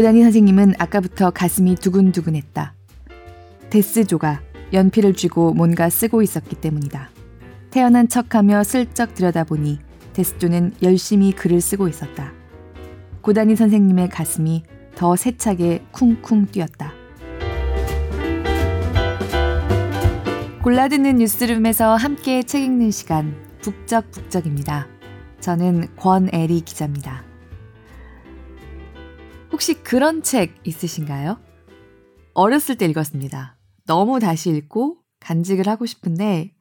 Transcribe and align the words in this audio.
고다니 0.00 0.22
선생님은 0.22 0.76
아까부터 0.78 1.30
가슴이 1.30 1.74
두근두근했다. 1.74 2.72
데스조가 3.68 4.40
연필을 4.72 5.12
쥐고 5.12 5.52
뭔가 5.52 5.90
쓰고 5.90 6.22
있었기 6.22 6.56
때문이다. 6.56 7.10
태어난 7.70 8.08
척하며 8.08 8.64
슬쩍 8.64 9.12
들여다보니 9.12 9.78
데스조는 10.14 10.76
열심히 10.82 11.32
글을 11.32 11.60
쓰고 11.60 11.86
있었다. 11.86 12.32
고다니 13.20 13.56
선생님의 13.56 14.08
가슴이 14.08 14.62
더 14.94 15.16
세차게 15.16 15.84
쿵쿵 15.92 16.46
뛰었다. 16.46 16.94
골라듣는 20.62 21.16
뉴스룸에서 21.16 21.94
함께 21.96 22.42
책 22.42 22.62
읽는 22.62 22.90
시간 22.90 23.36
북적북적입니다. 23.60 24.88
저는 25.40 25.88
권애리 25.96 26.62
기자입니다. 26.62 27.29
혹시 29.60 29.74
그런 29.74 30.22
책 30.22 30.54
있으신가요? 30.64 31.38
어렸을 32.32 32.78
때 32.78 32.86
읽었습니다. 32.86 33.58
너무 33.84 34.18
다시 34.18 34.48
읽고 34.48 34.96
간직을 35.20 35.68
하고 35.68 35.84
싶은데 35.84 36.54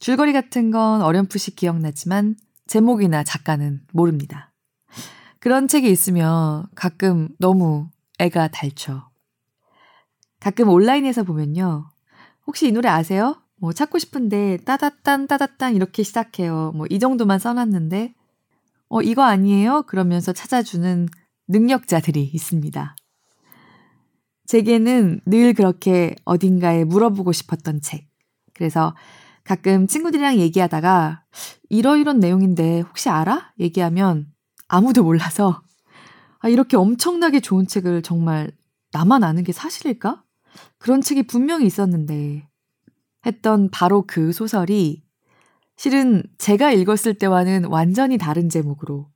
줄거리 0.00 0.32
같은 0.32 0.70
건 0.70 1.02
어렴풋이 1.02 1.54
기억나지만 1.54 2.34
제목이나 2.66 3.24
작가는 3.24 3.82
모릅니다. 3.92 4.54
그런 5.38 5.68
책이 5.68 5.90
있으면 5.90 6.66
가끔 6.74 7.28
너무 7.38 7.90
애가 8.20 8.48
달죠. 8.48 9.02
가끔 10.40 10.70
온라인에서 10.70 11.24
보면요. 11.24 11.90
혹시 12.46 12.68
이 12.68 12.72
노래 12.72 12.88
아세요? 12.88 13.36
뭐 13.56 13.74
찾고 13.74 13.98
싶은데 13.98 14.60
따다딴 14.64 15.26
따다딴 15.26 15.76
이렇게 15.76 16.02
시작해요. 16.02 16.72
뭐 16.74 16.86
이 16.88 16.98
정도만 17.00 17.38
써놨는데 17.38 18.14
어 18.88 19.02
이거 19.02 19.24
아니에요? 19.24 19.82
그러면서 19.82 20.32
찾아주는 20.32 21.06
능력자들이 21.48 22.22
있습니다. 22.22 22.96
제게는 24.46 25.20
늘 25.26 25.54
그렇게 25.54 26.14
어딘가에 26.24 26.84
물어보고 26.84 27.32
싶었던 27.32 27.80
책. 27.80 28.08
그래서 28.54 28.94
가끔 29.44 29.86
친구들이랑 29.86 30.38
얘기하다가 30.38 31.24
이러이런 31.68 32.20
내용인데 32.20 32.80
혹시 32.80 33.08
알아? 33.08 33.52
얘기하면 33.60 34.26
아무도 34.68 35.04
몰라서 35.04 35.62
아, 36.40 36.48
이렇게 36.48 36.76
엄청나게 36.76 37.40
좋은 37.40 37.66
책을 37.66 38.02
정말 38.02 38.50
나만 38.92 39.24
아는 39.24 39.44
게 39.44 39.52
사실일까? 39.52 40.22
그런 40.78 41.00
책이 41.00 41.24
분명히 41.24 41.66
있었는데 41.66 42.48
했던 43.24 43.68
바로 43.70 44.04
그 44.06 44.32
소설이 44.32 45.02
실은 45.76 46.22
제가 46.38 46.72
읽었을 46.72 47.14
때와는 47.14 47.66
완전히 47.66 48.16
다른 48.16 48.48
제목으로 48.48 49.08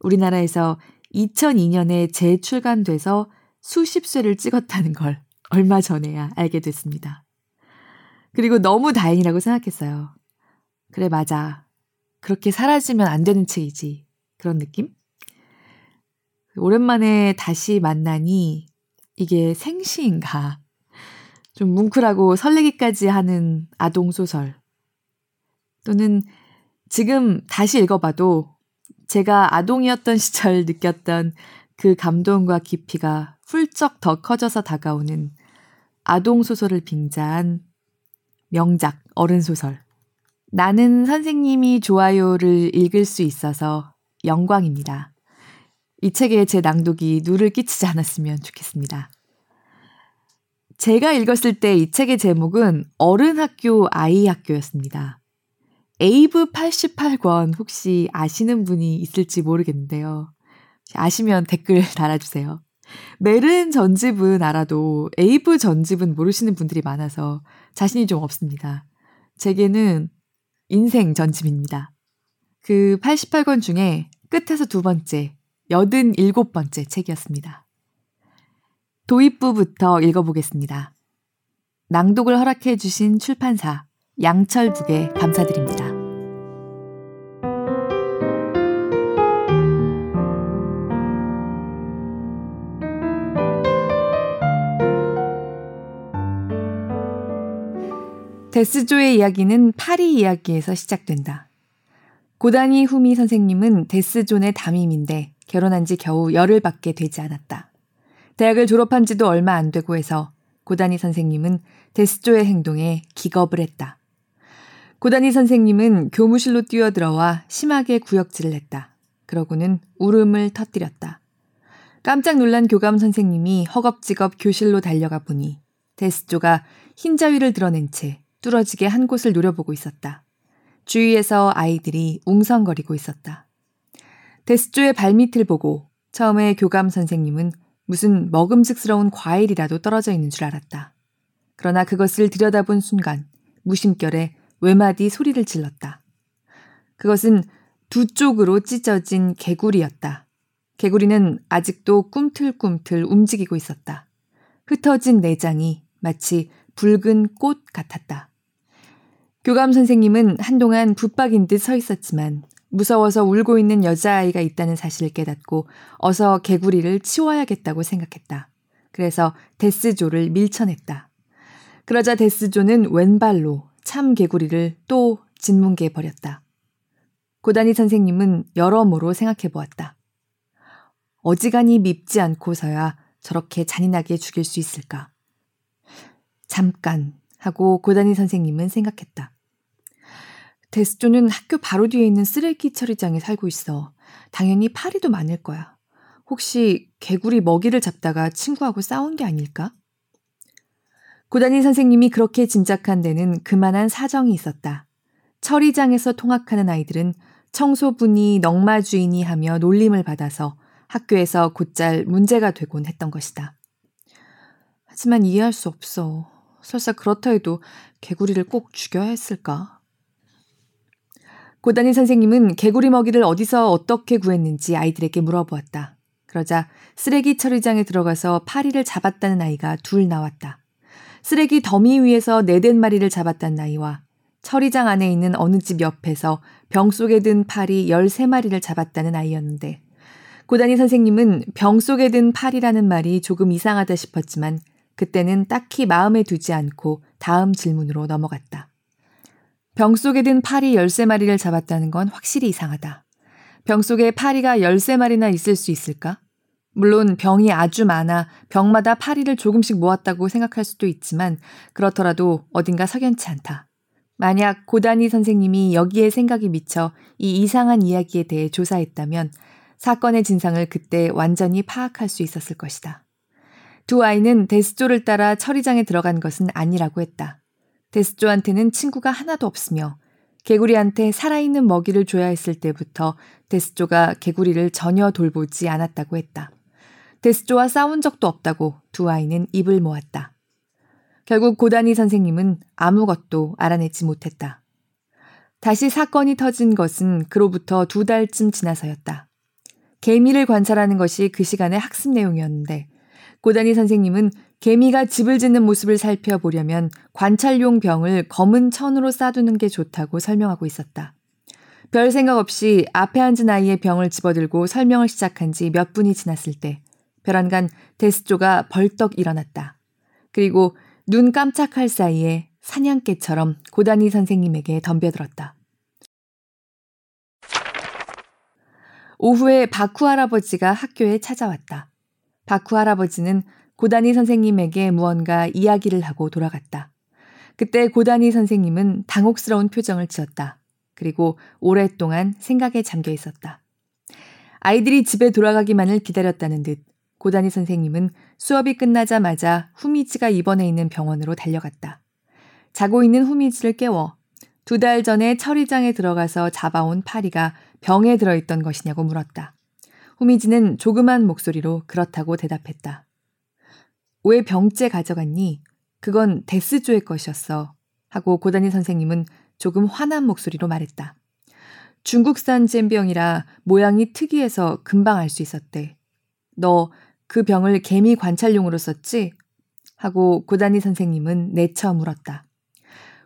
우리나라에서 0.00 0.78
2002년에 1.14 2.12
재출간돼서 2.12 3.30
수십 3.60 4.06
쇄를 4.06 4.36
찍었다는 4.36 4.92
걸 4.92 5.22
얼마 5.50 5.80
전에야 5.80 6.30
알게 6.36 6.60
됐습니다. 6.60 7.24
그리고 8.32 8.58
너무 8.58 8.92
다행이라고 8.92 9.40
생각했어요. 9.40 10.14
그래, 10.92 11.08
맞아. 11.08 11.66
그렇게 12.20 12.50
사라지면 12.50 13.06
안 13.06 13.24
되는 13.24 13.46
책이지. 13.46 14.06
그런 14.36 14.58
느낌? 14.58 14.94
오랜만에 16.56 17.34
다시 17.38 17.80
만나니 17.80 18.66
이게 19.16 19.54
생시인가. 19.54 20.60
좀 21.52 21.70
뭉클하고 21.70 22.36
설레기까지 22.36 23.08
하는 23.08 23.66
아동소설. 23.78 24.54
또는 25.84 26.22
지금 26.88 27.40
다시 27.48 27.78
읽어봐도 27.78 28.54
제가 29.08 29.56
아동이었던 29.56 30.16
시절 30.18 30.64
느꼈던 30.64 31.32
그 31.76 31.94
감동과 31.94 32.60
깊이가 32.60 33.36
훌쩍 33.46 34.00
더 34.00 34.20
커져서 34.20 34.62
다가오는 34.62 35.30
아동 36.04 36.42
소설을 36.42 36.80
빙자한 36.80 37.60
명작 38.48 38.98
어른 39.14 39.40
소설. 39.40 39.80
나는 40.50 41.04
선생님이 41.06 41.80
좋아요를 41.80 42.74
읽을 42.74 43.04
수 43.04 43.22
있어서 43.22 43.94
영광입니다. 44.24 45.12
이 46.00 46.10
책에 46.10 46.44
제 46.44 46.60
낭독이 46.60 47.22
누를 47.24 47.50
끼치지 47.50 47.86
않았으면 47.86 48.40
좋겠습니다. 48.40 49.10
제가 50.78 51.12
읽었을 51.12 51.54
때 51.60 51.76
이 51.76 51.90
책의 51.90 52.18
제목은 52.18 52.84
어른 52.98 53.38
학교 53.38 53.88
아이 53.90 54.26
학교였습니다. 54.26 55.17
에이브 56.00 56.52
88권 56.52 57.58
혹시 57.58 58.08
아시는 58.12 58.64
분이 58.64 58.96
있을지 58.96 59.42
모르겠는데요. 59.42 60.32
아시면 60.94 61.44
댓글 61.44 61.82
달아주세요. 61.96 62.62
메르헨 63.18 63.70
전집은 63.70 64.42
알아도 64.42 65.10
에이브 65.18 65.58
전집은 65.58 66.14
모르시는 66.14 66.54
분들이 66.54 66.80
많아서 66.82 67.42
자신이 67.74 68.06
좀 68.06 68.22
없습니다. 68.22 68.86
제게는 69.36 70.08
인생 70.68 71.14
전집입니다. 71.14 71.92
그 72.62 72.98
88권 73.02 73.60
중에 73.62 74.10
끝에서 74.30 74.64
두 74.64 74.82
번째, 74.82 75.36
87번째 75.70 76.88
책이었습니다. 76.88 77.66
도입부부터 79.06 80.00
읽어보겠습니다. 80.00 80.94
낭독을 81.88 82.38
허락해 82.38 82.76
주신 82.76 83.18
출판사 83.18 83.86
양철북에 84.20 85.08
감사드립니다. 85.14 85.77
데스조의 98.58 99.14
이야기는 99.14 99.74
파리 99.76 100.14
이야기에서 100.14 100.74
시작된다. 100.74 101.48
고다니 102.38 102.86
후미 102.86 103.14
선생님은 103.14 103.86
데스존의 103.86 104.52
담임인데 104.52 105.32
결혼한 105.46 105.84
지 105.84 105.96
겨우 105.96 106.32
열흘밖에 106.32 106.90
되지 106.90 107.20
않았다. 107.20 107.70
대학을 108.36 108.66
졸업한 108.66 109.06
지도 109.06 109.28
얼마 109.28 109.52
안 109.52 109.70
되고 109.70 109.96
해서 109.96 110.32
고다니 110.64 110.98
선생님은 110.98 111.60
데스조의 111.94 112.46
행동에 112.46 113.02
기겁을 113.14 113.60
했다. 113.60 113.98
고다니 114.98 115.30
선생님은 115.30 116.10
교무실로 116.10 116.62
뛰어들어와 116.62 117.44
심하게 117.46 118.00
구역질을 118.00 118.54
했다. 118.54 118.96
그러고는 119.26 119.78
울음을 120.00 120.50
터뜨렸다. 120.50 121.20
깜짝 122.02 122.38
놀란 122.38 122.66
교감 122.66 122.98
선생님이 122.98 123.66
허겁지겁 123.66 124.32
교실로 124.40 124.80
달려가 124.80 125.20
보니 125.20 125.60
데스조가 125.94 126.64
흰 126.96 127.16
자위를 127.16 127.52
드러낸 127.52 127.92
채 127.92 128.18
뚫어지게 128.40 128.86
한 128.86 129.06
곳을 129.06 129.32
노려보고 129.32 129.72
있었다. 129.72 130.24
주위에서 130.84 131.52
아이들이 131.54 132.20
웅성거리고 132.24 132.94
있었다. 132.94 133.46
데스조의 134.46 134.94
발밑을 134.94 135.44
보고 135.44 135.88
처음에 136.12 136.54
교감 136.54 136.88
선생님은 136.88 137.52
무슨 137.84 138.30
먹음직스러운 138.30 139.10
과일이라도 139.10 139.78
떨어져 139.78 140.12
있는 140.12 140.30
줄 140.30 140.44
알았다. 140.44 140.94
그러나 141.56 141.84
그것을 141.84 142.30
들여다본 142.30 142.80
순간 142.80 143.26
무심결에 143.62 144.34
외마디 144.60 145.08
소리를 145.08 145.44
질렀다. 145.44 146.02
그것은 146.96 147.44
두 147.90 148.06
쪽으로 148.06 148.60
찢어진 148.60 149.34
개구리였다. 149.34 150.26
개구리는 150.76 151.38
아직도 151.48 152.10
꿈틀꿈틀 152.10 153.04
움직이고 153.04 153.56
있었다. 153.56 154.06
흩어진 154.66 155.20
내장이 155.20 155.84
마치 156.00 156.50
붉은 156.76 157.34
꽃 157.34 157.64
같았다. 157.72 158.27
교감 159.48 159.72
선생님은 159.72 160.40
한동안 160.40 160.94
붙박인 160.94 161.46
듯 161.46 161.56
서 161.56 161.74
있었지만 161.74 162.42
무서워서 162.68 163.24
울고 163.24 163.58
있는 163.58 163.82
여자아이가 163.82 164.42
있다는 164.42 164.76
사실을 164.76 165.08
깨닫고 165.08 165.66
어서 165.96 166.36
개구리를 166.36 167.00
치워야겠다고 167.00 167.82
생각했다. 167.82 168.50
그래서 168.92 169.34
데스조를 169.56 170.28
밀쳐냈다. 170.28 171.08
그러자 171.86 172.14
데스조는 172.14 172.92
왼발로 172.92 173.70
참 173.84 174.12
개구리를 174.14 174.76
또 174.86 175.20
짓뭉개 175.38 175.94
버렸다. 175.94 176.42
고다니 177.40 177.72
선생님은 177.72 178.44
여러모로 178.54 179.14
생각해 179.14 179.50
보았다. 179.50 179.96
어지간히 181.22 181.78
밉지 181.78 182.20
않고서야 182.20 182.98
저렇게 183.22 183.64
잔인하게 183.64 184.18
죽일 184.18 184.44
수 184.44 184.60
있을까? 184.60 185.08
잠깐 186.46 187.14
하고 187.38 187.80
고다니 187.80 188.14
선생님은 188.14 188.68
생각했다. 188.68 189.32
데스조는 190.70 191.28
학교 191.28 191.58
바로 191.58 191.88
뒤에 191.88 192.06
있는 192.06 192.24
쓰레기 192.24 192.72
처리장에 192.72 193.20
살고 193.20 193.48
있어. 193.48 193.92
당연히 194.30 194.68
파리도 194.68 195.08
많을 195.08 195.42
거야. 195.42 195.76
혹시 196.26 196.90
개구리 197.00 197.40
먹이를 197.40 197.80
잡다가 197.80 198.28
친구하고 198.28 198.80
싸운 198.80 199.16
게 199.16 199.24
아닐까? 199.24 199.72
고다니 201.30 201.62
선생님이 201.62 202.10
그렇게 202.10 202.46
짐작한 202.46 203.02
데는 203.02 203.42
그만한 203.42 203.88
사정이 203.88 204.32
있었다. 204.32 204.86
처리장에서 205.40 206.12
통학하는 206.12 206.68
아이들은 206.68 207.14
청소분이 207.52 208.40
넉마주인이 208.40 209.22
하며 209.22 209.58
놀림을 209.58 210.02
받아서 210.02 210.56
학교에서 210.86 211.52
곧잘 211.52 212.04
문제가 212.04 212.50
되곤 212.50 212.86
했던 212.86 213.10
것이다. 213.10 213.56
하지만 214.86 215.24
이해할 215.24 215.52
수 215.52 215.68
없어. 215.68 216.30
설사 216.62 216.92
그렇다 216.92 217.30
해도 217.30 217.62
개구리를 218.00 218.42
꼭 218.44 218.72
죽여야 218.72 219.04
했을까? 219.04 219.77
고단희 221.60 221.92
선생님은 221.92 222.54
개구리 222.54 222.90
먹이를 222.90 223.22
어디서 223.24 223.70
어떻게 223.70 224.18
구했는지 224.18 224.76
아이들에게 224.76 225.20
물어보았다. 225.20 225.96
그러자 226.26 226.68
쓰레기 226.94 227.36
처리장에 227.36 227.82
들어가서 227.82 228.42
파리를 228.46 228.82
잡았다는 228.84 229.42
아이가 229.42 229.76
둘 229.82 230.08
나왔다. 230.08 230.58
쓰레기 231.22 231.60
더미 231.60 232.00
위에서 232.00 232.42
네댓 232.42 232.76
마리를 232.76 233.08
잡았다는 233.10 233.58
아이와 233.60 234.02
처리장 234.42 234.88
안에 234.88 235.10
있는 235.10 235.34
어느 235.36 235.58
집 235.58 235.80
옆에서 235.80 236.40
병 236.68 236.90
속에 236.90 237.20
든 237.20 237.44
파리 237.44 237.88
13마리를 237.88 238.62
잡았다는 238.62 239.14
아이였는데 239.14 239.82
고단희 240.46 240.76
선생님은 240.76 241.42
병 241.54 241.80
속에 241.80 242.08
든 242.08 242.32
파리라는 242.32 242.86
말이 242.88 243.20
조금 243.20 243.52
이상하다 243.52 243.96
싶었지만 243.96 244.60
그때는 244.94 245.46
딱히 245.46 245.86
마음에 245.86 246.22
두지 246.22 246.52
않고 246.52 247.02
다음 247.18 247.52
질문으로 247.52 248.06
넘어갔다. 248.06 248.67
병 249.78 249.94
속에 249.94 250.22
든 250.22 250.40
파리 250.40 250.74
13마리를 250.74 251.38
잡았다는 251.38 251.92
건 251.92 252.08
확실히 252.08 252.48
이상하다. 252.48 253.04
병 253.64 253.80
속에 253.80 254.10
파리가 254.10 254.58
13마리나 254.58 255.32
있을 255.32 255.54
수 255.54 255.70
있을까? 255.70 256.18
물론 256.72 257.14
병이 257.14 257.52
아주 257.52 257.86
많아 257.86 258.26
병마다 258.48 258.96
파리를 258.96 259.36
조금씩 259.36 259.78
모았다고 259.78 260.26
생각할 260.26 260.64
수도 260.64 260.88
있지만 260.88 261.38
그렇더라도 261.74 262.44
어딘가 262.52 262.86
석연치 262.86 263.28
않다. 263.28 263.68
만약 264.16 264.66
고단희 264.66 265.08
선생님이 265.08 265.76
여기에 265.76 266.10
생각이 266.10 266.48
미쳐 266.48 266.90
이 267.16 267.40
이상한 267.40 267.80
이야기에 267.82 268.24
대해 268.24 268.48
조사했다면 268.48 269.30
사건의 269.76 270.24
진상을 270.24 270.66
그때 270.70 271.08
완전히 271.12 271.62
파악할 271.62 272.08
수 272.08 272.24
있었을 272.24 272.56
것이다. 272.56 273.04
두 273.86 274.02
아이는 274.02 274.48
데스조를 274.48 275.04
따라 275.04 275.36
처리장에 275.36 275.84
들어간 275.84 276.18
것은 276.18 276.48
아니라고 276.52 277.00
했다. 277.00 277.37
데스조한테는 277.90 278.72
친구가 278.72 279.10
하나도 279.10 279.46
없으며 279.46 279.98
개구리한테 280.44 281.12
살아있는 281.12 281.66
먹이를 281.66 282.06
줘야 282.06 282.26
했을 282.26 282.54
때부터 282.54 283.16
데스조가 283.48 284.14
개구리를 284.14 284.70
전혀 284.70 285.10
돌보지 285.10 285.68
않았다고 285.68 286.16
했다. 286.16 286.50
데스조와 287.20 287.68
싸운 287.68 288.00
적도 288.00 288.26
없다고 288.26 288.76
두 288.92 289.10
아이는 289.10 289.46
입을 289.52 289.80
모았다. 289.80 290.34
결국 291.24 291.58
고단희 291.58 291.94
선생님은 291.94 292.60
아무것도 292.76 293.56
알아내지 293.58 294.04
못했다. 294.04 294.62
다시 295.60 295.90
사건이 295.90 296.36
터진 296.36 296.74
것은 296.74 297.24
그로부터 297.28 297.84
두 297.84 298.04
달쯤 298.04 298.52
지나서였다. 298.52 299.28
개미를 300.00 300.46
관찰하는 300.46 300.96
것이 300.96 301.28
그 301.28 301.42
시간의 301.42 301.78
학습 301.78 302.12
내용이었는데 302.12 302.88
고단희 303.40 303.74
선생님은 303.74 304.30
개미가 304.60 305.04
집을 305.04 305.38
짓는 305.38 305.62
모습을 305.62 305.98
살펴보려면 305.98 306.90
관찰용 307.12 307.80
병을 307.80 308.28
검은 308.28 308.70
천으로 308.70 309.10
싸두는 309.10 309.56
게 309.56 309.68
좋다고 309.68 310.18
설명하고 310.18 310.66
있었다. 310.66 311.14
별 311.90 312.10
생각 312.10 312.38
없이 312.38 312.84
앞에 312.92 313.20
앉은 313.20 313.48
아이의 313.48 313.78
병을 313.78 314.10
집어들고 314.10 314.66
설명을 314.66 315.08
시작한 315.08 315.52
지 315.52 315.70
몇 315.70 315.92
분이 315.92 316.12
지났을 316.14 316.54
때 316.54 316.82
벼란간 317.22 317.68
데스조가 317.98 318.68
벌떡 318.68 319.18
일어났다. 319.18 319.78
그리고 320.32 320.76
눈 321.06 321.32
깜짝할 321.32 321.88
사이에 321.88 322.50
사냥개처럼 322.60 323.56
고단희 323.72 324.10
선생님에게 324.10 324.80
덤벼들었다. 324.80 325.54
오후에 329.18 329.66
바쿠 329.66 330.06
할아버지가 330.06 330.72
학교에 330.72 331.18
찾아왔다. 331.18 331.90
바쿠 332.46 332.76
할아버지는 332.76 333.42
고단희 333.78 334.12
선생님에게 334.12 334.90
무언가 334.90 335.46
이야기를 335.46 336.00
하고 336.00 336.30
돌아갔다. 336.30 336.90
그때 337.54 337.86
고단희 337.86 338.32
선생님은 338.32 339.04
당혹스러운 339.06 339.68
표정을 339.68 340.08
지었다. 340.08 340.58
그리고 340.96 341.38
오랫동안 341.60 342.34
생각에 342.40 342.82
잠겨 342.82 343.12
있었다. 343.12 343.62
아이들이 344.58 345.04
집에 345.04 345.30
돌아가기만을 345.30 346.00
기다렸다는 346.00 346.64
듯 346.64 346.80
고다니 347.18 347.50
선생님은 347.50 348.10
수업이 348.36 348.76
끝나자마자 348.76 349.70
후미지가 349.76 350.28
입원해 350.28 350.66
있는 350.66 350.88
병원으로 350.88 351.36
달려갔다. 351.36 352.00
자고 352.72 353.04
있는 353.04 353.24
후미지를 353.24 353.74
깨워 353.74 354.16
두 354.64 354.80
달 354.80 355.04
전에 355.04 355.36
처리장에 355.36 355.92
들어가서 355.92 356.50
잡아온 356.50 357.02
파리가 357.02 357.54
병에 357.80 358.16
들어있던 358.16 358.62
것이냐고 358.64 359.04
물었다. 359.04 359.54
후미지는 360.18 360.78
조그만 360.78 361.26
목소리로 361.28 361.84
그렇다고 361.86 362.36
대답했다. 362.36 363.07
왜 364.24 364.42
병째 364.42 364.88
가져갔니? 364.88 365.62
그건 366.00 366.42
데스조의 366.46 367.00
것이었어. 367.00 367.74
하고 368.08 368.38
고다니 368.38 368.70
선생님은 368.70 369.26
조금 369.58 369.86
화난 369.86 370.24
목소리로 370.24 370.68
말했다. 370.68 371.14
중국산 372.04 372.66
잼병이라 372.66 373.44
모양이 373.64 374.12
특이해서 374.12 374.82
금방 374.82 375.18
알 375.18 375.28
수 375.28 375.42
있었대. 375.42 375.96
너 376.56 376.90
그 377.28 377.42
병을 377.42 377.82
개미 377.82 378.16
관찰용으로 378.16 378.78
썼지? 378.78 379.32
하고 379.96 380.44
고다니 380.46 380.80
선생님은 380.80 381.52
내쳐 381.52 381.92
물었다. 381.92 382.44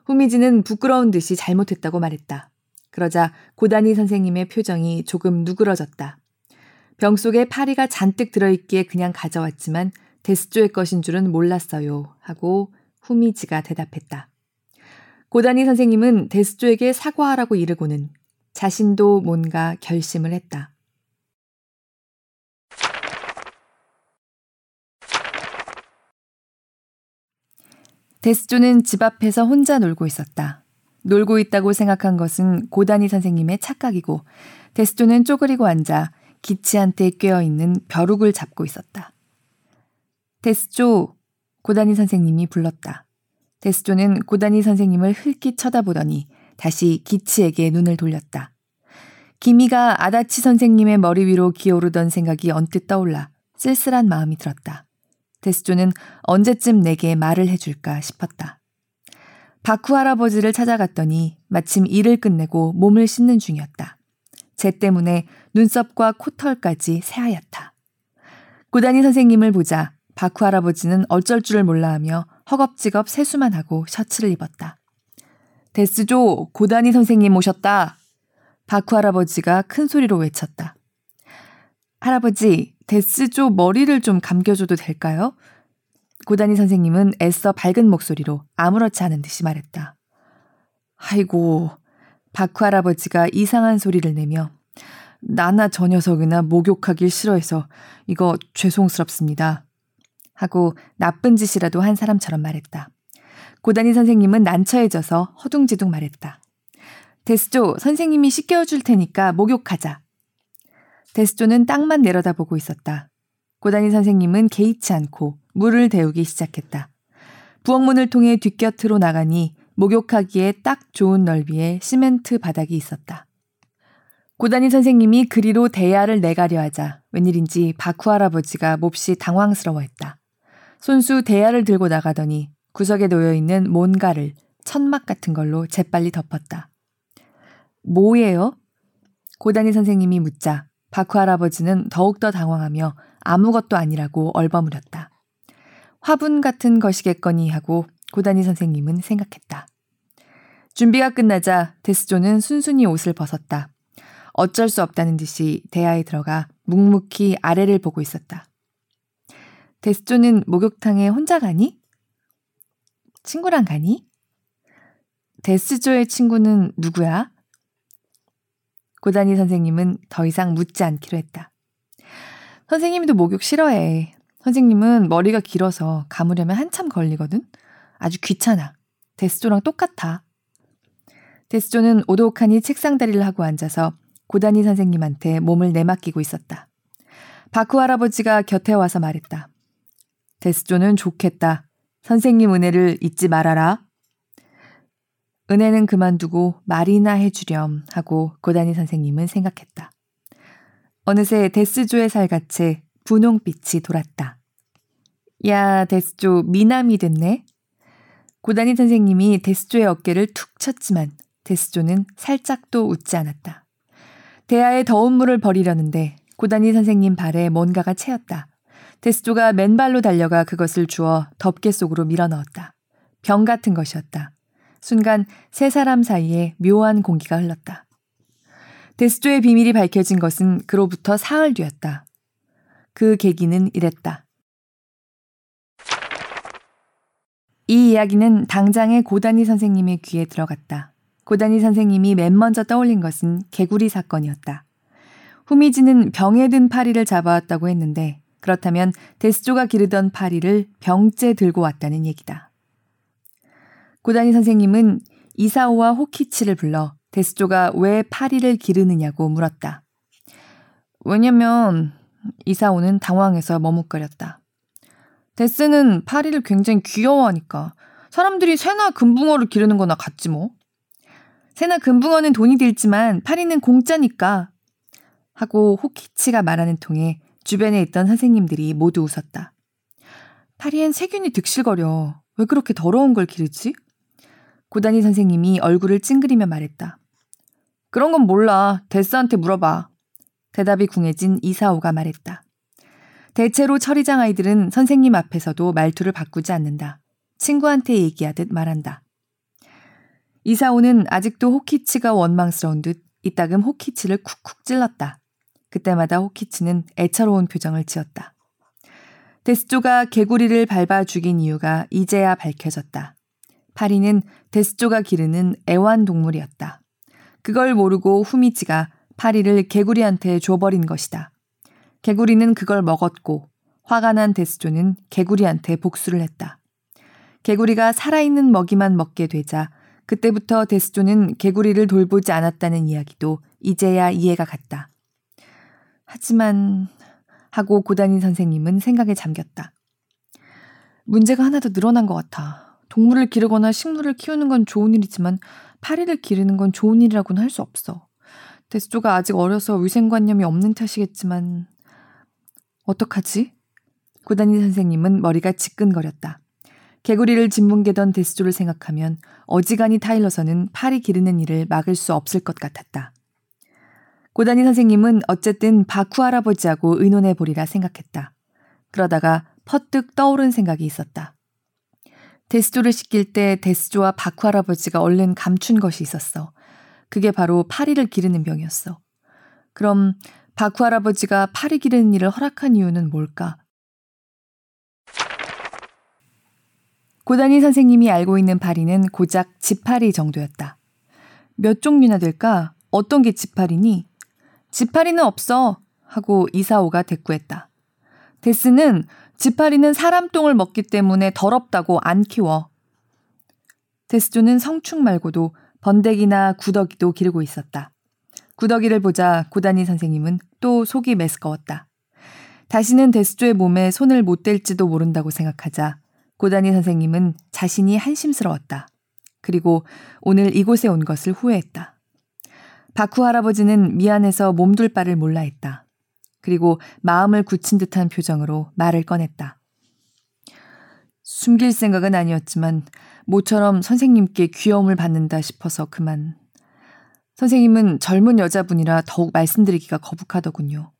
후미지는 0.05 0.65
부끄러운 0.65 1.11
듯이 1.13 1.37
잘못했다고 1.37 2.01
말했다. 2.01 2.51
그러자 2.91 3.33
고다니 3.55 3.95
선생님의 3.95 4.49
표정이 4.49 5.05
조금 5.05 5.45
누그러졌다. 5.45 6.19
병 6.97 7.17
속에 7.17 7.45
파리가 7.45 7.87
잔뜩 7.87 8.33
들어있기에 8.33 8.85
그냥 8.85 9.13
가져왔지만 9.15 9.93
데스조의 10.23 10.69
것인 10.71 11.03
줄은 11.03 11.31
몰랐어요. 11.33 12.15
하고 12.21 12.73
후미지가 13.01 13.63
대답했다. 13.63 14.29
고다니 15.29 15.65
선생님은 15.65 16.29
데스조에게 16.29 16.93
사과하라고 16.93 17.55
이르고는 17.55 18.11
자신도 18.53 19.23
뭔가 19.23 19.77
결심을 19.81 20.33
했다. 20.33 20.73
데스조는 28.21 28.85
집 28.85 29.03
앞에서 29.03 29.45
혼자 29.45 29.79
놀고 29.81 30.07
있었다. 30.07 30.63
놀고 31.03 31.41
있다고 31.41 31.73
생각한 31.73 32.17
것은 32.17 32.69
고다니 32.69 33.09
선생님의 33.09 33.59
착각이고 33.59 34.21
데스조는 34.75 35.25
쪼그리고 35.25 35.67
앉아 35.67 36.13
기치한테 36.41 37.11
꿰어 37.11 37.43
있는 37.43 37.75
벼룩을 37.89 38.33
잡고 38.33 38.65
있었다. 38.65 39.13
데스조, 40.43 41.15
고다니 41.63 41.95
선생님이 41.95 42.49
불렀다. 42.49 43.07
데스조는 43.61 44.25
고다니 44.25 44.63
선생님을 44.63 45.13
흘낏 45.13 45.57
쳐다보더니 45.57 46.27
다시 46.57 47.01
기치에게 47.05 47.71
눈을 47.71 47.97
돌렸다. 47.97 48.53
기미가 49.39 50.05
아다치 50.05 50.41
선생님의 50.41 50.99
머리 50.99 51.25
위로 51.27 51.53
기어오르던 51.53 52.11
생각이 52.11 52.51
언뜻 52.51 52.89
떠올라 52.89 53.31
쓸쓸한 53.57 54.09
마음이 54.09 54.37
들었다. 54.37 54.85
데스조는 55.43 55.93
언제쯤 56.23 56.81
내게 56.81 57.15
말을 57.15 57.47
해줄까 57.47 58.01
싶었다. 58.01 58.61
바쿠 59.63 59.97
할아버지를 59.97 60.53
찾아갔더니 60.53 61.39
마침 61.47 61.87
일을 61.87 62.17
끝내고 62.17 62.73
몸을 62.73 63.07
씻는 63.07 63.39
중이었다. 63.39 63.97
제 64.57 64.73
때문에 64.73 65.27
눈썹과 65.55 66.15
코털까지 66.19 67.01
새하얗다. 67.05 67.75
고다니 68.71 69.03
선생님을 69.03 69.53
보자 69.53 69.93
바쿠 70.15 70.45
할아버지는 70.45 71.05
어쩔 71.09 71.43
줄을 71.43 71.65
몰라 71.65 71.93
하며 71.93 72.27
허겁지겁 72.51 73.09
세수만 73.09 73.55
하고 73.55 73.85
셔츠를 73.89 74.31
입었다. 74.31 74.77
데스조, 75.73 76.51
고다니 76.53 76.93
선생님 76.93 77.35
오셨다. 77.37 77.97
바쿠 78.67 78.97
할아버지가 78.97 79.63
큰 79.63 79.87
소리로 79.87 80.17
외쳤다. 80.19 80.75
할아버지, 82.01 82.75
데스조 82.87 83.51
머리를 83.51 84.01
좀 84.01 84.21
감겨줘도 84.21 84.77
될까요? 84.77 85.35
고다니 86.27 86.57
선생님은 86.57 87.13
애써 87.23 87.53
밝은 87.53 87.89
목소리로 87.89 88.45
아무렇지 88.57 89.03
않은 89.05 89.23
듯이 89.23 89.45
말했다. 89.45 89.97
아이고, 90.97 91.71
바쿠 92.33 92.65
할아버지가 92.65 93.29
이상한 93.33 93.79
소리를 93.79 94.13
내며 94.15 94.51
나나 95.21 95.69
저 95.69 95.87
녀석이나 95.87 96.43
목욕하길 96.43 97.11
싫어해서 97.11 97.69
이거 98.07 98.37
죄송스럽습니다. 98.55 99.65
하고 100.43 100.75
나쁜 100.97 101.37
짓이라도 101.37 101.81
한 101.81 101.95
사람처럼 101.95 102.43
말했다. 102.43 102.89
고다니 103.63 103.95
선생님은 103.95 104.43
난처해져서 104.43 105.37
허둥지둥 105.45 105.91
말했다. 105.91 106.41
데스조, 107.25 107.77
선생님이 107.79 108.31
씻겨줄 108.31 108.83
테니까 108.83 109.33
목욕하자. 109.33 110.01
데스조는 111.15 111.67
땅만 111.67 112.03
내려다보고 112.03 112.57
있었다. 112.57 113.09
고다니 113.61 113.91
선생님은 113.93 114.49
개의치 114.49 114.93
않고 114.93 115.39
물을 115.55 115.89
데우기 115.89 116.25
시작했다. 116.25 116.89
부엌문을 117.63 118.11
통해 118.11 118.37
뒷곁으로 118.37 118.99
나가니 118.99 119.55
목욕하기에 119.75 120.63
딱 120.65 120.93
좋은 120.93 121.25
넓이의 121.25 121.79
시멘트 121.81 122.39
바닥이 122.39 122.75
있었다. 122.75 123.27
고다니 124.39 124.71
선생님이 124.71 125.27
그리로 125.27 125.69
대야를 125.69 126.21
내가려 126.21 126.61
하자 126.61 127.03
웬일인지 127.13 127.75
바쿠 127.79 128.11
할아버지가 128.11 128.77
몹시 128.79 129.15
당황스러워했다. 129.15 130.19
손수 130.83 131.23
대야를 131.23 131.63
들고 131.63 131.87
나가더니 131.87 132.51
구석에 132.73 133.07
놓여 133.07 133.35
있는 133.35 133.71
뭔가를 133.71 134.35
천막 134.65 135.07
같은 135.07 135.33
걸로 135.33 135.65
재빨리 135.69 136.11
덮었다. 136.11 136.71
뭐예요? 137.85 138.57
고다니 139.39 139.73
선생님이 139.73 140.19
묻자 140.19 140.67
바쿠 140.91 141.21
할아버지는 141.21 141.89
더욱더 141.89 142.33
당황하며 142.33 142.97
아무것도 143.21 143.77
아니라고 143.77 144.33
얼버무렸다. 144.35 145.11
화분 146.01 146.41
같은 146.41 146.81
것이겠거니 146.81 147.49
하고 147.49 147.87
고다니 148.13 148.43
선생님은 148.43 149.03
생각했다. 149.03 149.69
준비가 150.75 151.11
끝나자 151.11 151.75
데스조는 151.85 152.41
순순히 152.41 152.87
옷을 152.87 153.13
벗었다. 153.13 153.69
어쩔 154.33 154.69
수 154.69 154.83
없다는 154.83 155.17
듯이 155.17 155.63
대야에 155.71 156.03
들어가 156.03 156.49
묵묵히 156.65 157.37
아래를 157.41 157.79
보고 157.79 158.01
있었다. 158.01 158.47
데스조는 159.83 160.45
목욕탕에 160.47 161.09
혼자 161.09 161.41
가니? 161.41 161.77
친구랑 163.25 163.65
가니? 163.65 164.07
데스조의 165.43 166.07
친구는 166.07 166.71
누구야? 166.77 167.33
고다니 169.01 169.35
선생님은 169.35 169.99
더 170.09 170.25
이상 170.25 170.55
묻지 170.55 170.85
않기로 170.85 171.19
했다. 171.19 171.51
선생님도 172.69 173.15
목욕 173.15 173.43
싫어해. 173.43 174.15
선생님은 174.45 175.09
머리가 175.09 175.41
길어서 175.41 176.07
감으려면 176.09 176.57
한참 176.57 176.89
걸리거든? 176.89 177.43
아주 177.99 178.19
귀찮아. 178.21 178.75
데스조랑 179.17 179.63
똑같아. 179.63 180.23
데스조는 181.49 182.05
오독하니 182.07 182.61
책상 182.61 182.99
다리를 182.99 183.21
하고 183.27 183.43
앉아서 183.43 183.95
고다니 184.29 184.63
선생님한테 184.63 185.41
몸을 185.41 185.73
내맡기고 185.73 186.21
있었다. 186.21 186.69
바쿠 187.51 187.81
할아버지가 187.81 188.43
곁에 188.43 188.75
와서 188.75 189.01
말했다. 189.01 189.49
데스조는 190.43 190.97
좋겠다. 190.97 191.69
선생님 192.03 192.53
은혜를 192.53 192.99
잊지 193.01 193.29
말아라. 193.29 193.85
은혜는 195.51 195.87
그만두고 195.87 196.57
말이나 196.65 197.13
해주렴 197.13 197.85
하고 197.93 198.33
고다니 198.41 198.75
선생님은 198.75 199.29
생각했다. 199.29 199.93
어느새 201.05 201.49
데스조의 201.49 202.09
살갗에 202.09 202.83
분홍빛이 203.05 203.83
돌았다. 203.83 204.39
야, 205.47 205.85
데스조 205.85 206.43
미남이 206.47 206.99
됐네. 206.99 207.45
고다니 208.41 208.75
선생님이 208.75 209.43
데스조의 209.43 209.87
어깨를 209.87 210.27
툭 210.35 210.59
쳤지만 210.59 211.13
데스조는 211.45 212.07
살짝도 212.17 212.89
웃지 212.89 213.17
않았다. 213.17 213.65
대야에 214.49 214.83
더운 214.83 215.13
물을 215.13 215.39
버리려는데 215.39 216.17
고다니 216.37 216.73
선생님 216.73 217.15
발에 217.15 217.49
뭔가가 217.49 217.95
채였다. 217.95 218.49
데스조가 219.03 219.53
맨발로 219.53 220.01
달려가 220.01 220.45
그것을 220.45 220.87
주워 220.87 221.27
덮개 221.39 221.73
속으로 221.73 222.05
밀어넣었다. 222.05 222.73
병 223.21 223.45
같은 223.45 223.75
것이었다. 223.75 224.31
순간 224.81 225.27
세 225.51 225.71
사람 225.71 226.03
사이에 226.03 226.55
묘한 226.59 227.03
공기가 227.03 227.37
흘렀다. 227.37 227.87
데스조의 228.97 229.41
비밀이 229.41 229.73
밝혀진 229.73 230.21
것은 230.21 230.63
그로부터 230.67 231.17
사흘 231.17 231.53
뒤였다. 231.55 232.05
그 232.95 233.17
계기는 233.17 233.71
이랬다. 233.75 234.25
이 237.67 237.91
이야기는 237.91 238.47
당장의 238.47 239.03
고다니 239.03 239.45
선생님의 239.45 239.99
귀에 239.99 240.27
들어갔다. 240.27 240.93
고다니 241.25 241.59
선생님이 241.59 242.15
맨 242.15 242.39
먼저 242.39 242.63
떠올린 242.63 243.01
것은 243.01 243.43
개구리 243.51 243.89
사건이었다. 243.89 244.65
후미지는 245.47 246.13
병에 246.13 246.49
든 246.49 246.69
파리를 246.69 247.05
잡아왔다고 247.05 247.69
했는데 247.69 248.22
그렇다면 248.43 248.93
데스조가 249.21 249.67
기르던 249.67 250.11
파리를 250.11 250.67
병째 250.81 251.33
들고 251.33 251.63
왔다는 251.63 252.05
얘기다. 252.05 252.51
고다니 254.03 254.33
선생님은 254.33 255.01
이사오와 255.37 255.93
호키치를 255.93 256.57
불러 256.57 256.95
데스조가 257.13 257.73
왜 257.77 258.03
파리를 258.03 258.57
기르느냐고 258.57 259.29
물었다. 259.29 259.83
왜냐면 261.05 261.93
이사오는 262.45 262.99
당황해서 262.99 263.61
머뭇거렸다. 263.61 264.41
데스는 265.37 266.05
파리를 266.05 266.41
굉장히 266.43 266.83
귀여워하니까 266.83 267.75
사람들이 268.11 268.57
새나 268.57 268.91
금붕어를 268.91 269.47
기르는 269.47 269.77
거나 269.79 269.95
같지 269.95 270.29
뭐. 270.29 270.51
새나 271.55 271.79
금붕어는 271.79 272.33
돈이 272.33 272.59
들지만 272.59 273.21
파리는 273.23 273.61
공짜니까 273.61 274.51
하고 275.33 275.79
호키치가 275.83 276.43
말하는 276.43 276.77
통에 276.79 277.21
주변에 277.45 277.83
있던 277.83 278.07
선생님들이 278.07 278.75
모두 278.75 279.03
웃었다. 279.03 279.53
파리엔 280.59 280.93
세균이 280.93 281.31
득실거려. 281.31 282.21
왜 282.39 282.45
그렇게 282.45 282.73
더러운 282.73 283.15
걸 283.15 283.27
기르지? 283.27 283.73
고다니 284.69 285.03
선생님이 285.03 285.61
얼굴을 285.61 286.01
찡그리며 286.01 286.47
말했다. 286.47 286.99
그런 287.91 288.13
건 288.13 288.23
몰라. 288.23 288.83
데스한테 288.89 289.37
물어봐. 289.37 289.89
대답이 290.53 290.87
궁해진 290.87 291.39
이사오가 291.43 291.93
말했다. 291.93 292.43
대체로 293.35 293.79
처리장 293.79 294.21
아이들은 294.21 294.71
선생님 294.71 295.15
앞에서도 295.15 295.73
말투를 295.73 296.13
바꾸지 296.13 296.53
않는다. 296.53 297.01
친구한테 297.39 297.95
얘기하듯 297.95 298.53
말한다. 298.53 299.03
이사오는 300.45 301.07
아직도 301.09 301.53
호키치가 301.53 302.13
원망스러운 302.13 302.83
듯 302.83 303.03
이따금 303.23 303.63
호키치를 303.63 304.19
쿡쿡 304.19 304.65
찔렀다. 304.65 305.22
그때마다 305.73 306.19
호키치는 306.19 306.85
애처로운 306.99 307.47
표정을 307.47 307.85
지었다. 307.85 308.35
데스조가 309.45 310.05
개구리를 310.05 310.67
밟아 310.67 311.05
죽인 311.05 311.41
이유가 311.41 311.87
이제야 311.91 312.35
밝혀졌다. 312.35 313.17
파리는 313.75 314.23
데스조가 314.51 315.01
기르는 315.01 315.57
애완동물이었다. 315.69 316.81
그걸 317.43 317.75
모르고 317.75 318.23
후미치가 318.23 318.91
파리를 319.17 319.67
개구리한테 319.69 320.39
줘버린 320.39 320.85
것이다. 320.85 321.33
개구리는 322.03 322.55
그걸 322.55 322.83
먹었고 322.83 323.49
화가 323.85 324.13
난 324.13 324.35
데스조는 324.35 324.97
개구리한테 325.11 325.77
복수를 325.77 326.21
했다. 326.21 326.59
개구리가 327.43 327.93
살아있는 327.93 328.53
먹이만 328.53 328.97
먹게 328.97 329.27
되자 329.27 329.71
그때부터 330.05 330.67
데스조는 330.67 331.37
개구리를 331.37 331.87
돌보지 331.87 332.31
않았다는 332.31 332.89
이야기도 332.89 333.39
이제야 333.61 334.11
이해가 334.11 334.45
갔다. 334.45 334.92
하지만 336.13 336.89
하고 337.51 337.81
고다니 337.81 338.21
선생님은 338.21 338.81
생각에 338.81 339.15
잠겼다. 339.15 339.73
문제가 341.05 341.43
하나 341.43 341.59
더 341.59 341.71
늘어난 341.71 342.05
것 342.05 342.13
같아. 342.13 342.79
동물을 342.91 343.31
기르거나 343.31 343.73
식물을 343.73 344.13
키우는 344.15 344.49
건 344.49 344.67
좋은 344.67 344.93
일이지만 344.93 345.39
파리를 345.81 346.15
기르는 346.21 346.59
건 346.59 346.71
좋은 346.71 347.01
일이라고는 347.01 347.43
할 347.43 347.49
수 347.49 347.63
없어. 347.63 348.09
데스조가 348.69 349.15
아직 349.15 349.37
어려서 349.37 349.77
위생관념이 349.77 350.45
없는 350.45 350.75
탓이겠지만 350.75 351.67
어떡하지? 352.85 353.55
고다니 354.27 354.61
선생님은 354.61 355.23
머리가 355.23 355.53
지끈거렸다. 355.53 356.41
개구리를 357.05 357.49
짓뭉개던 357.49 358.13
데스조를 358.13 358.53
생각하면 358.53 359.17
어지간히 359.47 359.99
타일러서는 359.99 360.69
파리 360.75 361.01
기르는 361.01 361.41
일을 361.41 361.65
막을 361.71 361.95
수 361.95 362.13
없을 362.13 362.41
것 362.41 362.55
같았다. 362.57 363.15
고다니 364.35 364.65
선생님은 364.65 365.21
어쨌든 365.29 365.85
바쿠 365.85 366.23
할아버지하고 366.23 367.03
의논해 367.03 367.35
보리라 367.35 367.67
생각했다. 367.67 368.33
그러다가 368.91 369.45
퍼뜩 369.65 370.15
떠오른 370.15 370.51
생각이 370.51 370.85
있었다. 370.85 371.35
데스조를 372.49 372.93
시킬 372.93 373.33
때 373.33 373.57
데스조와 373.61 374.13
바쿠 374.13 374.47
할아버지가 374.47 375.01
얼른 375.01 375.35
감춘 375.35 375.81
것이 375.81 376.03
있었어. 376.03 376.53
그게 377.09 377.31
바로 377.31 377.65
파리를 377.69 378.05
기르는 378.07 378.43
병이었어. 378.43 378.99
그럼 379.75 380.15
바쿠 380.55 380.85
할아버지가 380.85 381.49
파리 381.55 381.79
기르는 381.79 382.15
일을 382.15 382.31
허락한 382.31 382.77
이유는 382.77 383.11
뭘까? 383.11 383.59
고다니 387.25 387.61
선생님이 387.61 388.11
알고 388.11 388.39
있는 388.39 388.59
파리는 388.59 389.09
고작 389.09 389.61
지파리 389.61 390.13
정도였다. 390.13 390.79
몇 391.55 391.81
종류나 391.81 392.19
될까? 392.19 392.75
어떤 392.91 393.23
게 393.23 393.33
지파리니? 393.33 394.12
지파리는 394.73 395.23
없어. 395.23 395.79
하고 396.05 396.49
이사오가 396.53 397.03
대꾸했다. 397.03 397.69
데스는 398.41 399.05
지파리는 399.37 399.93
사람 399.93 400.29
똥을 400.29 400.55
먹기 400.55 400.83
때문에 400.83 401.31
더럽다고 401.35 402.01
안 402.03 402.23
키워. 402.23 402.69
데스조는 404.09 404.59
성충 404.59 405.05
말고도 405.05 405.55
번데기나 405.81 406.55
구더기도 406.55 407.13
기르고 407.13 407.41
있었다. 407.43 407.93
구더기를 408.57 409.01
보자 409.01 409.47
고다니 409.51 409.85
선생님은 409.85 410.39
또 410.61 410.85
속이 410.85 411.15
메스꺼웠다. 411.15 411.87
다시는 412.69 413.11
데스조의 413.11 413.55
몸에 413.55 413.91
손을 413.91 414.23
못 414.23 414.43
댈지도 414.43 414.87
모른다고 414.87 415.31
생각하자 415.31 415.99
고다니 416.37 416.73
선생님은 416.73 417.35
자신이 417.51 417.97
한심스러웠다. 417.97 418.87
그리고 419.41 419.85
오늘 420.21 420.55
이곳에 420.55 420.89
온 420.89 421.05
것을 421.05 421.33
후회했다. 421.33 421.95
바쿠 422.95 423.25
할아버지는 423.25 423.97
미안해서 423.97 424.53
몸둘 424.53 424.91
바를 424.91 425.17
몰라 425.17 425.41
했다. 425.41 425.87
그리고 426.41 426.81
마음을 427.01 427.43
굳힌 427.43 427.79
듯한 427.79 428.09
표정으로 428.09 428.71
말을 428.75 429.05
꺼냈다. 429.05 429.59
숨길 431.23 431.73
생각은 431.73 432.15
아니었지만 432.15 432.83
모처럼 433.27 433.81
선생님께 433.81 434.49
귀여움을 434.49 434.97
받는다 434.97 435.41
싶어서 435.41 435.87
그만. 435.87 436.37
선생님은 437.37 438.01
젊은 438.01 438.39
여자분이라 438.39 439.03
더욱 439.07 439.31
말씀드리기가 439.33 439.99
거북하더군요. 439.99 440.93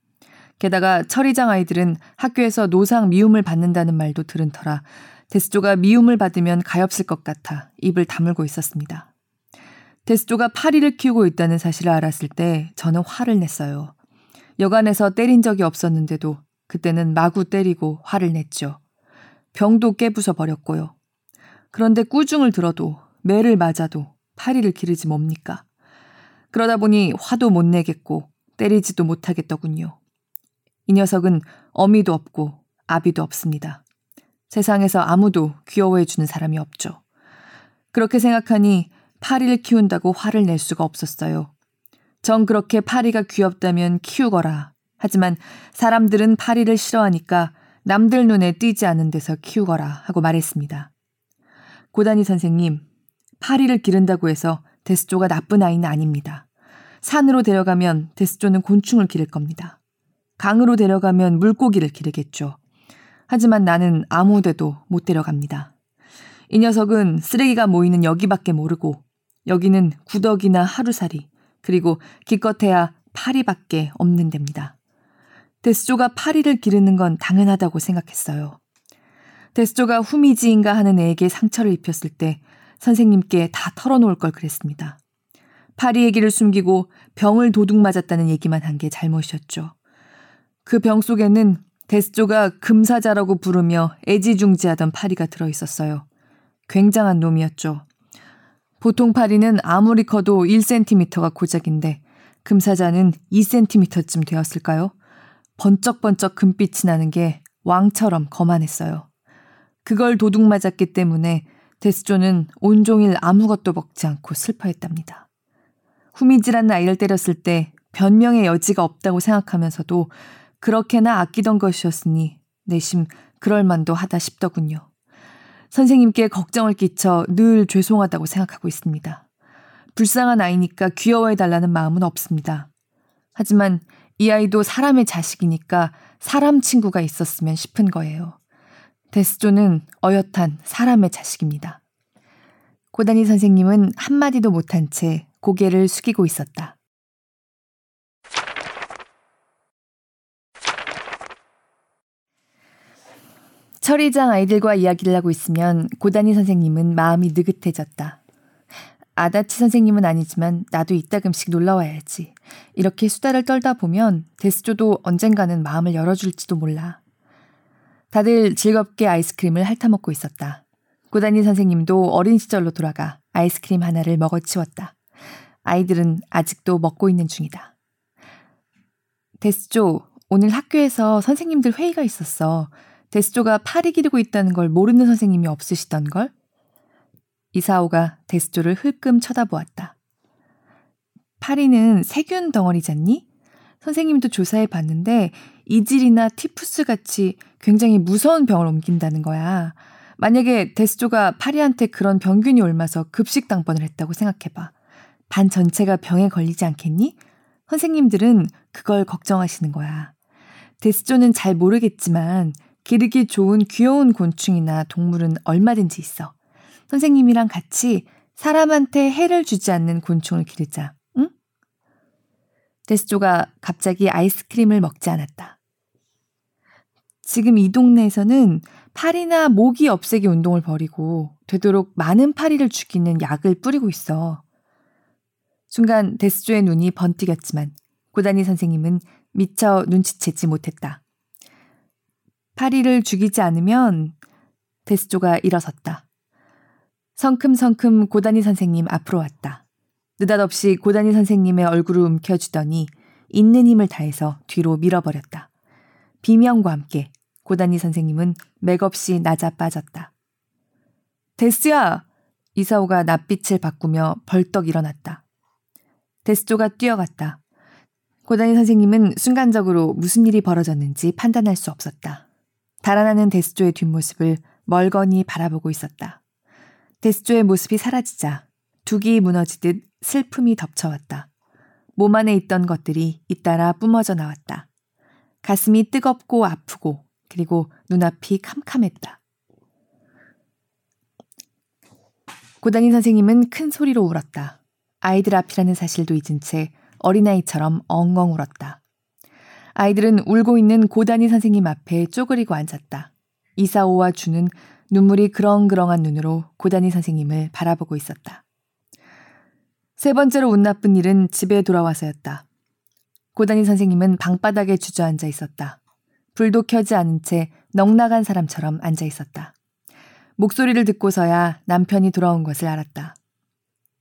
게다가 0.59 1.03
철이장 1.03 1.51
아이들은 1.51 1.97
학교에서 2.17 2.69
노상 2.69 3.09
미움을 3.09 3.43
받는다는 3.43 3.97
말도 3.97 4.23
들은 4.23 4.51
터라 4.51 4.83
데스조가 5.31 5.77
미움을 5.77 6.17
받으면 6.17 6.63
가엾을 6.63 7.07
것 7.07 7.25
같아 7.25 7.71
입을 7.81 8.05
다물고 8.05 8.45
있었습니다. 8.45 9.12
데스조가 10.05 10.49
파리를 10.49 10.97
키우고 10.97 11.27
있다는 11.27 11.59
사실을 11.59 11.93
알았을 11.93 12.29
때 12.29 12.73
저는 12.77 13.03
화를 13.07 13.39
냈어요. 13.39 13.95
여간에서 14.59 15.11
때린 15.11 15.43
적이 15.43 15.63
없었는데도 15.63 16.39
그때는 16.67 17.15
마구 17.15 17.45
때리고 17.45 18.01
화를 18.03 18.33
냈죠. 18.33 18.79
병도 19.53 19.95
깨부숴 19.95 20.37
버렸고요. 20.37 20.95
그런데 21.71 22.03
꾸중을 22.03 22.53
들어도 22.53 22.99
매를 23.23 23.57
맞아도 23.57 24.15
파리를 24.37 24.71
기르지 24.73 25.07
뭡니까? 25.07 25.65
그러다 26.51 26.77
보니 26.77 27.13
화도 27.19 27.51
못 27.51 27.65
내겠고 27.65 28.29
때리지도 28.57 29.05
못하겠더군요. 29.05 29.99
이 30.87 30.93
녀석은 30.93 31.41
어미도 31.73 32.13
없고 32.13 32.59
아비도 32.87 33.23
없습니다. 33.23 33.85
세상에서 34.51 35.01
아무도 35.01 35.55
귀여워해주는 35.69 36.27
사람이 36.27 36.59
없죠. 36.59 37.03
그렇게 37.93 38.19
생각하니 38.19 38.91
파리를 39.23 39.57
키운다고 39.59 40.13
화를 40.13 40.43
낼 40.43 40.59
수가 40.59 40.85
없었어요. 40.85 41.55
전 42.21 42.45
그렇게 42.45 42.81
파리가 42.81 43.23
귀엽다면 43.23 44.01
키우거라. 44.01 44.73
하지만 44.99 45.37
사람들은 45.73 46.37
파리를 46.37 46.77
싫어하니까 46.77 47.53
남들 47.85 48.27
눈에 48.27 48.53
띄지 48.53 48.85
않은 48.85 49.11
데서 49.11 49.37
키우거라 49.41 49.87
하고 49.87 50.21
말했습니다. 50.21 50.91
고다니 51.93 52.25
선생님, 52.25 52.81
파리를 53.41 53.77
기른다고 53.79 54.29
해서 54.29 54.63
데스조가 54.85 55.29
나쁜 55.29 55.63
아이는 55.63 55.89
아닙니다. 55.89 56.47
산으로 57.01 57.43
데려가면 57.43 58.11
데스조는 58.15 58.63
곤충을 58.63 59.07
기를 59.07 59.27
겁니다. 59.27 59.81
강으로 60.39 60.77
데려가면 60.77 61.39
물고기를 61.39 61.89
기르겠죠. 61.89 62.57
하지만 63.27 63.65
나는 63.65 64.05
아무 64.09 64.43
데도 64.43 64.77
못 64.89 65.05
데려갑니다. 65.05 65.75
이 66.51 66.59
녀석은 66.59 67.19
쓰레기가 67.19 67.67
모이는 67.67 68.05
여기밖에 68.05 68.53
모르고 68.53 69.02
여기는 69.47 69.93
구덕이나 70.05 70.65
하루살이 70.65 71.29
그리고 71.61 72.01
기껏해야 72.27 72.93
파리밖에 73.13 73.91
없는 73.99 74.31
데입니다. 74.31 74.77
데스조가 75.63 76.09
파리를 76.17 76.57
기르는 76.57 76.97
건 76.97 77.17
당연하다고 77.19 77.79
생각했어요. 77.79 78.59
데스조가 79.55 80.01
후미지인가 80.01 80.75
하는 80.75 80.99
애에게 80.99 81.29
상처를 81.29 81.73
입혔을 81.73 82.11
때 82.11 82.41
선생님께 82.79 83.51
다 83.53 83.71
털어놓을 83.77 84.17
걸 84.17 84.33
그랬습니다. 84.33 84.99
파리 85.77 86.05
얘기를 86.05 86.31
숨기고 86.31 86.91
병을 87.15 87.53
도둑 87.53 87.77
맞았다는 87.79 88.29
얘기만 88.29 88.63
한 88.63 88.79
게 88.79 88.89
잘못이었죠. 88.89 89.75
그 90.65 90.79
병 90.81 91.01
속에는 91.01 91.59
데스조가 91.89 92.59
금사자라고 92.61 93.39
부르며 93.39 93.95
애지중지하던 94.09 94.93
파리가 94.93 95.27
들어 95.27 95.49
있었어요. 95.49 96.07
굉장한 96.69 97.21
놈이었죠. 97.21 97.85
보통 98.83 99.13
파리는 99.13 99.59
아무리 99.63 100.03
커도 100.03 100.39
1cm가 100.39 101.33
고작인데 101.33 102.03
금사자는 102.43 103.13
2cm쯤 103.31 104.27
되었을까요? 104.27 104.91
번쩍번쩍 105.57 106.35
금빛이 106.35 106.87
나는 106.87 107.13
게 107.13 107.45
왕처럼 107.63 108.27
거만했어요. 108.29 109.09
그걸 109.85 110.19
도둑 110.19 110.43
맞았기 110.43 110.95
때문에 110.95 111.47
데스조는 111.79 112.49
온종일 112.61 113.15
아무것도 113.21 113.73
먹지 113.73 114.09
않고 114.09 114.35
슬퍼했답니다. 114.35 115.29
후미질한 116.15 116.69
아이를 116.69 116.97
때렸을 116.97 117.35
때 117.35 117.73
변명의 117.93 118.47
여지가 118.47 118.83
없다고 118.83 119.21
생각하면서도 119.21 120.11
그렇게나 120.59 121.21
아끼던 121.21 121.61
것이었으니 121.61 122.41
내심 122.65 123.07
그럴 123.39 123.63
만도 123.63 123.95
하다 123.95 124.19
싶더군요. 124.19 124.92
선생님께 125.73 126.29
걱정을 126.29 126.75
끼쳐 126.75 127.25
늘 127.31 127.67
죄송하다고 127.67 128.27
생각하고 128.27 128.69
있습니다. 128.69 129.27
불쌍한 129.95 130.43
아이니까 130.43 130.91
귀여워해달라는 130.91 131.71
마음은 131.71 132.03
없습니다. 132.03 132.69
하지만 133.33 133.81
이 134.19 134.31
아이도 134.31 134.63
사람의 134.63 135.07
자식이니까 135.07 135.93
사람 136.21 136.61
친구가 136.61 137.01
있었으면 137.01 137.57
싶은 137.57 137.87
거예요. 137.91 138.39
데스조는 139.13 139.81
어엿한 140.05 140.59
사람의 140.63 141.09
자식입니다. 141.09 141.81
고다니 142.91 143.25
선생님은 143.25 143.93
한마디도 143.97 144.51
못한 144.51 144.91
채 144.91 145.27
고개를 145.41 145.89
숙이고 145.89 146.27
있었다. 146.27 146.77
철이장 153.83 154.31
아이들과 154.31 154.77
이야기를 154.77 155.15
하고 155.17 155.31
있으면 155.31 155.89
고다니 155.99 156.35
선생님은 156.35 156.95
마음이 156.95 157.33
느긋해졌다. 157.35 158.23
아다치 159.17 159.59
선생님은 159.59 160.05
아니지만 160.05 160.65
나도 160.71 160.95
이따금씩 160.95 161.51
놀러와야지. 161.51 162.33
이렇게 162.75 163.09
수다를 163.09 163.45
떨다 163.45 163.75
보면 163.75 164.25
데스조도 164.39 165.01
언젠가는 165.03 165.65
마음을 165.65 165.95
열어줄지도 165.95 166.57
몰라. 166.57 167.01
다들 168.11 168.55
즐겁게 168.55 169.09
아이스크림을 169.09 169.65
핥아먹고 169.65 170.13
있었다. 170.13 170.65
고다니 171.11 171.43
선생님도 171.43 172.11
어린 172.13 172.39
시절로 172.39 172.71
돌아가 172.71 173.19
아이스크림 173.33 173.83
하나를 173.83 174.17
먹어치웠다. 174.17 174.95
아이들은 175.65 176.21
아직도 176.31 176.79
먹고 176.79 177.11
있는 177.11 177.27
중이다. 177.27 177.77
데스조, 179.41 180.07
오늘 180.29 180.51
학교에서 180.51 181.21
선생님들 181.21 181.73
회의가 181.77 182.03
있었어. 182.03 182.69
데스조가 183.13 183.59
팔이 183.59 183.93
기르고 183.93 184.19
있다는 184.19 184.55
걸 184.55 184.69
모르는 184.71 185.07
선생님이 185.07 185.47
없으시던 185.47 186.05
걸? 186.05 186.33
이사오가 187.53 188.17
데스조를 188.27 188.75
흘끔 188.75 189.21
쳐다보았다. 189.21 189.97
파리는 191.39 192.03
세균 192.05 192.53
덩어리잖니? 192.53 193.27
선생님도 193.83 194.29
조사해 194.29 194.67
봤는데 194.67 195.31
이질이나 195.67 196.31
티푸스 196.31 196.85
같이 196.85 197.37
굉장히 197.61 197.99
무서운 197.99 198.47
병을 198.47 198.67
옮긴다는 198.67 199.21
거야. 199.21 199.75
만약에 200.17 200.73
데스조가 200.73 201.33
파리한테 201.39 201.89
그런 201.89 202.19
병균이 202.19 202.63
옮아서 202.63 203.05
급식 203.11 203.47
당번을 203.47 203.83
했다고 203.83 204.15
생각해봐. 204.15 204.73
반 205.29 205.51
전체가 205.51 205.97
병에 205.97 206.29
걸리지 206.31 206.65
않겠니? 206.65 207.17
선생님들은 207.69 208.47
그걸 208.71 209.05
걱정하시는 209.05 209.71
거야. 209.73 210.15
데스조는 210.81 211.35
잘 211.35 211.55
모르겠지만 211.55 212.53
기르기 212.85 213.27
좋은 213.27 213.61
귀여운 213.61 214.13
곤충이나 214.13 214.85
동물은 214.85 215.35
얼마든지 215.45 216.01
있어. 216.01 216.35
선생님이랑 216.89 217.49
같이 217.49 218.05
사람한테 218.35 219.11
해를 219.11 219.45
주지 219.45 219.71
않는 219.71 220.01
곤충을 220.01 220.45
기르자. 220.45 220.95
응? 221.17 221.31
데스조가 222.87 223.47
갑자기 223.61 224.11
아이스크림을 224.11 224.81
먹지 224.81 225.11
않았다. 225.11 225.59
지금 227.23 227.57
이 227.57 227.71
동네에서는 227.71 228.61
파리나 228.95 229.49
모기 229.49 229.89
없애기 229.89 230.27
운동을 230.27 230.61
벌이고 230.61 231.35
되도록 231.47 231.93
많은 231.95 232.35
파리를 232.35 232.69
죽이는 232.69 233.23
약을 233.23 233.61
뿌리고 233.61 233.89
있어. 233.89 234.43
순간 235.69 236.19
데스조의 236.19 236.63
눈이 236.63 236.91
번뜩였지만 236.91 237.73
고다니 238.11 238.45
선생님은 238.45 239.01
미처 239.33 239.87
눈치채지 239.89 240.47
못했다. 240.47 241.03
파리를 242.57 243.03
죽이지 243.03 243.41
않으면 243.41 244.15
데스조가 244.85 245.39
일어섰다. 245.43 246.07
성큼성큼 247.17 248.09
고다니 248.09 248.43
선생님 248.43 248.87
앞으로 248.89 249.19
왔다. 249.19 249.65
느닷없이 250.19 250.77
고다니 250.77 251.13
선생님의 251.13 251.65
얼굴을 251.65 252.03
움켜쥐더니 252.03 252.87
있는 253.29 253.67
힘을 253.67 253.89
다해서 253.89 254.39
뒤로 254.47 254.77
밀어버렸다. 254.77 255.51
비명과 256.23 256.71
함께 256.71 257.11
고다니 257.45 257.79
선생님은 257.79 258.35
맥없이 258.61 259.21
낮아 259.21 259.51
빠졌다. 259.51 260.13
데스야! 261.37 262.05
이사오가 262.55 263.03
낯빛을 263.03 263.59
바꾸며 263.59 264.17
벌떡 264.27 264.69
일어났다. 264.69 265.25
데스조가 266.25 266.69
뛰어갔다. 266.69 267.41
고다니 268.27 268.55
선생님은 268.55 269.15
순간적으로 269.17 269.95
무슨 269.95 270.27
일이 270.27 270.41
벌어졌는지 270.41 271.13
판단할 271.13 271.57
수 271.57 271.71
없었다. 271.71 272.29
달아나는 272.83 273.31
데스조의 273.31 273.73
뒷모습을 273.73 274.39
멀거니 274.65 275.25
바라보고 275.25 275.71
있었다. 275.71 276.23
데스조의 277.01 277.45
모습이 277.45 277.79
사라지자 277.79 278.47
두기 278.85 279.21
무너지듯 279.21 279.83
슬픔이 280.03 280.57
덮쳐왔다. 280.57 281.29
몸 281.95 282.15
안에 282.15 282.35
있던 282.35 282.67
것들이 282.67 283.23
잇따라 283.29 283.73
뿜어져 283.73 284.15
나왔다. 284.15 284.69
가슴이 285.43 285.91
뜨겁고 285.91 286.45
아프고 286.45 287.05
그리고 287.29 287.71
눈앞이 287.91 288.39
캄캄했다. 288.39 289.21
고단인 292.61 292.93
선생님은 292.93 293.51
큰 293.51 293.71
소리로 293.71 294.03
울었다. 294.03 294.63
아이들 295.01 295.35
앞이라는 295.35 295.75
사실도 295.75 296.15
잊은 296.15 296.41
채 296.41 296.71
어린아이처럼 296.99 297.83
엉엉 297.89 298.33
울었다. 298.33 298.82
아이들은 299.75 300.21
울고 300.27 300.59
있는 300.59 300.89
고단희 300.89 301.29
선생님 301.29 301.67
앞에 301.67 302.07
쪼그리고 302.07 302.55
앉았다. 302.55 303.13
이사오와 303.57 304.13
주는 304.13 304.49
눈물이 304.91 305.29
그렁그렁한 305.29 306.03
눈으로 306.03 306.45
고단희 306.59 306.91
선생님을 306.91 307.51
바라보고 307.53 307.97
있었다. 307.97 308.45
세 309.97 310.13
번째로 310.13 310.51
운 310.51 310.63
나쁜 310.63 310.97
일은 310.97 311.29
집에 311.31 311.63
돌아와서였다. 311.63 312.45
고단희 313.35 313.65
선생님은 313.65 314.19
방바닥에 314.19 314.77
주저앉아 314.77 315.27
있었다. 315.27 315.81
불도 316.35 316.63
켜지 316.63 316.95
않은 316.95 317.23
채 317.23 317.51
넉나간 317.73 318.25
사람처럼 318.25 318.81
앉아 318.83 319.05
있었다. 319.05 319.55
목소리를 320.37 320.85
듣고서야 320.85 321.61
남편이 321.67 322.11
돌아온 322.11 322.43
것을 322.43 322.69
알았다. 322.69 323.15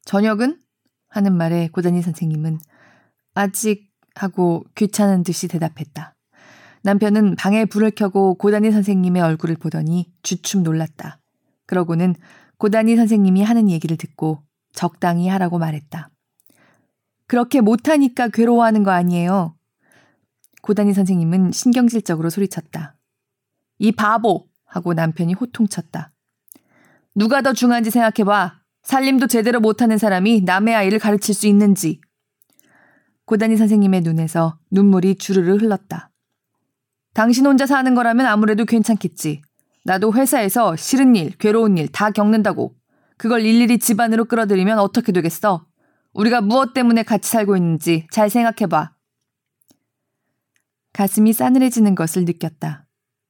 저녁은? 0.06 0.60
하는 1.08 1.36
말에 1.36 1.68
고단희 1.68 2.02
선생님은 2.02 2.60
아직 3.34 3.91
하고 4.16 4.66
귀찮은 4.76 5.24
듯이 5.24 5.48
대답했다. 5.48 6.16
남편은 6.84 7.36
방에 7.36 7.66
불을 7.66 7.92
켜고 7.92 8.36
고단희 8.36 8.72
선생님의 8.72 9.22
얼굴을 9.22 9.56
보더니 9.56 10.12
주춤 10.24 10.64
놀랐다. 10.64 11.20
그러고는 11.68 12.16
고단희 12.58 12.96
선생님이 12.96 13.44
하는 13.44 13.70
얘기를 13.70 13.98
듣고 13.98 14.44
적당히 14.74 15.28
하라고 15.28 15.60
말했다. 15.60 16.10
그렇게 17.28 17.62
못하니까 17.62 18.28
괴로워하는 18.30 18.84
거 18.84 18.92
아니에요. 18.92 19.56
고단희 20.62 20.94
선생님은 20.94 21.52
신경질적으로 21.52 22.30
소리쳤다. 22.30 22.98
이 23.80 23.92
바보! 23.92 24.48
하고 24.66 24.94
남편이 24.94 25.34
호통쳤다. 25.34 26.12
누가 27.14 27.42
더 27.42 27.52
중요한지 27.54 27.92
생각해봐. 27.92 28.62
살림도 28.84 29.28
제대로 29.28 29.60
못하는 29.60 29.98
사람이 29.98 30.42
남의 30.42 30.76
아이를 30.76 30.98
가르칠 30.98 31.36
수 31.36 31.48
있는지. 31.48 32.00
고단희 33.26 33.58
선생님의 33.58 34.02
눈에서 34.02 34.58
눈물이 34.72 35.16
주르르 35.16 35.56
흘렀다. 35.58 36.10
당신 37.14 37.46
혼자 37.46 37.66
사는 37.66 37.94
거라면 37.94 38.26
아무래도 38.26 38.66
괜찮겠지. 38.66 39.42
나도 39.84 40.14
회사에서 40.14 40.76
싫은 40.76 41.16
일, 41.16 41.32
괴로운 41.38 41.78
일 41.78 41.88
다 41.92 42.12
겪는다고. 42.12 42.76
그걸 43.18 43.42
일일이 43.42 43.80
집안으로 43.80 44.26
끌어들이면 44.26 44.80
어떻게 44.80 45.12
되겠어? 45.12 45.66
우리가 46.14 46.42
무엇 46.42 46.74
때문에 46.74 47.04
같이 47.04 47.30
살고 47.30 47.56
있는지 47.56 48.08
잘 48.12 48.30
생각해봐. 48.30 48.92
가슴이 50.94 51.32
싸늘해지는 51.34 51.96
것을 51.96 52.26
느꼈다. 52.26 52.86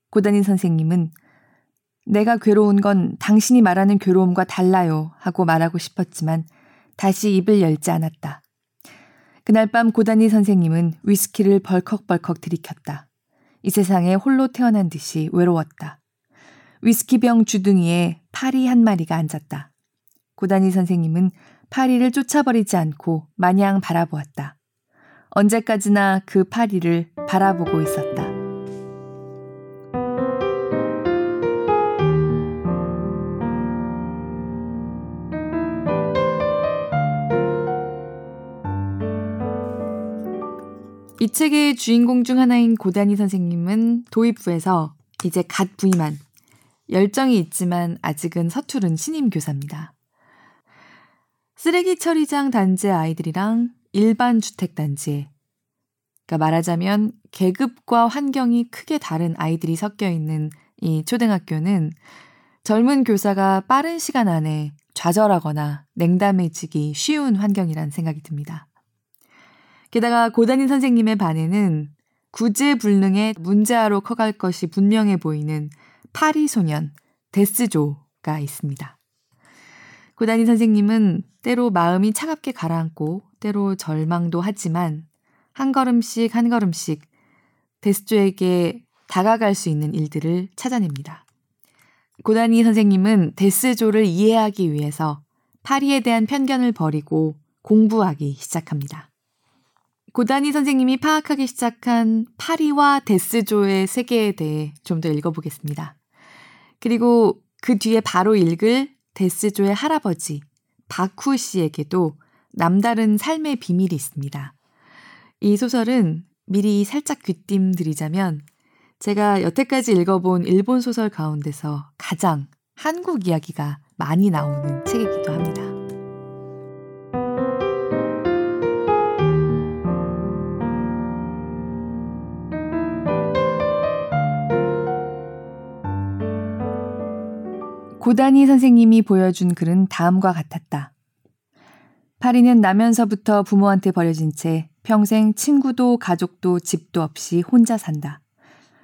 고단인 0.09 0.43
선생님은 0.43 1.11
내가 2.07 2.37
괴로운 2.37 2.81
건 2.81 3.15
당신이 3.19 3.61
말하는 3.61 3.99
괴로움과 3.99 4.45
달라요 4.45 5.11
하고 5.19 5.45
말하고 5.45 5.77
싶었지만 5.77 6.45
다시 6.97 7.35
입을 7.35 7.61
열지 7.61 7.91
않았다. 7.91 8.41
그날 9.43 9.67
밤 9.67 9.91
고단희 9.91 10.29
선생님은 10.29 10.93
위스키를 11.03 11.59
벌컥벌컥 11.59 12.41
들이켰다. 12.41 13.07
이 13.63 13.69
세상에 13.69 14.15
홀로 14.15 14.47
태어난 14.47 14.89
듯이 14.89 15.29
외로웠다. 15.33 15.99
위스키병 16.81 17.45
주둥이에 17.45 18.21
파리 18.31 18.67
한 18.67 18.83
마리가 18.83 19.15
앉았다. 19.15 19.71
고단희 20.35 20.71
선생님은 20.71 21.31
파리를 21.69 22.11
쫓아버리지 22.11 22.75
않고 22.77 23.27
마냥 23.35 23.81
바라보았다. 23.81 24.57
언제까지나 25.29 26.21
그 26.25 26.43
파리를 26.43 27.11
바라보고 27.27 27.81
있었다. 27.81 28.40
이 41.21 41.29
책의 41.29 41.75
주인공 41.75 42.23
중 42.23 42.39
하나인 42.39 42.75
고단희 42.75 43.15
선생님은 43.15 44.05
도입부에서 44.09 44.95
이제 45.23 45.43
갓 45.47 45.77
부임한 45.77 46.17
열정이 46.89 47.37
있지만 47.37 47.99
아직은 48.01 48.49
서투른 48.49 48.95
신임 48.95 49.29
교사입니다. 49.29 49.93
쓰레기 51.55 51.99
처리장 51.99 52.49
단지의 52.49 52.91
아이들이랑 52.91 53.69
일반 53.93 54.41
주택 54.41 54.73
단지에 54.73 55.29
그러니까 56.25 56.43
말하자면 56.43 57.11
계급과 57.29 58.07
환경이 58.07 58.71
크게 58.71 58.97
다른 58.97 59.35
아이들이 59.37 59.75
섞여 59.75 60.09
있는 60.09 60.49
이 60.77 61.05
초등학교는 61.05 61.91
젊은 62.63 63.03
교사가 63.03 63.65
빠른 63.67 63.99
시간 63.99 64.27
안에 64.27 64.71
좌절하거나 64.95 65.85
냉담해지기 65.93 66.95
쉬운 66.95 67.35
환경이란 67.35 67.91
생각이 67.91 68.23
듭니다. 68.23 68.70
게다가 69.91 70.29
고단인 70.29 70.67
선생님의 70.67 71.17
반에는 71.17 71.89
구제불능의 72.31 73.35
문제아로 73.39 74.01
커갈 74.01 74.31
것이 74.31 74.67
분명해 74.67 75.17
보이는 75.17 75.69
파리 76.13 76.47
소년 76.47 76.93
데스조가 77.33 78.39
있습니다. 78.39 78.97
고단인 80.15 80.45
선생님은 80.45 81.23
때로 81.41 81.71
마음이 81.71 82.13
차갑게 82.13 82.53
가라앉고 82.53 83.23
때로 83.39 83.75
절망도 83.75 84.39
하지만 84.39 85.05
한 85.51 85.71
걸음씩 85.71 86.35
한 86.35 86.49
걸음씩 86.49 87.01
데스조에게 87.81 88.85
다가갈 89.07 89.55
수 89.55 89.67
있는 89.67 89.93
일들을 89.93 90.49
찾아냅니다. 90.55 91.25
고단이 92.23 92.63
선생님은 92.63 93.33
데스조를 93.35 94.05
이해하기 94.05 94.71
위해서 94.71 95.21
파리에 95.63 95.99
대한 95.99 96.27
편견을 96.27 96.71
버리고 96.71 97.35
공부하기 97.63 98.35
시작합니다. 98.39 99.10
고다니 100.13 100.51
선생님이 100.51 100.97
파악하기 100.97 101.47
시작한 101.47 102.25
파리와 102.37 103.01
데스조의 103.05 103.87
세계에 103.87 104.33
대해 104.33 104.73
좀 104.83 104.99
더 105.01 105.09
읽어보겠습니다. 105.09 105.95
그리고 106.79 107.41
그 107.61 107.77
뒤에 107.77 108.01
바로 108.01 108.35
읽을 108.35 108.89
데스조의 109.13 109.73
할아버지 109.73 110.41
바쿠 110.89 111.37
씨에게도 111.37 112.17
남다른 112.53 113.17
삶의 113.17 113.57
비밀이 113.57 113.89
있습니다. 113.93 114.53
이 115.39 115.57
소설은 115.57 116.25
미리 116.45 116.83
살짝 116.83 117.19
귀띔 117.23 117.73
드리자면 117.75 118.41
제가 118.99 119.41
여태까지 119.41 119.93
읽어본 119.93 120.45
일본 120.45 120.81
소설 120.81 121.09
가운데서 121.09 121.89
가장 121.97 122.47
한국 122.75 123.27
이야기가 123.27 123.79
많이 123.95 124.29
나오는 124.29 124.83
책이기도 124.85 125.31
합니다. 125.33 125.70
고단희 138.11 138.45
선생님이 138.45 139.03
보여준 139.03 139.55
글은 139.55 139.87
다음과 139.87 140.33
같았다. 140.33 140.91
파리는 142.19 142.59
나면서부터 142.59 143.43
부모한테 143.43 143.91
버려진 143.91 144.33
채 144.35 144.67
평생 144.83 145.33
친구도 145.33 145.97
가족도 145.97 146.59
집도 146.59 147.03
없이 147.03 147.39
혼자 147.39 147.77
산다. 147.77 148.19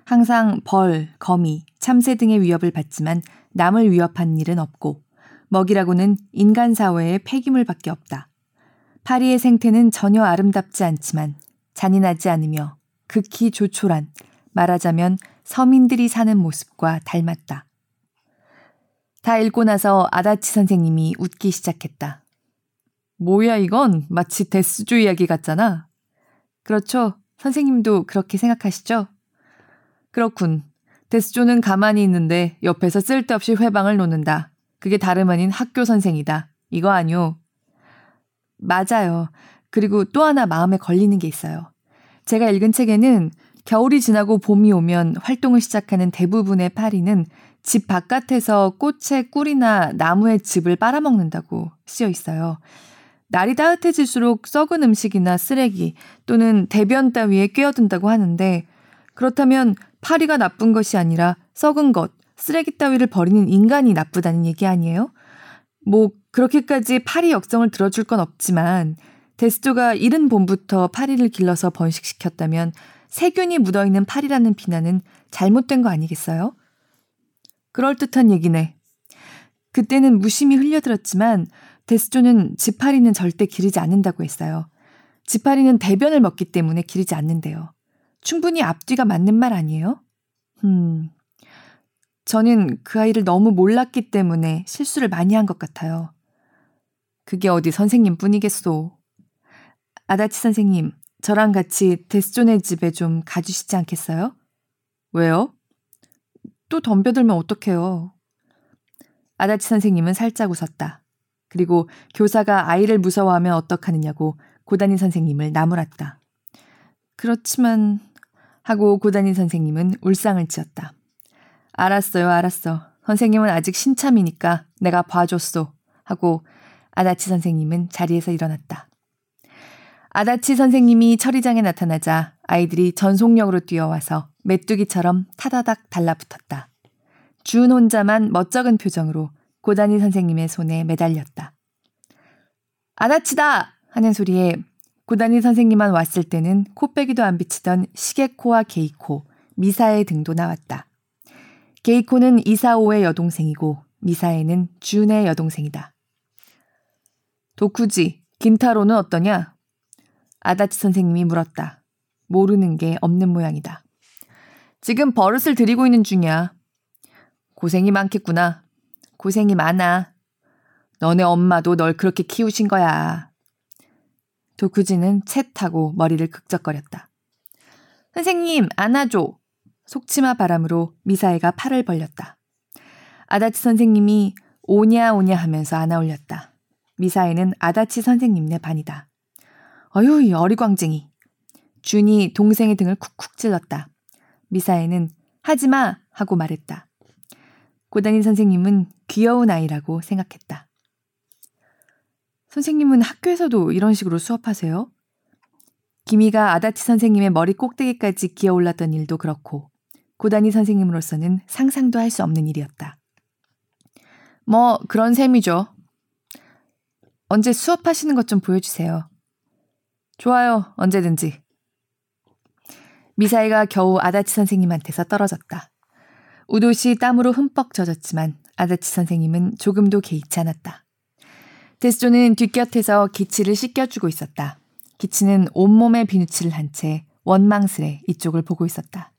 항상 0.05 0.61
벌, 0.63 1.09
거미, 1.19 1.65
참새 1.77 2.15
등의 2.15 2.41
위협을 2.41 2.71
받지만 2.71 3.21
남을 3.51 3.91
위협한 3.91 4.37
일은 4.37 4.59
없고 4.59 5.01
먹이라고는 5.49 6.15
인간 6.31 6.73
사회의 6.73 7.19
폐기물밖에 7.19 7.89
없다. 7.89 8.29
파리의 9.03 9.39
생태는 9.39 9.91
전혀 9.91 10.23
아름답지 10.23 10.85
않지만 10.85 11.35
잔인하지 11.73 12.29
않으며 12.29 12.77
극히 13.07 13.51
조촐한 13.51 14.07
말하자면 14.53 15.17
서민들이 15.43 16.07
사는 16.07 16.37
모습과 16.37 17.01
닮았다. 17.03 17.66
다 19.27 19.37
읽고 19.39 19.65
나서 19.65 20.07
아다치 20.13 20.53
선생님이 20.53 21.15
웃기 21.19 21.51
시작했다. 21.51 22.23
뭐야 23.17 23.57
이건 23.57 24.05
마치 24.09 24.49
데스조 24.49 24.95
이야기 24.95 25.27
같잖아. 25.27 25.89
그렇죠. 26.63 27.17
선생님도 27.37 28.05
그렇게 28.05 28.37
생각하시죠? 28.37 29.07
그렇군. 30.11 30.63
데스조는 31.09 31.59
가만히 31.59 32.03
있는데 32.03 32.57
옆에서 32.63 33.01
쓸데없이 33.01 33.55
회방을 33.55 33.97
놓는다. 33.97 34.51
그게 34.79 34.97
다름 34.97 35.29
아닌 35.29 35.51
학교 35.51 35.83
선생이다. 35.83 36.49
이거 36.69 36.91
아니오. 36.91 37.35
맞아요. 38.55 39.27
그리고 39.69 40.05
또 40.05 40.23
하나 40.23 40.45
마음에 40.45 40.77
걸리는 40.77 41.19
게 41.19 41.27
있어요. 41.27 41.73
제가 42.23 42.49
읽은 42.49 42.71
책에는 42.71 43.31
겨울이 43.65 43.99
지나고 43.99 44.37
봄이 44.37 44.71
오면 44.71 45.17
활동을 45.17 45.59
시작하는 45.59 46.11
대부분의 46.11 46.69
파리는 46.69 47.25
집 47.67 47.85
바깥에서 47.85 48.75
꽃의 48.79 49.29
꿀이나 49.29 49.91
나무의 49.91 50.39
즙을 50.39 50.77
빨아먹는다고 50.77 51.69
쓰여 51.85 52.07
있어요. 52.07 52.59
날이 53.27 53.55
따뜻해질수록 53.55 54.47
썩은 54.47 54.83
음식이나 54.83 55.35
쓰레기 55.35 55.93
또는 56.25 56.67
대변 56.67 57.11
따위에 57.11 57.47
끼어든다고 57.47 58.09
하는데 58.09 58.65
그렇다면 59.15 59.75
파리가 59.99 60.37
나쁜 60.37 60.71
것이 60.71 60.95
아니라 60.95 61.35
썩은 61.55 61.91
것, 61.91 62.11
쓰레기 62.37 62.77
따위를 62.77 63.07
버리는 63.07 63.49
인간이 63.49 63.91
나쁘다는 63.91 64.45
얘기 64.45 64.65
아니에요? 64.65 65.11
뭐 65.85 66.11
그렇게까지 66.31 66.99
파리 66.99 67.31
역성을 67.31 67.69
들어줄 67.69 68.05
건 68.05 68.21
없지만 68.21 68.95
데스조가 69.35 69.95
이른 69.95 70.29
봄부터 70.29 70.87
파리를 70.87 71.27
길러서 71.27 71.71
번식시켰다면 71.71 72.71
세균이 73.09 73.59
묻어있는 73.59 74.05
파리라는 74.05 74.53
비난은 74.53 75.01
잘못된 75.31 75.81
거 75.81 75.89
아니겠어요? 75.89 76.53
그럴듯한 77.77 78.31
얘기네. 78.31 78.75
그때는 79.71 80.17
무심히 80.17 80.55
흘려들었지만 80.55 81.45
데스조는 81.85 82.57
지파리는 82.57 83.13
절대 83.13 83.45
기르지 83.45 83.79
않는다고 83.79 84.23
했어요. 84.23 84.67
지파리는 85.27 85.77
대변을 85.77 86.19
먹기 86.21 86.45
때문에 86.45 86.81
기르지 86.81 87.13
않는데요. 87.13 87.71
충분히 88.21 88.63
앞뒤가 88.63 89.05
맞는 89.05 89.35
말 89.35 89.53
아니에요? 89.53 90.01
음. 90.63 91.11
저는 92.25 92.79
그 92.83 92.99
아이를 92.99 93.23
너무 93.23 93.51
몰랐기 93.51 94.09
때문에 94.09 94.65
실수를 94.65 95.07
많이 95.07 95.35
한 95.35 95.45
것 95.45 95.59
같아요. 95.59 96.11
그게 97.25 97.47
어디 97.47 97.69
선생님 97.69 98.17
뿐이겠소. 98.17 98.97
아다치 100.07 100.39
선생님, 100.39 100.93
저랑 101.21 101.51
같이 101.51 102.07
데스존의 102.09 102.63
집에 102.63 102.89
좀 102.89 103.21
가주시지 103.23 103.75
않겠어요? 103.75 104.35
왜요? 105.11 105.53
또 106.69 106.81
덤벼들면 106.81 107.35
어떡해요. 107.35 108.13
아다치 109.37 109.67
선생님은 109.67 110.13
살짝 110.13 110.51
웃었다. 110.51 111.03
그리고 111.49 111.89
교사가 112.13 112.69
아이를 112.69 112.97
무서워하면 112.97 113.53
어떡하느냐고 113.53 114.37
고다니 114.65 114.97
선생님을 114.97 115.53
나무랐다. 115.53 116.19
그렇지만 117.15 117.99
하고 118.63 118.99
고다니 118.99 119.33
선생님은 119.33 119.95
울상을 120.01 120.45
지었다. 120.47 120.91
알았어요, 121.73 122.29
알았어. 122.29 122.81
선생님은 123.05 123.49
아직 123.49 123.75
신참이니까 123.75 124.65
내가 124.81 125.01
봐줬소. 125.03 125.71
하고 126.03 126.43
아다치 126.91 127.29
선생님은 127.29 127.89
자리에서 127.89 128.31
일어났다. 128.31 128.89
아다치 130.09 130.55
선생님이 130.55 131.17
처리장에 131.17 131.61
나타나자 131.61 132.33
아이들이 132.43 132.93
전속력으로 132.93 133.61
뛰어와서 133.61 134.29
메뚜기처럼 134.47 135.25
타다닥 135.35 135.89
달라붙었다. 135.89 136.69
준 137.43 137.71
혼자만 137.71 138.31
멋쩍은 138.31 138.77
표정으로 138.77 139.29
고다니 139.61 139.99
선생님의 139.99 140.47
손에 140.47 140.83
매달렸다. 140.85 141.53
아다치다! 142.95 143.73
하는 143.89 144.13
소리에 144.13 144.55
고다니 145.05 145.41
선생님만 145.41 145.91
왔을 145.91 146.23
때는 146.23 146.65
코빼기도 146.73 147.23
안 147.23 147.37
비치던 147.37 147.87
시계코와 147.93 148.63
게이코, 148.63 149.25
미사의 149.55 150.05
등도 150.05 150.33
나왔다. 150.33 150.87
게이코는 151.83 152.45
이사오의 152.45 153.03
여동생이고 153.03 153.77
미사에는 153.99 154.69
준의 154.79 155.25
여동생이다. 155.25 155.93
도쿠지, 157.55 158.23
긴타로는 158.39 158.95
어떠냐? 158.95 159.55
아다치 160.39 160.79
선생님이 160.79 161.25
물었다. 161.25 161.81
모르는 162.27 162.77
게 162.77 162.97
없는 163.01 163.29
모양이다. 163.29 163.83
지금 164.81 165.13
버릇을 165.13 165.55
들이고 165.55 165.85
있는 165.85 166.03
중이야. 166.03 166.53
고생이 167.55 167.91
많겠구나. 167.91 168.63
고생이 169.17 169.55
많아. 169.55 170.13
너네 170.99 171.23
엄마도 171.23 171.75
널 171.75 171.93
그렇게 171.97 172.23
키우신 172.23 172.67
거야. 172.67 173.31
도쿠지는 174.57 175.25
채 175.25 175.51
타고 175.53 175.93
머리를 175.95 176.25
극적거렸다. 176.29 177.09
선생님, 178.13 178.69
안아줘. 178.75 179.37
속치마 179.85 180.35
바람으로 180.35 180.93
미사애가 181.03 181.51
팔을 181.51 181.83
벌렸다. 181.83 182.37
아다치 183.27 183.61
선생님이 183.61 184.35
오냐 184.63 185.13
오냐 185.13 185.35
하면서 185.35 185.77
안아 185.77 185.99
올렸다. 185.99 186.53
미사애는 186.97 187.53
아다치 187.59 188.01
선생님네 188.01 188.57
반이다. 188.59 189.07
어휴, 189.95 190.21
이 190.21 190.33
어리광쟁이. 190.33 191.09
준이 191.81 192.33
동생의 192.33 192.75
등을 192.75 192.95
쿡쿡 192.95 193.37
찔렀다. 193.37 193.89
미사애는 194.49 195.09
하지마 195.41 195.99
하고 196.11 196.35
말했다. 196.35 196.87
고다니 197.89 198.21
선생님은 198.21 198.89
귀여운 199.07 199.49
아이라고 199.49 200.01
생각했다. 200.01 200.67
선생님은 202.49 203.01
학교에서도 203.01 203.71
이런 203.71 203.93
식으로 203.93 204.17
수업하세요? 204.17 204.89
기미가 206.05 206.53
아다치 206.53 206.83
선생님의 206.83 207.29
머리 207.31 207.53
꼭대기까지 207.53 208.33
기어 208.35 208.53
올랐던 208.53 208.93
일도 208.93 209.17
그렇고 209.17 209.69
고다니 210.17 210.51
선생님으로서는 210.51 211.41
상상도 211.47 211.99
할 211.99 212.09
수 212.09 212.23
없는 212.23 212.47
일이었다. 212.47 212.97
뭐 214.45 214.79
그런 214.87 215.13
셈이죠. 215.13 215.67
언제 217.29 217.51
수업하시는 217.51 218.15
것 218.15 218.23
좀 218.27 218.39
보여주세요. 218.39 219.09
좋아요, 220.17 220.73
언제든지. 220.77 221.41
미사이가 223.17 223.65
겨우 223.65 223.97
아다치 223.99 224.33
선생님한테서 224.33 225.05
떨어졌다. 225.05 225.69
우도시 226.47 226.95
땀으로 226.95 227.31
흠뻑 227.31 227.73
젖었지만 227.73 228.37
아다치 228.55 228.89
선생님은 228.91 229.57
조금도 229.57 230.01
개의치 230.01 230.39
않았다. 230.39 230.85
데스조는 231.79 232.35
뒷곁에서 232.35 233.07
기치를 233.07 233.55
씻겨주고 233.55 234.07
있었다. 234.07 234.59
기치는 234.97 235.47
온몸에 235.53 236.05
비누칠을 236.05 236.51
한 236.51 236.71
채 236.71 237.05
원망스레 237.23 238.01
이쪽을 238.07 238.43
보고 238.43 238.65
있었다. 238.65 239.11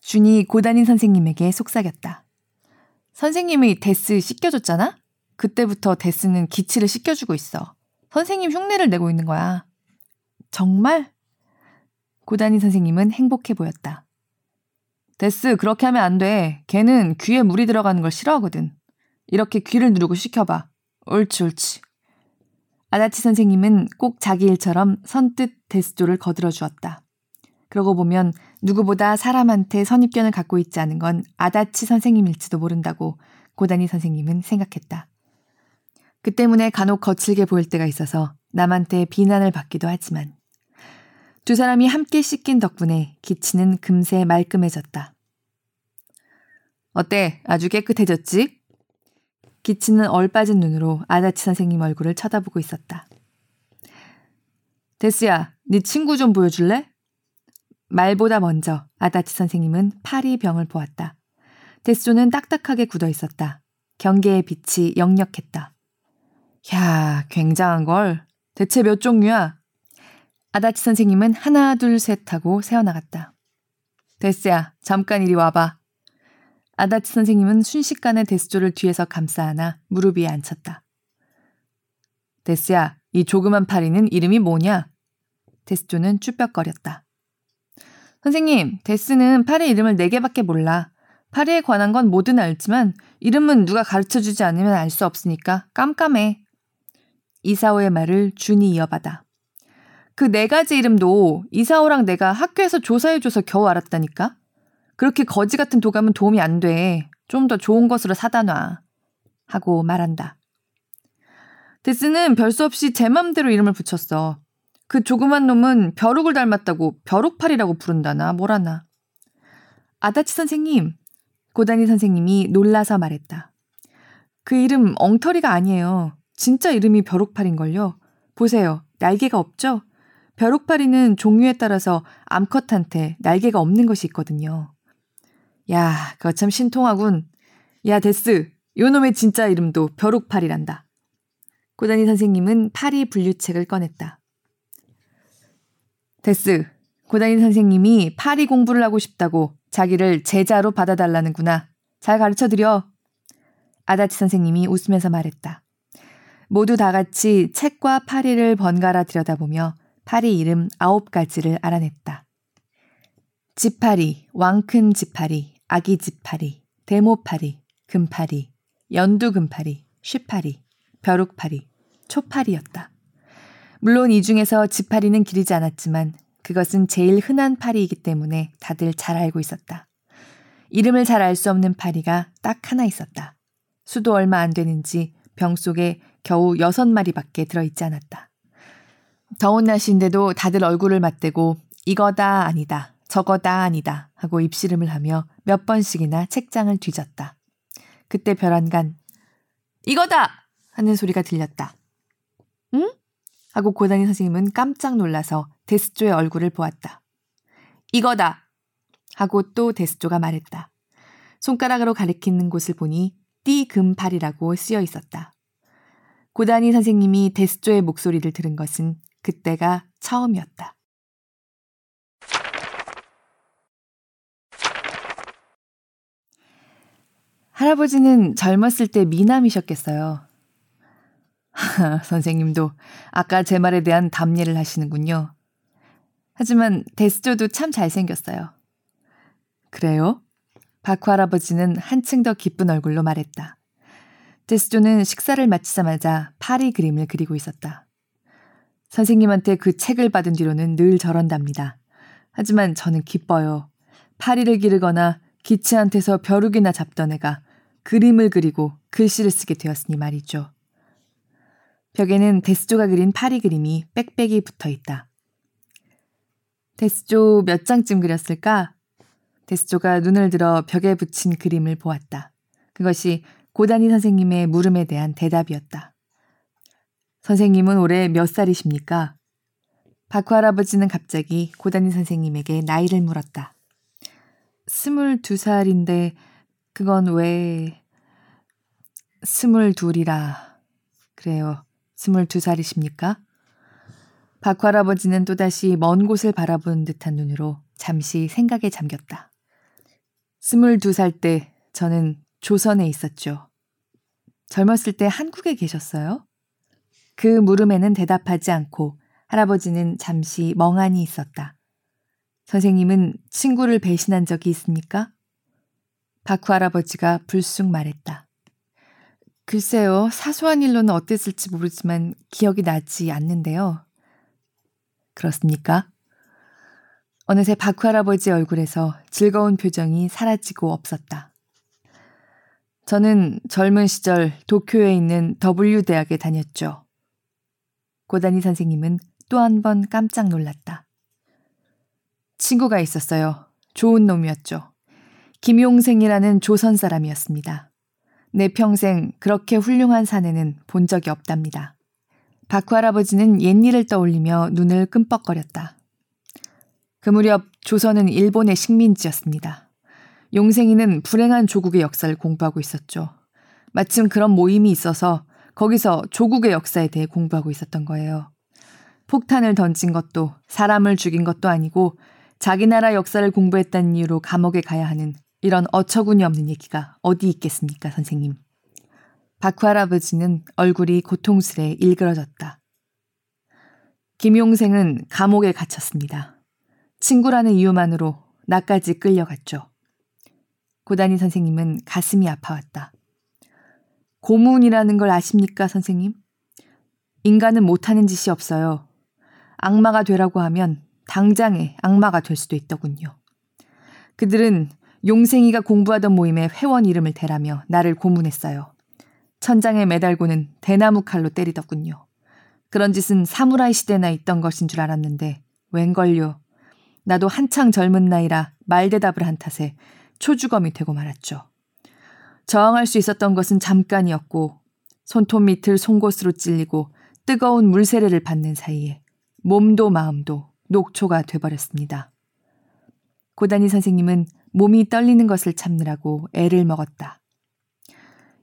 준이 0.00 0.44
고단인 0.46 0.84
선생님에게 0.84 1.50
속삭였다. 1.52 2.24
선생님이 3.14 3.78
데스 3.80 4.20
씻겨줬잖아? 4.20 4.98
그때부터 5.36 5.94
데스는 5.94 6.48
기치를 6.48 6.88
씻겨주고 6.88 7.34
있어. 7.34 7.74
선생님 8.10 8.50
흉내를 8.50 8.90
내고 8.90 9.10
있는 9.10 9.24
거야. 9.24 9.64
정말? 10.50 11.11
고단인 12.24 12.60
선생님은 12.60 13.12
행복해 13.12 13.54
보였다. 13.54 14.04
데스, 15.18 15.56
그렇게 15.56 15.86
하면 15.86 16.02
안 16.02 16.18
돼. 16.18 16.62
걔는 16.66 17.16
귀에 17.20 17.42
물이 17.42 17.66
들어가는 17.66 18.02
걸 18.02 18.10
싫어하거든. 18.10 18.72
이렇게 19.28 19.60
귀를 19.60 19.92
누르고 19.92 20.14
시켜봐. 20.14 20.68
옳지, 21.06 21.42
옳지. 21.44 21.80
아다치 22.90 23.22
선생님은 23.22 23.88
꼭 23.98 24.20
자기 24.20 24.46
일처럼 24.46 24.96
선뜻 25.04 25.52
데스조를 25.68 26.18
거들어 26.18 26.50
주었다. 26.50 27.00
그러고 27.70 27.94
보면 27.94 28.32
누구보다 28.60 29.16
사람한테 29.16 29.84
선입견을 29.84 30.30
갖고 30.30 30.58
있지 30.58 30.78
않은 30.78 30.98
건 30.98 31.22
아다치 31.38 31.86
선생님일지도 31.86 32.58
모른다고 32.58 33.18
고다니 33.54 33.86
선생님은 33.86 34.42
생각했다. 34.42 35.08
그 36.20 36.32
때문에 36.32 36.68
간혹 36.68 37.00
거칠게 37.00 37.46
보일 37.46 37.68
때가 37.68 37.86
있어서 37.86 38.34
남한테 38.52 39.06
비난을 39.06 39.50
받기도 39.52 39.88
하지만 39.88 40.34
두 41.44 41.56
사람이 41.56 41.88
함께 41.88 42.22
씻긴 42.22 42.60
덕분에 42.60 43.16
기치는 43.20 43.78
금세 43.78 44.24
말끔해졌다. 44.24 45.12
어때? 46.92 47.42
아주 47.44 47.68
깨끗해졌지? 47.68 48.60
기치는 49.64 50.08
얼빠진 50.08 50.60
눈으로 50.60 51.02
아다치 51.08 51.44
선생님 51.44 51.80
얼굴을 51.80 52.14
쳐다보고 52.14 52.60
있었다. 52.60 53.08
데스야, 54.98 55.52
네 55.68 55.80
친구 55.80 56.16
좀 56.16 56.32
보여줄래? 56.32 56.88
말보다 57.88 58.38
먼저 58.38 58.86
아다치 59.00 59.34
선생님은 59.34 59.92
파리 60.04 60.36
병을 60.36 60.66
보았다. 60.66 61.16
데스조는 61.82 62.30
딱딱하게 62.30 62.84
굳어 62.84 63.08
있었다. 63.08 63.62
경계의 63.98 64.42
빛이 64.42 64.94
역력했다. 64.96 65.74
야, 66.74 67.26
굉장한 67.30 67.84
걸. 67.84 68.24
대체 68.54 68.84
몇 68.84 69.00
종류야? 69.00 69.61
아다치 70.54 70.82
선생님은 70.82 71.32
하나, 71.32 71.74
둘, 71.76 71.98
셋 71.98 72.30
하고 72.30 72.60
세어나갔다. 72.60 73.32
데스야, 74.18 74.74
잠깐 74.82 75.22
이리 75.22 75.34
와봐. 75.34 75.78
아다치 76.76 77.10
선생님은 77.10 77.62
순식간에 77.62 78.24
데스조를 78.24 78.72
뒤에서 78.72 79.06
감싸 79.06 79.44
안아 79.44 79.78
무릎 79.88 80.18
위에 80.18 80.26
앉혔다. 80.26 80.82
데스야, 82.44 82.98
이 83.12 83.24
조그만 83.24 83.64
파리는 83.64 84.12
이름이 84.12 84.40
뭐냐? 84.40 84.88
데스조는 85.64 86.20
쭈뼛거렸다. 86.20 87.04
선생님, 88.22 88.78
데스는 88.84 89.46
파리 89.46 89.70
이름을 89.70 89.96
네 89.96 90.10
개밖에 90.10 90.42
몰라. 90.42 90.90
파리에 91.30 91.62
관한 91.62 91.92
건 91.92 92.08
뭐든 92.08 92.38
알지만 92.38 92.92
이름은 93.20 93.64
누가 93.64 93.82
가르쳐 93.82 94.20
주지 94.20 94.44
않으면 94.44 94.74
알 94.74 94.90
수 94.90 95.06
없으니까 95.06 95.66
깜깜해. 95.72 96.44
이사오의 97.42 97.88
말을 97.88 98.32
준이 98.36 98.70
이어받아. 98.72 99.24
그 100.14 100.30
네 100.30 100.46
가지 100.46 100.76
이름도 100.76 101.44
이사오랑 101.50 102.04
내가 102.04 102.32
학교에서 102.32 102.78
조사해줘서 102.80 103.42
겨우 103.42 103.66
알았다니까? 103.66 104.36
그렇게 104.96 105.24
거지 105.24 105.56
같은 105.56 105.80
도감은 105.80 106.12
도움이 106.12 106.40
안 106.40 106.60
돼. 106.60 107.08
좀 107.28 107.48
더 107.48 107.56
좋은 107.56 107.88
것으로 107.88 108.14
사다 108.14 108.42
놔. 108.42 108.80
하고 109.46 109.82
말한다. 109.82 110.36
데스는 111.82 112.34
별 112.36 112.52
수 112.52 112.64
없이 112.64 112.92
제 112.92 113.08
맘대로 113.08 113.50
이름을 113.50 113.72
붙였어. 113.72 114.38
그 114.86 115.02
조그만 115.02 115.46
놈은 115.46 115.94
벼룩을 115.94 116.34
닮았다고 116.34 116.96
벼룩팔이라고 117.04 117.74
부른다나 117.78 118.32
뭐라나. 118.34 118.84
아다치 120.00 120.34
선생님, 120.34 120.94
고다니 121.54 121.86
선생님이 121.86 122.48
놀라서 122.50 122.98
말했다. 122.98 123.50
그 124.44 124.56
이름 124.56 124.94
엉터리가 124.98 125.50
아니에요. 125.50 126.16
진짜 126.36 126.70
이름이 126.70 127.02
벼룩팔인걸요. 127.02 127.96
보세요. 128.34 128.84
날개가 128.98 129.38
없죠? 129.38 129.82
벼룩파리는 130.36 131.16
종류에 131.16 131.54
따라서 131.54 132.04
암컷한테 132.26 133.16
날개가 133.20 133.60
없는 133.60 133.86
것이 133.86 134.06
있거든요. 134.08 134.72
야, 135.70 135.94
그거 136.18 136.32
참 136.32 136.50
신통하군. 136.50 137.28
야, 137.86 138.00
데스. 138.00 138.50
요놈의 138.76 139.12
진짜 139.12 139.46
이름도 139.46 139.90
벼룩파리란다. 139.96 140.86
고다니 141.76 142.06
선생님은 142.06 142.70
파리 142.72 143.08
분류책을 143.10 143.66
꺼냈다. 143.66 144.20
데스. 146.22 146.64
고다니 147.08 147.38
선생님이 147.40 148.16
파리 148.16 148.46
공부를 148.46 148.82
하고 148.82 148.98
싶다고 148.98 149.54
자기를 149.70 150.22
제자로 150.22 150.70
받아달라는구나. 150.70 151.68
잘 152.00 152.18
가르쳐 152.18 152.48
드려. 152.48 152.86
아다치 153.84 154.16
선생님이 154.16 154.66
웃으면서 154.66 155.10
말했다. 155.10 155.62
모두 156.48 156.76
다 156.76 156.92
같이 156.92 157.50
책과 157.52 158.00
파리를 158.06 158.56
번갈아 158.56 159.04
들여다보며 159.04 159.74
파리 160.04 160.38
이름 160.38 160.68
아홉 160.78 161.10
가지를 161.10 161.58
알아냈다. 161.62 162.24
지파리, 163.54 164.28
왕큰 164.32 164.94
지파리, 164.94 165.54
아기 165.68 165.98
지파리, 165.98 166.62
대모파리, 166.86 167.60
금파리, 167.86 168.50
연두금파리, 168.92 169.84
쉬파리, 170.02 170.62
벼룩파리, 171.02 171.68
초파리였다. 172.08 172.90
물론 173.80 174.10
이 174.10 174.22
중에서 174.22 174.66
지파리는 174.66 175.24
기르지 175.24 175.54
않았지만 175.54 176.14
그것은 176.42 176.88
제일 176.88 177.18
흔한 177.18 177.56
파리이기 177.56 177.96
때문에 177.96 178.52
다들 178.60 178.94
잘 178.94 179.16
알고 179.16 179.40
있었다. 179.40 179.86
이름을 180.70 181.04
잘 181.04 181.20
알 181.22 181.36
수 181.36 181.50
없는 181.50 181.74
파리가 181.74 182.30
딱 182.40 182.70
하나 182.70 182.84
있었다. 182.84 183.36
수도 183.84 184.14
얼마 184.14 184.38
안 184.40 184.50
되는지 184.50 185.14
병 185.36 185.56
속에 185.56 186.00
겨우 186.22 186.56
여섯 186.58 186.86
마리밖에 186.86 187.44
들어있지 187.44 187.84
않았다. 187.84 188.31
더운 189.42 189.64
날씨인데도 189.64 190.34
다들 190.34 190.62
얼굴을 190.62 191.00
맞대고 191.00 191.56
이거다 191.84 192.44
아니다, 192.44 192.94
저거다 193.08 193.62
아니다 193.62 194.08
하고 194.14 194.40
입씨름을 194.40 194.86
하며 194.86 195.26
몇 195.42 195.66
번씩이나 195.66 196.26
책장을 196.26 196.76
뒤졌다. 196.76 197.34
그때 198.06 198.34
별안간 198.34 198.94
이거다 199.84 200.46
하는 200.70 200.94
소리가 200.94 201.22
들렸다. 201.22 201.74
응? 202.74 202.92
하고 203.52 203.72
고단희 203.72 204.04
선생님은 204.04 204.52
깜짝 204.52 204.94
놀라서 204.94 205.48
데스조의 205.66 206.12
얼굴을 206.12 206.50
보았다. 206.50 207.02
이거다 207.90 208.48
하고 209.16 209.42
또 209.54 209.72
데스조가 209.72 210.20
말했다. 210.20 210.70
손가락으로 211.40 211.94
가리키는 211.94 212.48
곳을 212.48 212.74
보니 212.74 213.16
띠금팔이라고 213.42 214.54
쓰여 214.54 214.80
있었다. 214.80 215.32
고단희 216.32 216.70
선생님이 216.70 217.34
데스조의 217.34 217.82
목소리를 217.82 218.30
들은 218.30 218.54
것은 218.54 219.00
그때가 219.22 219.86
처음이었다. 220.00 220.74
할아버지는 227.52 228.34
젊었을 228.34 228.88
때 228.88 229.04
미남이셨겠어요. 229.04 230.26
선생님도 232.04 232.72
아까 233.10 233.42
제 233.42 233.58
말에 233.58 233.82
대한 233.82 234.10
답례를 234.10 234.56
하시는군요. 234.56 235.34
하지만 236.34 236.82
데스조도 236.96 237.48
참 237.48 237.70
잘생겼어요. 237.70 238.50
그래요? 239.70 240.22
바쿠 240.82 241.10
할아버지는 241.12 241.76
한층 241.76 242.22
더 242.22 242.34
기쁜 242.34 242.68
얼굴로 242.68 243.02
말했다. 243.02 243.58
데스조는 244.46 245.04
식사를 245.04 245.46
마치자마자 245.46 246.32
파리 246.38 246.72
그림을 246.72 247.06
그리고 247.06 247.36
있었다. 247.36 247.81
선생님한테 248.92 249.56
그 249.56 249.74
책을 249.74 250.10
받은 250.10 250.34
뒤로는 250.34 250.76
늘 250.76 250.98
저런답니다. 250.98 251.78
하지만 252.30 252.74
저는 252.74 253.02
기뻐요. 253.04 253.70
파리를 254.18 254.58
기르거나 254.58 255.18
기치한테서 255.42 256.18
벼룩이나 256.18 256.72
잡던 256.72 257.10
애가 257.12 257.40
그림을 257.84 258.28
그리고 258.28 258.72
글씨를 258.90 259.30
쓰게 259.30 259.54
되었으니 259.54 259.96
말이죠. 259.96 260.50
벽에는 261.94 262.42
데스조가 262.42 262.88
그린 262.88 263.12
파리 263.12 263.40
그림이 263.40 263.86
빽빽이 263.94 264.42
붙어 264.42 264.68
있다. 264.68 265.08
데스조 266.76 267.44
몇 267.46 267.64
장쯤 267.64 268.00
그렸을까? 268.00 268.74
데스조가 269.46 270.00
눈을 270.00 270.28
들어 270.28 270.64
벽에 270.66 270.94
붙인 270.96 271.34
그림을 271.36 271.76
보았다. 271.76 272.30
그것이 272.74 273.22
고다니 273.54 273.88
선생님의 273.88 274.48
물음에 274.48 274.84
대한 274.84 275.14
대답이었다. 275.14 275.91
선생님은 277.22 277.78
올해 277.78 278.08
몇 278.08 278.26
살이십니까? 278.26 279.14
박후 280.08 280.34
할아버지는 280.34 280.88
갑자기 280.88 281.52
고다니 281.56 281.90
선생님에게 281.90 282.62
나이를 282.66 283.00
물었다. 283.00 283.54
스물두 284.66 285.36
살인데 285.36 286.14
그건 286.72 287.06
왜 287.14 287.82
스물둘이라 289.22 290.58
그래요. 291.14 291.64
스물두 291.96 292.40
살이십니까? 292.40 293.18
박후 294.40 294.66
할아버지는 294.66 295.24
또다시 295.24 295.76
먼 295.76 296.06
곳을 296.08 296.32
바라본 296.32 296.84
듯한 296.84 297.14
눈으로 297.14 297.60
잠시 297.76 298.26
생각에 298.26 298.68
잠겼다. 298.68 299.30
스물두 300.40 300.92
살 300.92 301.12
때 301.12 301.54
저는 301.72 302.20
조선에 302.40 302.86
있었죠. 302.88 303.48
젊었을 304.48 304.94
때 304.94 305.06
한국에 305.06 305.54
계셨어요? 305.54 306.26
그 307.14 307.26
물음에는 307.26 307.92
대답하지 307.94 308.50
않고 308.50 308.98
할아버지는 309.28 309.98
잠시 309.98 310.54
멍하니 310.56 311.02
있었다. 311.02 311.56
선생님은 312.46 313.14
친구를 313.30 313.78
배신한 313.78 314.26
적이 314.26 314.50
있습니까? 314.50 315.10
바쿠 316.24 316.52
할아버지가 316.52 317.20
불쑥 317.26 317.70
말했다. 317.70 318.26
글쎄요, 319.44 320.08
사소한 320.12 320.62
일로는 320.62 320.90
어땠을지 320.90 321.50
모르지만 321.50 322.14
기억이 322.30 322.62
나지 322.62 323.10
않는데요. 323.10 323.84
그렇습니까? 325.14 325.88
어느새 327.26 327.54
바쿠 327.54 327.88
할아버지 327.88 328.30
얼굴에서 328.30 328.94
즐거운 329.10 329.56
표정이 329.56 330.08
사라지고 330.08 330.72
없었다. 330.72 331.32
저는 332.84 333.40
젊은 333.48 333.86
시절 333.86 334.32
도쿄에 334.46 334.94
있는 334.94 335.36
W 335.38 335.82
대학에 335.82 336.16
다녔죠. 336.16 336.81
고다니 338.12 338.42
선생님은 338.42 338.98
또 339.30 339.38
한 339.38 339.62
번 339.62 339.88
깜짝 339.88 340.28
놀랐다. 340.28 340.84
친구가 342.36 342.78
있었어요. 342.78 343.46
좋은 343.72 344.06
놈이었죠. 344.06 344.70
김용생이라는 345.40 346.42
조선 346.42 346.76
사람이었습니다. 346.76 347.70
내 348.34 348.48
평생 348.48 349.12
그렇게 349.18 349.56
훌륭한 349.56 350.04
사내는 350.04 350.56
본 350.66 350.86
적이 350.86 351.08
없답니다. 351.08 351.74
박후 352.48 352.76
할아버지는 352.76 353.40
옛일을 353.40 353.86
떠올리며 353.86 354.50
눈을 354.52 354.84
끔뻑거렸다. 354.86 355.78
그 357.00 357.08
무렵 357.08 357.44
조선은 357.62 358.10
일본의 358.10 358.56
식민지였습니다. 358.56 359.70
용생이는 360.34 361.00
불행한 361.00 361.46
조국의 361.46 361.80
역사를 361.80 362.14
공부하고 362.14 362.60
있었죠. 362.60 363.08
마침 363.72 364.10
그런 364.10 364.32
모임이 364.32 364.70
있어서 364.70 365.24
거기서 365.54 366.02
조국의 366.10 366.52
역사에 366.52 366.88
대해 366.88 367.06
공부하고 367.06 367.50
있었던 367.50 367.84
거예요. 367.84 368.30
폭탄을 369.06 369.54
던진 369.54 369.92
것도 369.92 370.34
사람을 370.48 370.96
죽인 370.96 371.24
것도 371.24 371.48
아니고 371.48 371.98
자기 372.38 372.66
나라 372.66 372.94
역사를 372.94 373.30
공부했다는 373.30 373.94
이유로 373.96 374.20
감옥에 374.20 374.60
가야 374.60 374.86
하는 374.86 375.14
이런 375.42 375.66
어처구니 375.72 376.24
없는 376.24 376.48
얘기가 376.48 376.96
어디 377.02 377.28
있겠습니까, 377.28 377.90
선생님. 377.90 378.34
박후 379.40 379.66
할아버지는 379.66 380.44
얼굴이 380.56 381.02
고통스레 381.02 381.76
일그러졌다. 381.80 382.58
김용생은 384.18 385.06
감옥에 385.08 385.50
갇혔습니다. 385.52 386.40
친구라는 387.00 387.52
이유만으로 387.52 388.22
나까지 388.46 388.94
끌려갔죠. 388.94 389.68
고다니 390.84 391.18
선생님은 391.18 391.80
가슴이 391.84 392.28
아파왔다. 392.28 392.92
고문이라는 394.22 394.96
걸 394.96 395.10
아십니까, 395.10 395.68
선생님? 395.68 396.14
인간은 397.24 397.64
못하는 397.64 398.06
짓이 398.06 398.32
없어요. 398.32 398.88
악마가 399.58 400.02
되라고 400.02 400.40
하면 400.40 400.82
당장에 401.06 401.76
악마가 401.82 402.20
될 402.20 402.36
수도 402.36 402.56
있더군요. 402.56 403.16
그들은 404.16 404.70
용생이가 405.06 405.60
공부하던 405.60 406.12
모임의 406.12 406.50
회원 406.50 406.86
이름을 406.86 407.12
대라며 407.12 407.64
나를 407.68 407.96
고문했어요. 407.96 408.72
천장에 409.40 409.86
매달고는 409.86 410.50
대나무 410.60 411.02
칼로 411.02 411.28
때리더군요. 411.28 412.06
그런 412.70 412.92
짓은 412.92 413.24
사무라이 413.24 413.72
시대나 413.72 414.10
있던 414.10 414.40
것인 414.40 414.68
줄 414.68 414.80
알았는데 414.80 415.42
웬걸요. 415.72 416.40
나도 417.04 417.26
한창 417.26 417.72
젊은 417.72 418.04
나이라 418.04 418.52
말대답을 418.66 419.26
한 419.26 419.36
탓에 419.36 419.74
초주검이 420.20 420.72
되고 420.72 420.92
말았죠. 420.92 421.51
저항할 422.46 422.86
수 422.86 422.98
있었던 422.98 423.34
것은 423.34 423.60
잠깐이었고 423.60 424.60
손톱 425.04 425.42
밑을 425.42 425.78
송곳으로 425.78 426.32
찔리고 426.32 426.88
뜨거운 427.26 427.68
물세례를 427.68 428.20
받는 428.20 428.54
사이에 428.54 429.02
몸도 429.42 429.90
마음도 429.90 430.48
녹초가 430.68 431.22
돼버렸습니다. 431.22 432.10
고다니 433.34 433.68
선생님은 433.68 434.26
몸이 434.52 434.88
떨리는 434.88 435.26
것을 435.26 435.54
참느라고 435.54 436.28
애를 436.32 436.64
먹었다. 436.64 437.20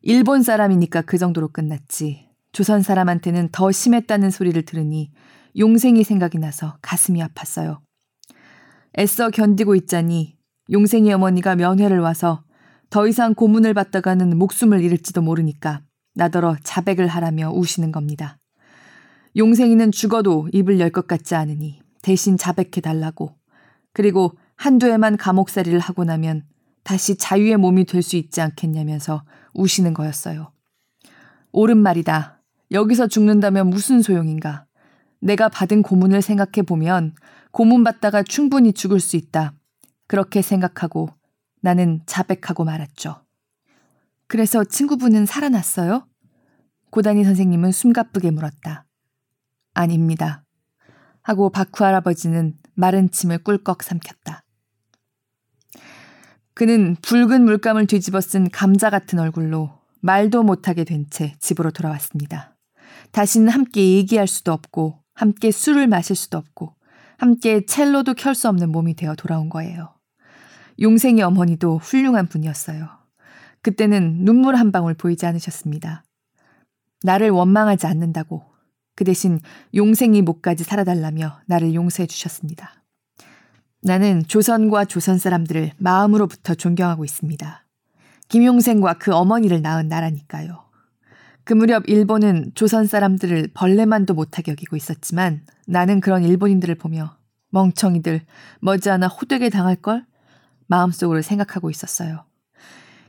일본 0.02 0.43
사람이니까 0.43 1.02
그 1.02 1.18
정도로 1.18 1.50
끝났지. 1.50 2.30
조선 2.52 2.82
사람한테는 2.82 3.50
더 3.52 3.72
심했다는 3.72 4.32
소리를 4.32 4.62
들으니 4.64 5.12
용생이 5.58 6.04
생각이 6.04 6.39
나서 6.39 6.78
가슴이 6.82 7.22
아팠어요. 7.22 7.80
애써 8.97 9.30
견디고 9.30 9.76
있자니 9.76 10.38
용생이 10.72 11.14
어머니가 11.14 11.56
면회를 11.56 12.00
와서 12.00 12.43
더 12.90 13.08
이상 13.08 13.36
고문을 13.36 13.74
받다가는 13.74 14.38
목숨을 14.38 14.82
잃을지도 14.82 15.22
모르니까 15.22 15.82
나더러 16.16 16.56
자백을 16.64 17.08
하라며 17.08 17.52
우시는 17.52 17.92
겁니다. 17.92 18.38
용생이는 19.38 19.92
죽어도 19.92 20.50
입을 20.54 20.80
열 20.80 20.90
것 20.90 21.08
같지 21.08 21.36
않으니 21.36 21.82
대신 22.02 22.36
자백해 22.36 22.82
달라고. 22.82 23.36
그리고 23.94 24.34
한두 24.56 24.88
해만 24.88 25.18
감옥살이를 25.18 25.80
하고 25.80 26.04
나면 26.04 26.44
다시 26.84 27.16
자유의 27.16 27.58
몸이 27.58 27.86
될 27.86 28.02
수 28.02 28.16
있지 28.18 28.42
않겠냐면서 28.42 29.24
우시는 29.54 29.94
거였어요. 29.94 30.52
옳은 31.52 31.78
말이다. 31.78 32.42
여기서 32.72 33.08
죽는다면 33.08 33.70
무슨 33.70 34.02
소용인가. 34.02 34.66
내가 35.22 35.50
받은 35.50 35.84
고문을 35.84 36.22
생각해 36.22 36.64
보면 36.66 37.14
고문받다가 37.52 38.24
충분히 38.24 38.74
죽을 38.74 39.00
수 39.00 39.16
있다. 39.16 39.54
그렇게 40.08 40.42
생각하고 40.42 41.10
나는 41.62 42.01
자백하고 42.05 42.64
말았죠. 42.66 43.24
그래서 44.28 44.64
친구분은 44.64 45.26
살아났어요? 45.26 46.07
고다니 46.91 47.24
선생님은 47.24 47.72
숨가쁘게 47.72 48.32
물었다. 48.32 48.86
아닙니다. 49.74 50.43
하고 51.22 51.49
바쿠 51.49 51.84
할아버지는 51.86 52.55
마른 52.76 53.12
침을 53.12 53.39
꿀꺽 53.43 53.84
삼켰다. 53.84 54.43
그는 56.53 56.95
붉은 57.01 57.45
물감을 57.45 57.88
뒤집어 57.88 58.22
쓴 58.22 58.49
감자 58.49 58.89
같은 58.89 59.20
얼굴로 59.20 59.80
말도 60.01 60.43
못하게 60.43 60.84
된 60.84 61.05
채 61.10 61.36
집으로 61.39 61.72
돌아왔습니다. 61.72 62.57
다시는 63.12 63.49
함께 63.49 63.93
얘기할 63.95 64.28
수도 64.28 64.51
없고, 64.53 65.01
함께 65.14 65.51
술을 65.51 65.88
마실 65.88 66.16
수도 66.16 66.38
없고, 66.38 66.76
함께 67.18 67.66
첼로도 67.66 68.14
켤 68.14 68.34
수 68.34 68.47
없는 68.49 68.72
몸이 68.72 68.95
되어 68.95 69.16
돌아온 69.16 69.49
거예요. 69.49 69.99
용생이 70.82 71.22
어머니도 71.22 71.78
훌륭한 71.78 72.28
분이었어요. 72.28 72.88
그때는 73.62 74.24
눈물 74.24 74.56
한 74.56 74.72
방울 74.72 74.94
보이지 74.94 75.26
않으셨습니다. 75.26 76.04
나를 77.04 77.30
원망하지 77.30 77.88
않는다고 77.88 78.44
그 78.96 79.04
대신 79.04 79.40
용생이 79.76 80.22
목까지 80.22 80.64
살아달라며 80.64 81.40
나를 81.46 81.74
용서해 81.74 82.08
주셨습니다. 82.08 82.84
나는 83.82 84.24
조선과 84.28 84.86
조선 84.86 85.18
사람들을 85.18 85.72
마음으로부터 85.78 86.54
존경하고 86.56 87.06
있습니다. 87.06 87.66
김용생과 88.28 88.96
그 88.96 89.14
어머니를 89.14 89.62
낳은 89.62 89.88
나라니까요. 89.88 90.66
그 91.46 91.54
무렵 91.54 91.88
일본은 91.88 92.52
조선 92.56 92.86
사람들을 92.86 93.50
벌레만도 93.54 94.14
못하게 94.14 94.52
여기고 94.52 94.76
있었지만 94.76 95.46
나는 95.66 96.00
그런 96.00 96.24
일본인들을 96.24 96.76
보며 96.76 97.18
멍청이들 97.52 98.22
머지않아 98.60 99.08
호되게 99.08 99.50
당할걸 99.50 100.06
마음속으로 100.70 101.22
생각하고 101.22 101.70
있었어요. 101.70 102.26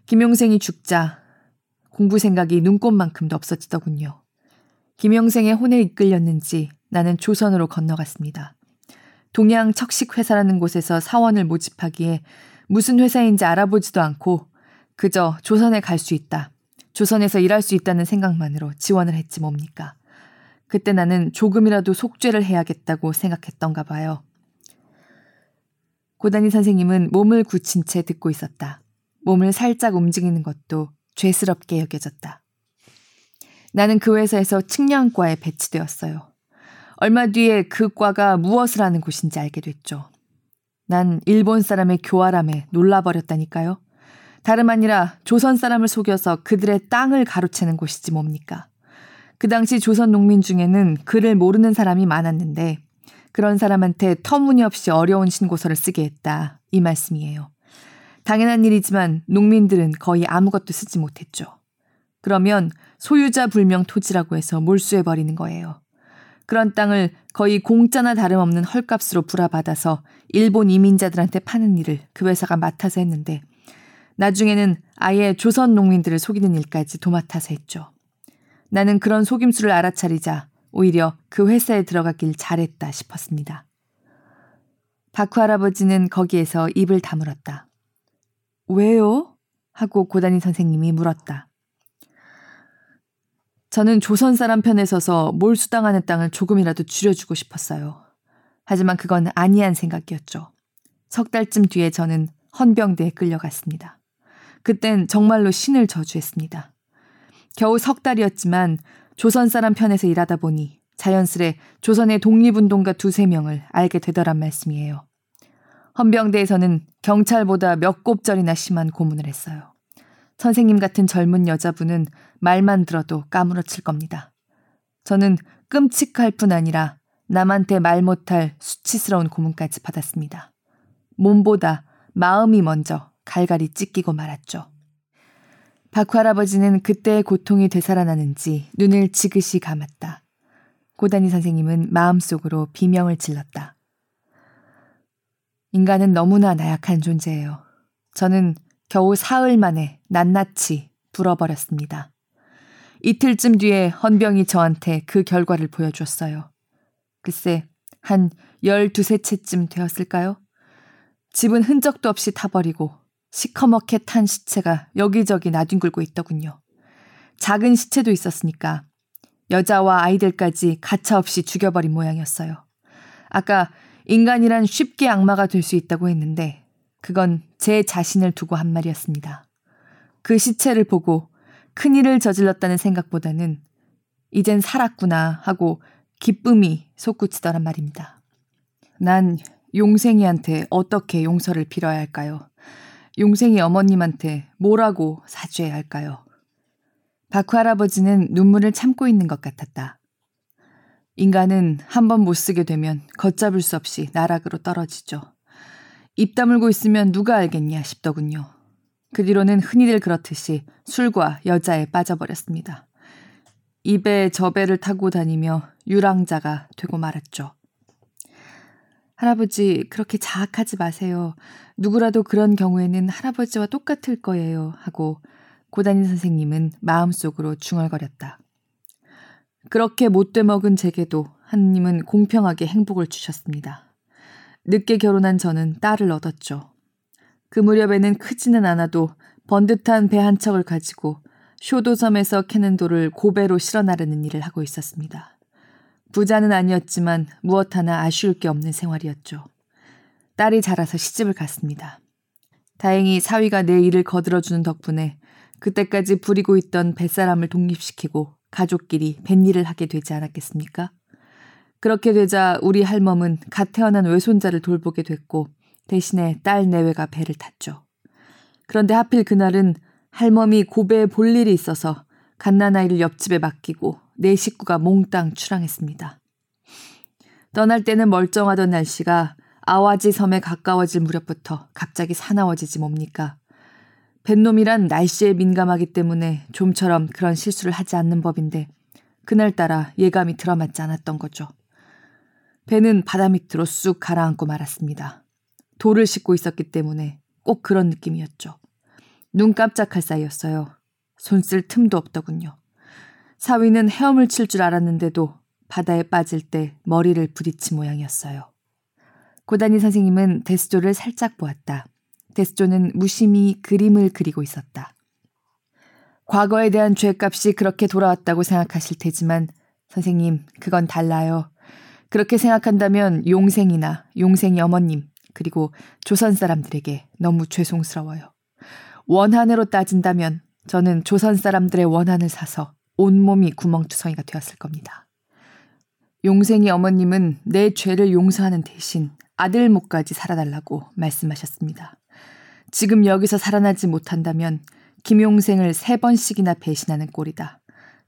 김용생이 0.07 0.59
죽자 0.59 1.21
공부 1.91 2.19
생각이 2.19 2.61
눈꽃만큼도 2.63 3.37
없어지더군요. 3.37 4.23
김영생의 4.97 5.53
혼에 5.55 5.81
이끌렸는지 5.83 6.71
나는 6.89 7.17
조선으로 7.17 7.69
건너갔습니다. 7.69 8.55
동양 9.33 9.73
척식회사라는 9.73 10.59
곳에서 10.59 10.99
사원을 10.99 11.45
모집하기에 11.45 12.23
무슨 12.69 12.99
회사인지 12.99 13.45
알아보지도 13.45 14.01
않고 14.01 14.49
그저 14.97 15.37
조선에 15.43 15.81
갈 15.81 15.99
수 15.99 16.15
있다. 16.15 16.51
조선에서 16.93 17.39
일할 17.39 17.63
수 17.63 17.75
있다는 17.75 18.05
생각만으로 18.05 18.73
지원을 18.77 19.15
했지 19.15 19.41
뭡니까. 19.41 19.95
그때 20.67 20.93
나는 20.93 21.33
조금이라도 21.33 21.95
속죄를 21.95 22.45
해야겠다고 22.45 23.13
생각했던가 23.13 23.83
봐요. 23.83 24.23
고다니 26.21 26.51
선생님은 26.51 27.09
몸을 27.13 27.45
굳힌 27.45 27.83
채 27.85 28.03
듣고 28.03 28.29
있었다. 28.29 28.83
몸을 29.25 29.53
살짝 29.53 29.97
움직이는 29.97 30.43
것도 30.43 30.91
죄스럽게 31.15 31.81
여겨졌다. 31.81 32.43
나는 33.73 33.99
그 33.99 34.19
회사에서 34.19 34.61
측량과에 34.61 35.37
배치되었어요. 35.37 36.31
얼마 36.97 37.27
뒤에 37.29 37.63
그 37.69 37.89
과가 37.89 38.37
무엇을 38.37 38.83
하는 38.83 39.01
곳인지 39.01 39.39
알게 39.39 39.63
됐죠. 39.63 40.11
난 40.87 41.21
일본 41.25 41.63
사람의 41.63 42.01
교활함에 42.05 42.67
놀라버렸다니까요. 42.71 43.81
다름 44.43 44.69
아니라 44.69 45.17
조선 45.25 45.57
사람을 45.57 45.89
속여서 45.89 46.43
그들의 46.43 46.89
땅을 46.91 47.25
가로채는 47.25 47.79
곳이지 47.79 48.13
뭡니까. 48.13 48.69
그 49.39 49.49
당시 49.49 49.81
조선 49.81 50.11
농민 50.11 50.43
중에는 50.43 50.99
글을 51.07 51.35
모르는 51.35 51.73
사람이 51.73 52.05
많았는데 52.05 52.83
그런 53.33 53.59
사람한테 53.59 54.17
터무니없이 54.23 54.91
어려운 54.91 55.29
신고서를 55.29 55.77
쓰게 55.77 56.05
했다. 56.05 56.61
이 56.71 56.81
말씀이에요. 56.81 57.51
당연한 58.25 58.65
일이지만 58.65 59.23
농민들은 59.27 59.93
거의 59.99 60.27
아무것도 60.27 60.73
쓰지 60.73 60.99
못했죠. 60.99 61.47
그러면 62.21 62.71
소유자 62.99 63.47
불명 63.47 63.85
토지라고 63.85 64.37
해서 64.37 64.61
몰수해 64.61 65.03
버리는 65.03 65.35
거예요. 65.35 65.81
그런 66.47 66.75
땅을 66.75 67.13
거의 67.33 67.61
공짜나 67.61 68.15
다름없는 68.15 68.65
헐값으로 68.65 69.23
불화받아서 69.23 70.03
일본 70.31 70.69
이민자들한테 70.69 71.39
파는 71.41 71.79
일을 71.79 72.01
그 72.13 72.29
회사가 72.29 72.57
맡아서 72.57 73.01
했는데 73.01 73.41
나중에는 74.17 74.77
아예 74.97 75.33
조선 75.35 75.75
농민들을 75.75 76.19
속이는 76.19 76.55
일까지 76.57 76.99
도맡아서 76.99 77.55
했죠. 77.55 77.91
나는 78.69 78.99
그런 78.99 79.25
속임수를 79.25 79.71
알아차리자 79.71 80.50
오히려 80.73 81.17
그 81.29 81.49
회사에 81.49 81.83
들어가길 81.83 82.35
잘했다 82.35 82.91
싶었습니다. 82.91 83.65
바쿠 85.13 85.41
할아버지는 85.41 86.09
거기에서 86.09 86.69
입을 86.75 87.01
다물었다. 87.01 87.67
왜요? 88.69 89.37
하고 89.73 90.05
고다니 90.07 90.41
선생님이 90.41 90.93
물었다. 90.93 91.49
저는 93.71 94.01
조선 94.01 94.35
사람 94.35 94.63
편에 94.63 94.85
서서 94.85 95.33
몰 95.33 95.57
수당하는 95.57 96.03
땅을 96.05 96.31
조금이라도 96.31 96.83
줄여주고 96.83 97.35
싶었어요. 97.35 98.03
하지만 98.65 98.97
그건 98.97 99.29
아니한 99.35 99.75
생각이었죠. 99.75 100.51
석 101.09 101.31
달쯤 101.31 101.67
뒤에 101.67 101.91
저는 101.91 102.29
헌병대에 102.59 103.11
끌려갔습니다. 103.11 103.99
그땐 104.63 105.07
정말로 105.09 105.51
신을 105.51 105.87
저주했습니다. 105.87 106.73
겨우 107.57 107.79
석 107.79 108.03
달이었지만 108.03 108.79
조선 109.21 109.51
사람 109.51 109.75
편에서 109.75 110.07
일하다 110.07 110.37
보니 110.37 110.81
자연스레 110.97 111.59
조선의 111.83 112.21
독립운동가 112.21 112.95
두세 112.95 113.27
명을 113.27 113.63
알게 113.71 113.99
되더란 113.99 114.39
말씀이에요. 114.39 115.05
헌병대에서는 115.99 116.87
경찰보다 117.03 117.77
몇 117.77 118.03
곱절이나 118.03 118.55
심한 118.55 118.91
고문을 118.91 119.27
했어요. 119.27 119.75
선생님 120.39 120.79
같은 120.79 121.07
젊은 121.07 121.49
여자분은 121.49 122.07
말만 122.39 122.87
들어도 122.87 123.25
까무러칠 123.29 123.85
겁니다. 123.85 124.33
저는 125.05 125.37
끔찍할 125.69 126.31
뿐 126.31 126.51
아니라 126.51 126.97
남한테 127.29 127.79
말 127.79 128.01
못할 128.01 128.55
수치스러운 128.59 129.29
고문까지 129.29 129.81
받았습니다. 129.81 130.51
몸보다 131.19 131.85
마음이 132.15 132.63
먼저 132.63 133.11
갈갈이 133.27 133.75
찢기고 133.75 134.15
말았죠. 134.15 134.71
박 135.91 136.15
할아버지는 136.15 136.83
그때의 136.83 137.25
고통이 137.25 137.69
되살아나는지 137.69 138.71
눈을 138.79 139.11
지그시 139.11 139.59
감았다. 139.59 140.23
고다니 140.97 141.31
선생님은 141.31 141.93
마음속으로 141.93 142.69
비명을 142.73 143.17
질렀다. 143.17 143.77
인간은 145.73 146.13
너무나 146.13 146.55
나약한 146.55 147.01
존재예요. 147.01 147.63
저는 148.15 148.55
겨우 148.89 149.17
사흘 149.17 149.57
만에 149.57 150.01
낱낱이 150.09 150.91
불어버렸습니다. 151.13 152.13
이틀쯤 153.03 153.59
뒤에 153.59 153.89
헌병이 153.89 154.47
저한테 154.47 155.03
그 155.07 155.23
결과를 155.25 155.69
보여줬어요. 155.69 156.51
글쎄, 157.23 157.67
한 158.01 158.31
열두세 158.63 159.19
채쯤 159.19 159.69
되었을까요? 159.69 160.41
집은 161.33 161.63
흔적도 161.63 162.09
없이 162.09 162.33
타버리고 162.33 162.95
시커멓게 163.31 163.99
탄 163.99 164.27
시체가 164.27 164.89
여기저기 164.97 165.51
나뒹굴고 165.51 166.03
있더군요. 166.03 166.61
작은 167.39 167.75
시체도 167.75 168.11
있었으니까 168.11 168.85
여자와 169.51 170.03
아이들까지 170.05 170.79
가차없이 170.81 171.43
죽여버린 171.43 171.93
모양이었어요. 171.93 172.65
아까 173.31 173.71
인간이란 174.07 174.67
쉽게 174.67 175.09
악마가 175.09 175.47
될 175.47 175.63
수 175.63 175.77
있다고 175.77 176.09
했는데 176.09 176.65
그건 177.01 177.43
제 177.59 177.83
자신을 177.83 178.33
두고 178.33 178.57
한 178.57 178.73
말이었습니다. 178.73 179.47
그 180.23 180.37
시체를 180.37 180.85
보고 180.85 181.29
큰일을 181.75 182.19
저질렀다는 182.21 182.77
생각보다는 182.77 183.63
이젠 184.33 184.61
살았구나 184.61 185.41
하고 185.43 185.81
기쁨이 186.21 186.91
솟구치더란 186.97 187.63
말입니다. 187.63 188.21
난 188.99 189.39
용생이한테 189.75 190.67
어떻게 190.69 191.25
용서를 191.25 191.65
빌어야 191.65 191.99
할까요? 191.99 192.50
용생이 193.19 193.61
어머님한테 193.61 194.49
뭐라고 194.59 195.23
사죄해야 195.27 195.75
할까요? 195.75 196.25
바쿠 197.31 197.57
할아버지는 197.57 198.29
눈물을 198.31 198.73
참고 198.73 199.07
있는 199.09 199.27
것 199.27 199.41
같았다. 199.41 199.99
인간은 201.17 201.79
한 201.87 202.09
번 202.09 202.23
못 202.23 202.35
쓰게 202.35 202.65
되면 202.65 203.03
걷잡을 203.19 203.61
수 203.63 203.77
없이 203.77 204.09
나락으로 204.13 204.59
떨어지죠. 204.59 205.21
입 206.17 206.35
다물고 206.35 206.69
있으면 206.71 207.13
누가 207.13 207.37
알겠냐 207.37 207.83
싶더군요. 207.83 208.47
그 209.13 209.25
뒤로는 209.25 209.61
흔히들 209.61 210.01
그렇듯이 210.01 210.65
술과 210.87 211.41
여자에 211.47 211.87
빠져버렸습니다. 211.87 212.87
입에 213.85 214.31
저배를 214.31 214.77
타고 214.79 215.11
다니며 215.11 215.63
유랑자가 215.87 216.69
되고 216.77 216.99
말았죠. 216.99 217.53
할아버지, 219.21 219.85
그렇게 219.91 220.17
자학하지 220.17 220.77
마세요. 220.79 221.35
누구라도 221.77 222.23
그런 222.23 222.57
경우에는 222.57 223.11
할아버지와 223.11 223.67
똑같을 223.67 224.17
거예요. 224.23 224.73
하고 224.79 225.21
고단인 225.69 226.07
선생님은 226.07 226.73
마음속으로 226.81 227.57
중얼거렸다. 227.57 228.39
그렇게 229.69 230.09
못돼 230.09 230.43
먹은 230.43 230.75
제게도 230.75 231.27
하느님은 231.43 232.05
공평하게 232.05 232.67
행복을 232.67 233.09
주셨습니다. 233.09 233.93
늦게 234.65 234.97
결혼한 234.97 235.37
저는 235.37 235.81
딸을 235.83 236.11
얻었죠. 236.13 236.71
그 237.51 237.61
무렵에는 237.61 238.17
크지는 238.17 238.65
않아도 238.65 239.11
번듯한 239.49 240.09
배 240.09 240.17
한 240.17 240.39
척을 240.39 240.63
가지고 240.63 241.19
쇼도섬에서 241.61 242.43
캐는 242.43 242.79
돌을 242.79 243.11
고배로 243.11 243.59
실어 243.59 243.83
나르는 243.83 244.25
일을 244.25 244.41
하고 244.41 244.63
있었습니다. 244.63 245.37
부자는 246.13 246.53
아니었지만 246.53 247.27
무엇 247.43 247.77
하나 247.77 248.03
아쉬울 248.03 248.35
게 248.35 248.49
없는 248.49 248.73
생활이었죠. 248.73 249.45
딸이 250.37 250.63
자라서 250.63 250.97
시집을 250.99 251.33
갔습니다. 251.35 252.01
다행히 252.79 253.21
사위가 253.21 253.63
내 253.63 253.81
일을 253.81 254.03
거들어주는 254.03 254.63
덕분에 254.63 255.19
그때까지 255.59 256.21
부리고 256.21 256.57
있던 256.57 256.95
뱃사람을 256.95 257.49
독립시키고 257.49 258.35
가족끼리 258.51 259.19
뱃일을 259.23 259.65
하게 259.65 259.87
되지 259.87 260.15
않았겠습니까? 260.15 260.91
그렇게 261.81 262.13
되자 262.13 262.59
우리 262.63 262.83
할멈은 262.83 263.39
갓 263.51 263.73
태어난 263.73 264.05
외손자를 264.07 264.61
돌보게 264.61 265.03
됐고 265.03 265.49
대신에 265.87 266.41
딸 266.43 266.69
내외가 266.69 267.07
배를 267.07 267.35
탔죠. 267.35 267.85
그런데 268.67 268.95
하필 268.95 269.25
그날은 269.25 269.75
할멈이 270.11 270.65
고배에 270.65 271.07
볼 271.07 271.35
일이 271.37 271.53
있어서 271.53 272.05
갓난아이를 272.41 273.01
옆집에 273.01 273.39
맡기고 273.39 274.01
내 274.15 274.35
식구가 274.35 274.79
몽땅 274.79 275.35
출항했습니다. 275.35 276.19
떠날 277.53 277.85
때는 277.85 278.09
멀쩡하던 278.09 278.71
날씨가 278.71 279.37
아와지 279.61 280.11
섬에 280.11 280.41
가까워질 280.41 281.03
무렵부터 281.03 281.69
갑자기 281.75 282.15
사나워지지 282.15 282.79
뭡니까? 282.79 283.37
뱃놈이란 284.23 284.87
날씨에 284.87 285.35
민감하기 285.35 285.93
때문에 285.93 286.47
좀처럼 286.53 287.09
그런 287.09 287.35
실수를 287.35 287.73
하지 287.73 287.97
않는 287.97 288.23
법인데 288.23 288.69
그날따라 289.27 289.93
예감이 289.99 290.39
들어맞지 290.39 290.81
않았던 290.81 291.19
거죠. 291.19 291.47
배는 292.65 293.05
바다 293.05 293.29
밑으로 293.29 293.67
쑥 293.67 294.01
가라앉고 294.01 294.47
말았습니다. 294.47 295.25
돌을 295.79 296.07
싣고 296.07 296.35
있었기 296.35 296.71
때문에 296.71 297.21
꼭 297.43 297.63
그런 297.63 297.91
느낌이었죠. 297.91 298.59
눈 299.35 299.53
깜짝할 299.53 300.01
사이였어요. 300.01 300.80
손쓸 301.21 301.69
틈도 301.69 301.99
없더군요. 301.99 302.57
사위는 303.37 303.91
헤엄을 303.91 304.29
칠 304.29 304.47
줄 304.47 304.63
알았는데도 304.63 305.35
바다에 305.69 306.03
빠질 306.03 306.41
때 306.41 306.75
머리를 306.85 307.29
부딪힌 307.35 307.77
모양이었어요. 307.77 308.51
고다니 309.45 309.81
선생님은 309.81 310.45
데스조를 310.45 310.95
살짝 310.95 311.37
보았다. 311.37 311.85
데스조는 312.35 312.93
무심히 312.95 313.61
그림을 313.63 314.11
그리고 314.15 314.43
있었다. 314.43 314.95
과거에 316.25 316.71
대한 316.71 316.95
죄값이 316.95 317.53
그렇게 317.53 317.87
돌아왔다고 317.87 318.43
생각하실 318.43 318.99
테지만 318.99 319.49
선생님, 319.89 320.47
그건 320.61 320.87
달라요. 320.87 321.51
그렇게 322.09 322.39
생각한다면 322.39 323.27
용생이나 323.27 324.05
용생이 324.17 324.61
어머님, 324.61 325.09
그리고 325.35 325.73
조선 326.03 326.33
사람들에게 326.33 327.09
너무 327.19 327.47
죄송스러워요. 327.47 328.33
원한으로 329.07 329.67
따진다면 329.67 330.41
저는 330.67 331.05
조선 331.05 331.35
사람들의 331.35 331.85
원한을 331.87 332.29
사서 332.29 332.73
온몸이 332.97 333.53
구멍투성이가 333.53 334.23
되었을 334.23 334.57
겁니다. 334.57 335.07
용생이 336.25 336.69
어머님은 336.71 337.39
내 337.45 337.73
죄를 337.73 338.13
용서하는 338.13 338.63
대신 338.63 339.11
아들 339.37 339.71
목까지 339.71 340.13
살아달라고 340.13 340.85
말씀하셨습니다. 340.95 341.97
지금 342.71 343.07
여기서 343.07 343.39
살아나지 343.39 343.87
못한다면 343.87 344.61
김용생을 345.03 345.73
세 345.73 345.97
번씩이나 345.97 346.55
배신하는 346.55 347.07
꼴이다. 347.07 347.61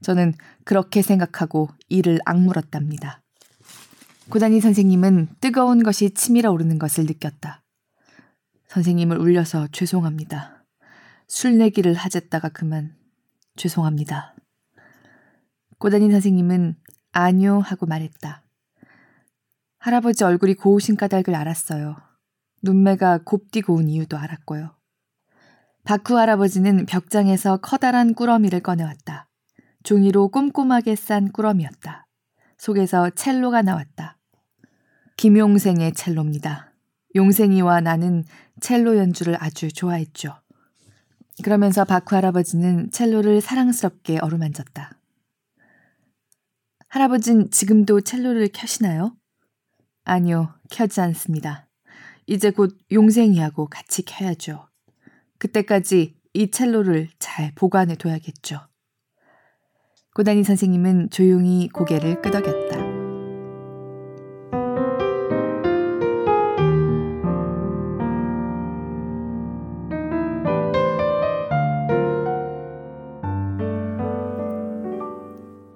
저는 0.03 0.35
그렇게 0.65 1.01
생각하고 1.01 1.69
이를 1.89 2.19
악물었답니다. 2.27 3.23
고단희 4.29 4.61
선생님은 4.61 5.29
뜨거운 5.41 5.83
것이 5.83 6.11
치밀어 6.11 6.51
오르는 6.53 6.79
것을 6.79 7.05
느꼈다. 7.07 7.63
선생님을 8.69 9.19
울려서 9.19 9.69
죄송합니다. 9.73 10.62
술 11.33 11.57
내기를 11.57 11.95
하셨다가 11.95 12.51
그만 12.51 12.95
죄송합니다. 13.57 14.35
고단희 15.79 16.11
선생님은 16.11 16.77
아니요 17.11 17.59
하고 17.61 17.87
말했다. 17.87 18.43
할아버지 19.79 20.25
얼굴이 20.25 20.53
고우신 20.53 20.97
까닭을 20.97 21.35
알았어요. 21.35 21.97
눈매가 22.63 23.23
곱디 23.25 23.63
고운 23.63 23.89
이유도 23.89 24.19
알았고요. 24.19 24.77
바쿠 25.85 26.19
할아버지는 26.19 26.85
벽장에서 26.85 27.57
커다란 27.63 28.13
꾸러미를 28.13 28.61
꺼내왔다. 28.61 29.27
종이로 29.85 30.29
꼼꼼하게 30.29 30.97
싼 30.97 31.33
꾸러미였다. 31.33 32.09
속에서 32.59 33.09
첼로가 33.09 33.63
나왔다. 33.63 34.19
김용생의 35.17 35.95
첼로입니다. 35.95 36.75
용생이와 37.17 37.81
나는 37.81 38.25
첼로 38.61 38.99
연주를 38.99 39.43
아주 39.43 39.73
좋아했죠. 39.73 40.42
그러면서 41.43 41.85
바쿠 41.85 42.17
할아버지는 42.17 42.91
첼로를 42.91 43.41
사랑스럽게 43.41 44.19
어루만졌다. 44.19 44.99
할아버진 46.89 47.51
지금도 47.51 48.03
첼로를 48.03 48.49
켜시나요? 48.53 49.17
아니요, 50.05 50.55
켜지 50.71 51.01
않습니다. 51.01 51.69
이제 52.27 52.51
곧 52.51 52.77
용생이하고 52.91 53.67
같이 53.67 54.05
켜야죠. 54.05 54.69
그때까지 55.39 56.15
이 56.35 56.51
첼로를 56.51 57.09
잘 57.19 57.53
보관해 57.55 57.97
둬야겠죠. 57.97 58.61
고다니 60.15 60.45
선생님은 60.45 61.11
조용히 61.11 61.69
고개를 61.69 62.21
끄덕였다. 62.23 62.82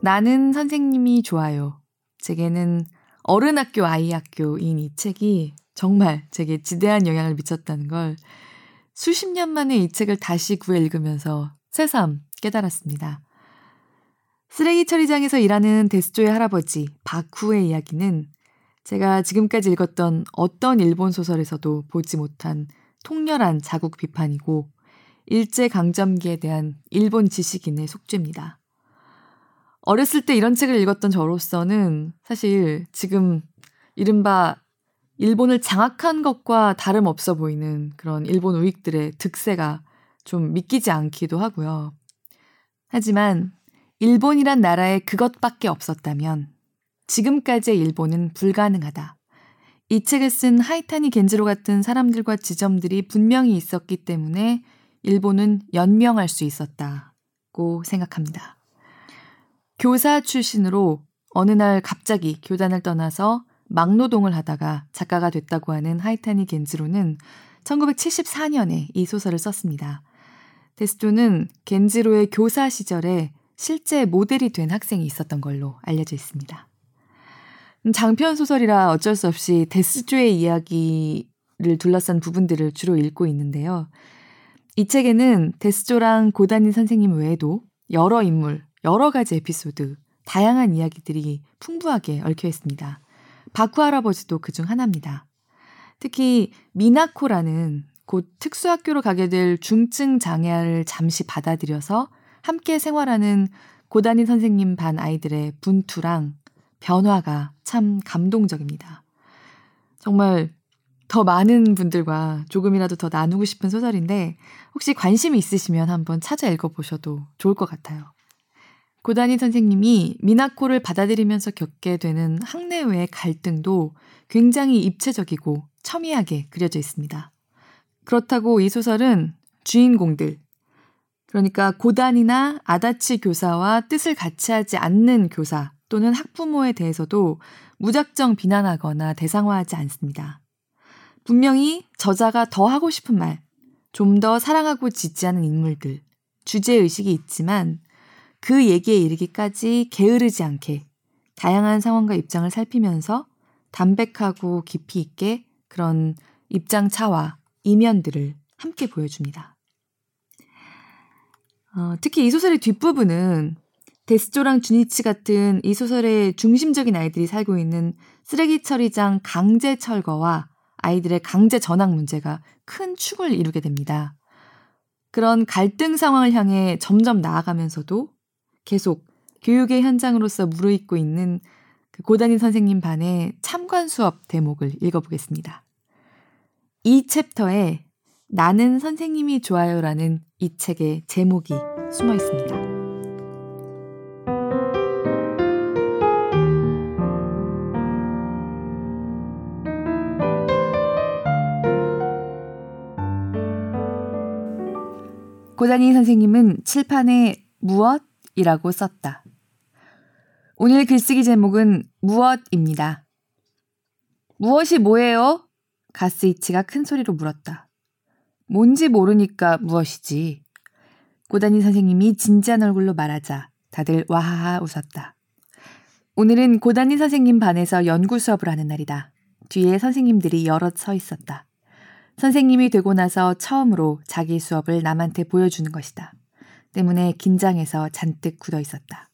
나는 0.07 0.53
선생님이 0.53 1.25
좋아요. 1.25 1.81
제게는 2.19 2.87
어른 3.25 3.59
학교 3.59 3.85
아이 3.85 4.13
학교인 4.13 4.79
이 4.79 4.95
책이 4.95 5.57
정말 5.75 6.29
제게 6.31 6.63
지대한 6.63 7.09
영향을 7.09 7.35
미쳤다는 7.35 7.89
걸 7.89 8.15
수십 8.95 9.29
년 9.33 9.49
만에 9.49 9.77
이 9.77 9.89
책을 9.91 10.19
다시 10.19 10.61
구해 10.61 10.79
읽으면서 10.79 11.57
새삼 11.73 12.21
깨달았습니다. 12.41 13.21
쓰레기 14.49 14.87
처리장에서 14.87 15.41
일하는 15.41 15.89
데스조의 15.89 16.29
할아버지 16.29 16.87
바쿠의 17.03 17.71
이야기는 17.71 18.27
제가 18.85 19.23
지금까지 19.23 19.73
읽었던 19.73 20.23
어떤 20.35 20.79
일본 20.79 21.11
소설에서도 21.11 21.87
보지 21.89 22.17
못한 22.17 22.69
통렬한 23.03 23.61
자국 23.61 23.97
비판이고 23.97 24.71
일제 25.27 25.67
강점기에 25.67 26.37
대한 26.37 26.75
일본 26.93 27.29
지식인의 27.29 27.89
속죄입니다. 27.89 28.61
어렸을 29.87 30.21
때 30.21 30.37
이런 30.37 30.55
책을 30.57 30.75
읽었던 30.81 31.13
저로서는 31.13 32.13
사실 32.25 32.87
지금 32.91 33.41
이른바 33.95 34.57
일본을 35.17 35.61
장악한 35.61 36.23
것과 36.23 36.75
다름없어 36.75 37.35
보이는 37.35 37.93
그런 37.97 38.27
일본 38.27 38.57
우익들의 38.57 39.13
득세가 39.13 39.83
좀 40.25 40.53
믿기지 40.53 40.91
않기도 40.91 41.39
하고요. 41.39 41.95
하지만 42.89 43.53
일본이란 44.01 44.61
나라에 44.61 44.99
그것밖에 44.99 45.69
없었다면 45.69 46.49
지금까지의 47.07 47.79
일본은 47.79 48.33
불가능하다. 48.35 49.17
이 49.91 50.03
책을 50.03 50.31
쓴 50.31 50.59
하이타니 50.59 51.11
겐지로 51.11 51.45
같은 51.45 51.83
사람들과 51.83 52.37
지점들이 52.37 53.07
분명히 53.07 53.57
있었기 53.57 53.99
때문에 53.99 54.65
일본은 55.05 55.63
연명할 55.75 56.29
수 56.29 56.43
있었다고 56.43 57.85
생각합니다. 57.85 58.56
교사 59.79 60.21
출신으로 60.21 61.03
어느 61.31 61.51
날 61.51 61.81
갑자기 61.83 62.41
교단을 62.41 62.81
떠나서 62.81 63.45
막노동을 63.69 64.35
하다가 64.35 64.87
작가가 64.93 65.29
됐다고 65.29 65.73
하는 65.73 66.01
하이타니 66.01 66.47
겐지로는 66.47 67.19
1974년에 67.65 68.89
이 68.95 69.07
소설을 69.07 69.39
썼습니다. 69.39 70.03
데스토는 70.77 71.49
겐지로의 71.65 72.29
교사 72.31 72.71
시절에 72.71 73.33
실제 73.57 74.05
모델이 74.05 74.51
된 74.51 74.71
학생이 74.71 75.05
있었던 75.05 75.41
걸로 75.41 75.79
알려져 75.83 76.15
있습니다. 76.15 76.69
음, 77.87 77.93
장편 77.93 78.37
소설이라 78.37 78.91
어쩔 78.91 79.17
수 79.17 79.27
없이 79.29 79.67
데스조의 79.69 80.39
이야기를 80.39 81.79
둘러싼 81.79 82.21
부분들을 82.21 82.73
주로 82.73 82.97
읽고 82.97 83.27
있는데요. 83.27 83.89
이 84.77 84.87
책에는 84.87 85.55
데스조랑 85.59 86.33
고다니 86.33 86.73
선생님 86.73 87.15
외에도 87.15 87.63
여러 87.91 88.23
인물, 88.23 88.65
여러 88.87 89.11
가지 89.11 89.35
에피소드, 89.35 89.97
다양한 90.25 90.75
이야기들이 90.75 91.43
풍부하게 91.61 92.23
얽혀 92.23 92.49
있습니다. 92.49 93.01
바쿠 93.53 93.83
할아버지도 93.83 94.39
그 94.39 94.53
중 94.53 94.65
하나입니다. 94.69 95.27
특히 95.99 96.53
미나코라는 96.73 97.85
곧 98.07 98.29
특수학교로 98.39 99.03
가게 99.03 99.29
될 99.29 99.59
중증 99.59 100.21
장애아를 100.21 100.85
잠시 100.85 101.25
받아들여서 101.27 102.09
함께 102.43 102.79
생활하는 102.79 103.49
고다니 103.89 104.25
선생님 104.27 104.77
반 104.77 104.99
아이들의 105.01 105.55
분투랑 105.61 106.35
변화가 106.81 107.53
참 107.65 107.99
감동적입니다. 108.05 109.03
정말 109.99 110.55
더 111.09 111.25
많은 111.25 111.75
분들과 111.75 112.45
조금이라도 112.51 112.97
더 112.97 113.09
나누고 113.11 113.45
싶은 113.45 113.69
소설인데 113.71 114.37
혹시 114.75 114.95
관심이 114.95 115.39
있으시면 115.39 115.91
한번 115.91 116.21
찾아 116.21 116.49
읽어보셔도 116.49 117.27
좋을 117.39 117.55
것 117.55 117.67
같아요. 117.69 118.16
고다니 119.07 119.39
선생님이 119.39 120.17
미나코를 120.21 120.81
받아들이면서 120.81 121.53
겪게 121.53 121.97
되는 121.97 122.43
학내외의 122.43 123.07
갈등도 123.07 123.95
굉장히 124.27 124.81
입체적이고 124.83 125.63
첨예하게 125.85 126.49
그려져 126.51 126.81
있습니다. 126.81 127.31
그렇다고 128.05 128.59
이 128.59 128.69
소설은 128.69 129.37
주인공들, 129.63 130.41
그러니까 131.27 131.71
고단이나 131.71 132.59
아다치 132.65 133.19
교사와 133.19 133.83
뜻을 133.83 134.17
같이 134.17 134.51
하지 134.51 134.77
않는 134.77 135.29
교사 135.29 135.71
또는 135.89 136.13
학부모에 136.13 136.73
대해서도 136.73 137.41
무작정 137.79 138.35
비난하거나 138.35 139.15
대상화하지 139.15 139.77
않습니다. 139.77 140.41
분명히 141.23 141.87
저자가 141.97 142.47
더 142.47 142.67
하고 142.67 142.91
싶은 142.91 143.17
말, 143.17 143.41
좀 143.93 144.19
더 144.19 144.41
사랑하고 144.41 144.91
지지하는 144.91 145.45
인물들, 145.45 146.03
주제의식이 146.45 147.13
있지만 147.13 147.79
그 148.47 148.65
얘기에 148.65 148.95
이르기까지 148.95 149.89
게으르지 149.91 150.45
않게 150.45 150.87
다양한 151.35 151.81
상황과 151.81 152.15
입장을 152.15 152.49
살피면서 152.49 153.27
담백하고 153.73 154.63
깊이 154.63 155.01
있게 155.01 155.45
그런 155.67 156.15
입장 156.49 156.89
차와 156.89 157.39
이면들을 157.65 158.37
함께 158.57 158.87
보여줍니다. 158.87 159.57
어, 161.75 161.97
특히 162.01 162.25
이 162.25 162.31
소설의 162.31 162.59
뒷부분은 162.59 163.57
데스조랑 164.07 164.61
주니치 164.61 165.03
같은 165.03 165.61
이 165.65 165.75
소설의 165.75 166.37
중심적인 166.37 166.95
아이들이 166.95 167.27
살고 167.27 167.59
있는 167.59 167.95
쓰레기 168.23 168.63
처리장 168.63 169.19
강제 169.25 169.75
철거와 169.75 170.49
아이들의 170.77 171.19
강제 171.19 171.59
전학 171.59 171.93
문제가 171.93 172.41
큰 172.65 172.95
축을 172.95 173.33
이루게 173.33 173.59
됩니다. 173.59 174.15
그런 175.11 175.47
갈등 175.47 175.97
상황을 175.97 176.33
향해 176.33 176.79
점점 176.81 177.21
나아가면서도 177.21 178.15
계속 178.67 179.07
교육의 179.41 179.81
현장으로서 179.81 180.47
무르익고 180.47 180.99
있는 180.99 181.41
그 181.91 182.03
고단인 182.03 182.37
선생님 182.37 182.83
반의 182.83 183.33
참관 183.41 183.89
수업 183.89 184.29
대목을 184.29 184.75
읽어보겠습니다. 184.83 185.65
이 186.85 187.07
챕터에 187.07 187.85
나는 188.29 188.79
선생님이 188.79 189.41
좋아요라는 189.41 190.21
이 190.41 190.57
책의 190.59 191.05
제목이 191.07 191.55
숨어 191.91 192.15
있습니다. 192.15 192.77
고단희 205.57 205.95
선생님은 205.95 206.59
칠판에 206.65 207.47
무엇 207.61 208.06
이라고 208.37 208.71
썼다. 208.71 209.25
오늘 210.57 210.85
글쓰기 210.85 211.25
제목은 211.25 211.85
무엇입니다. 212.01 213.05
무엇이 214.39 214.79
뭐예요? 214.79 215.47
가스이치가 215.93 216.63
큰 216.63 216.85
소리로 216.85 217.15
물었다. 217.15 217.69
뭔지 218.47 218.89
모르니까 218.89 219.59
무엇이지. 219.59 220.43
고단인 221.29 221.63
선생님이 221.63 222.17
진지한 222.17 222.63
얼굴로 222.63 222.95
말하자 222.95 223.49
다들 223.71 224.05
와하하 224.09 224.61
웃었다. 224.61 225.17
오늘은 226.15 226.61
고단인 226.61 226.99
선생님 226.99 227.41
반에서 227.41 227.87
연구 227.87 228.19
수업을 228.19 228.49
하는 228.49 228.69
날이다. 228.69 229.11
뒤에 229.49 229.79
선생님들이 229.79 230.47
여럿 230.47 230.77
서 230.77 230.95
있었다. 230.95 231.47
선생님이 232.19 232.71
되고 232.71 232.95
나서 232.95 233.35
처음으로 233.35 234.01
자기 234.07 234.39
수업을 234.39 234.83
남한테 234.83 235.25
보여주는 235.25 235.71
것이다. 235.71 236.13
때문에 236.77 237.13
긴장해서 237.13 237.89
잔뜩 237.89 238.39
굳어 238.39 238.61
있었다. 238.61 239.09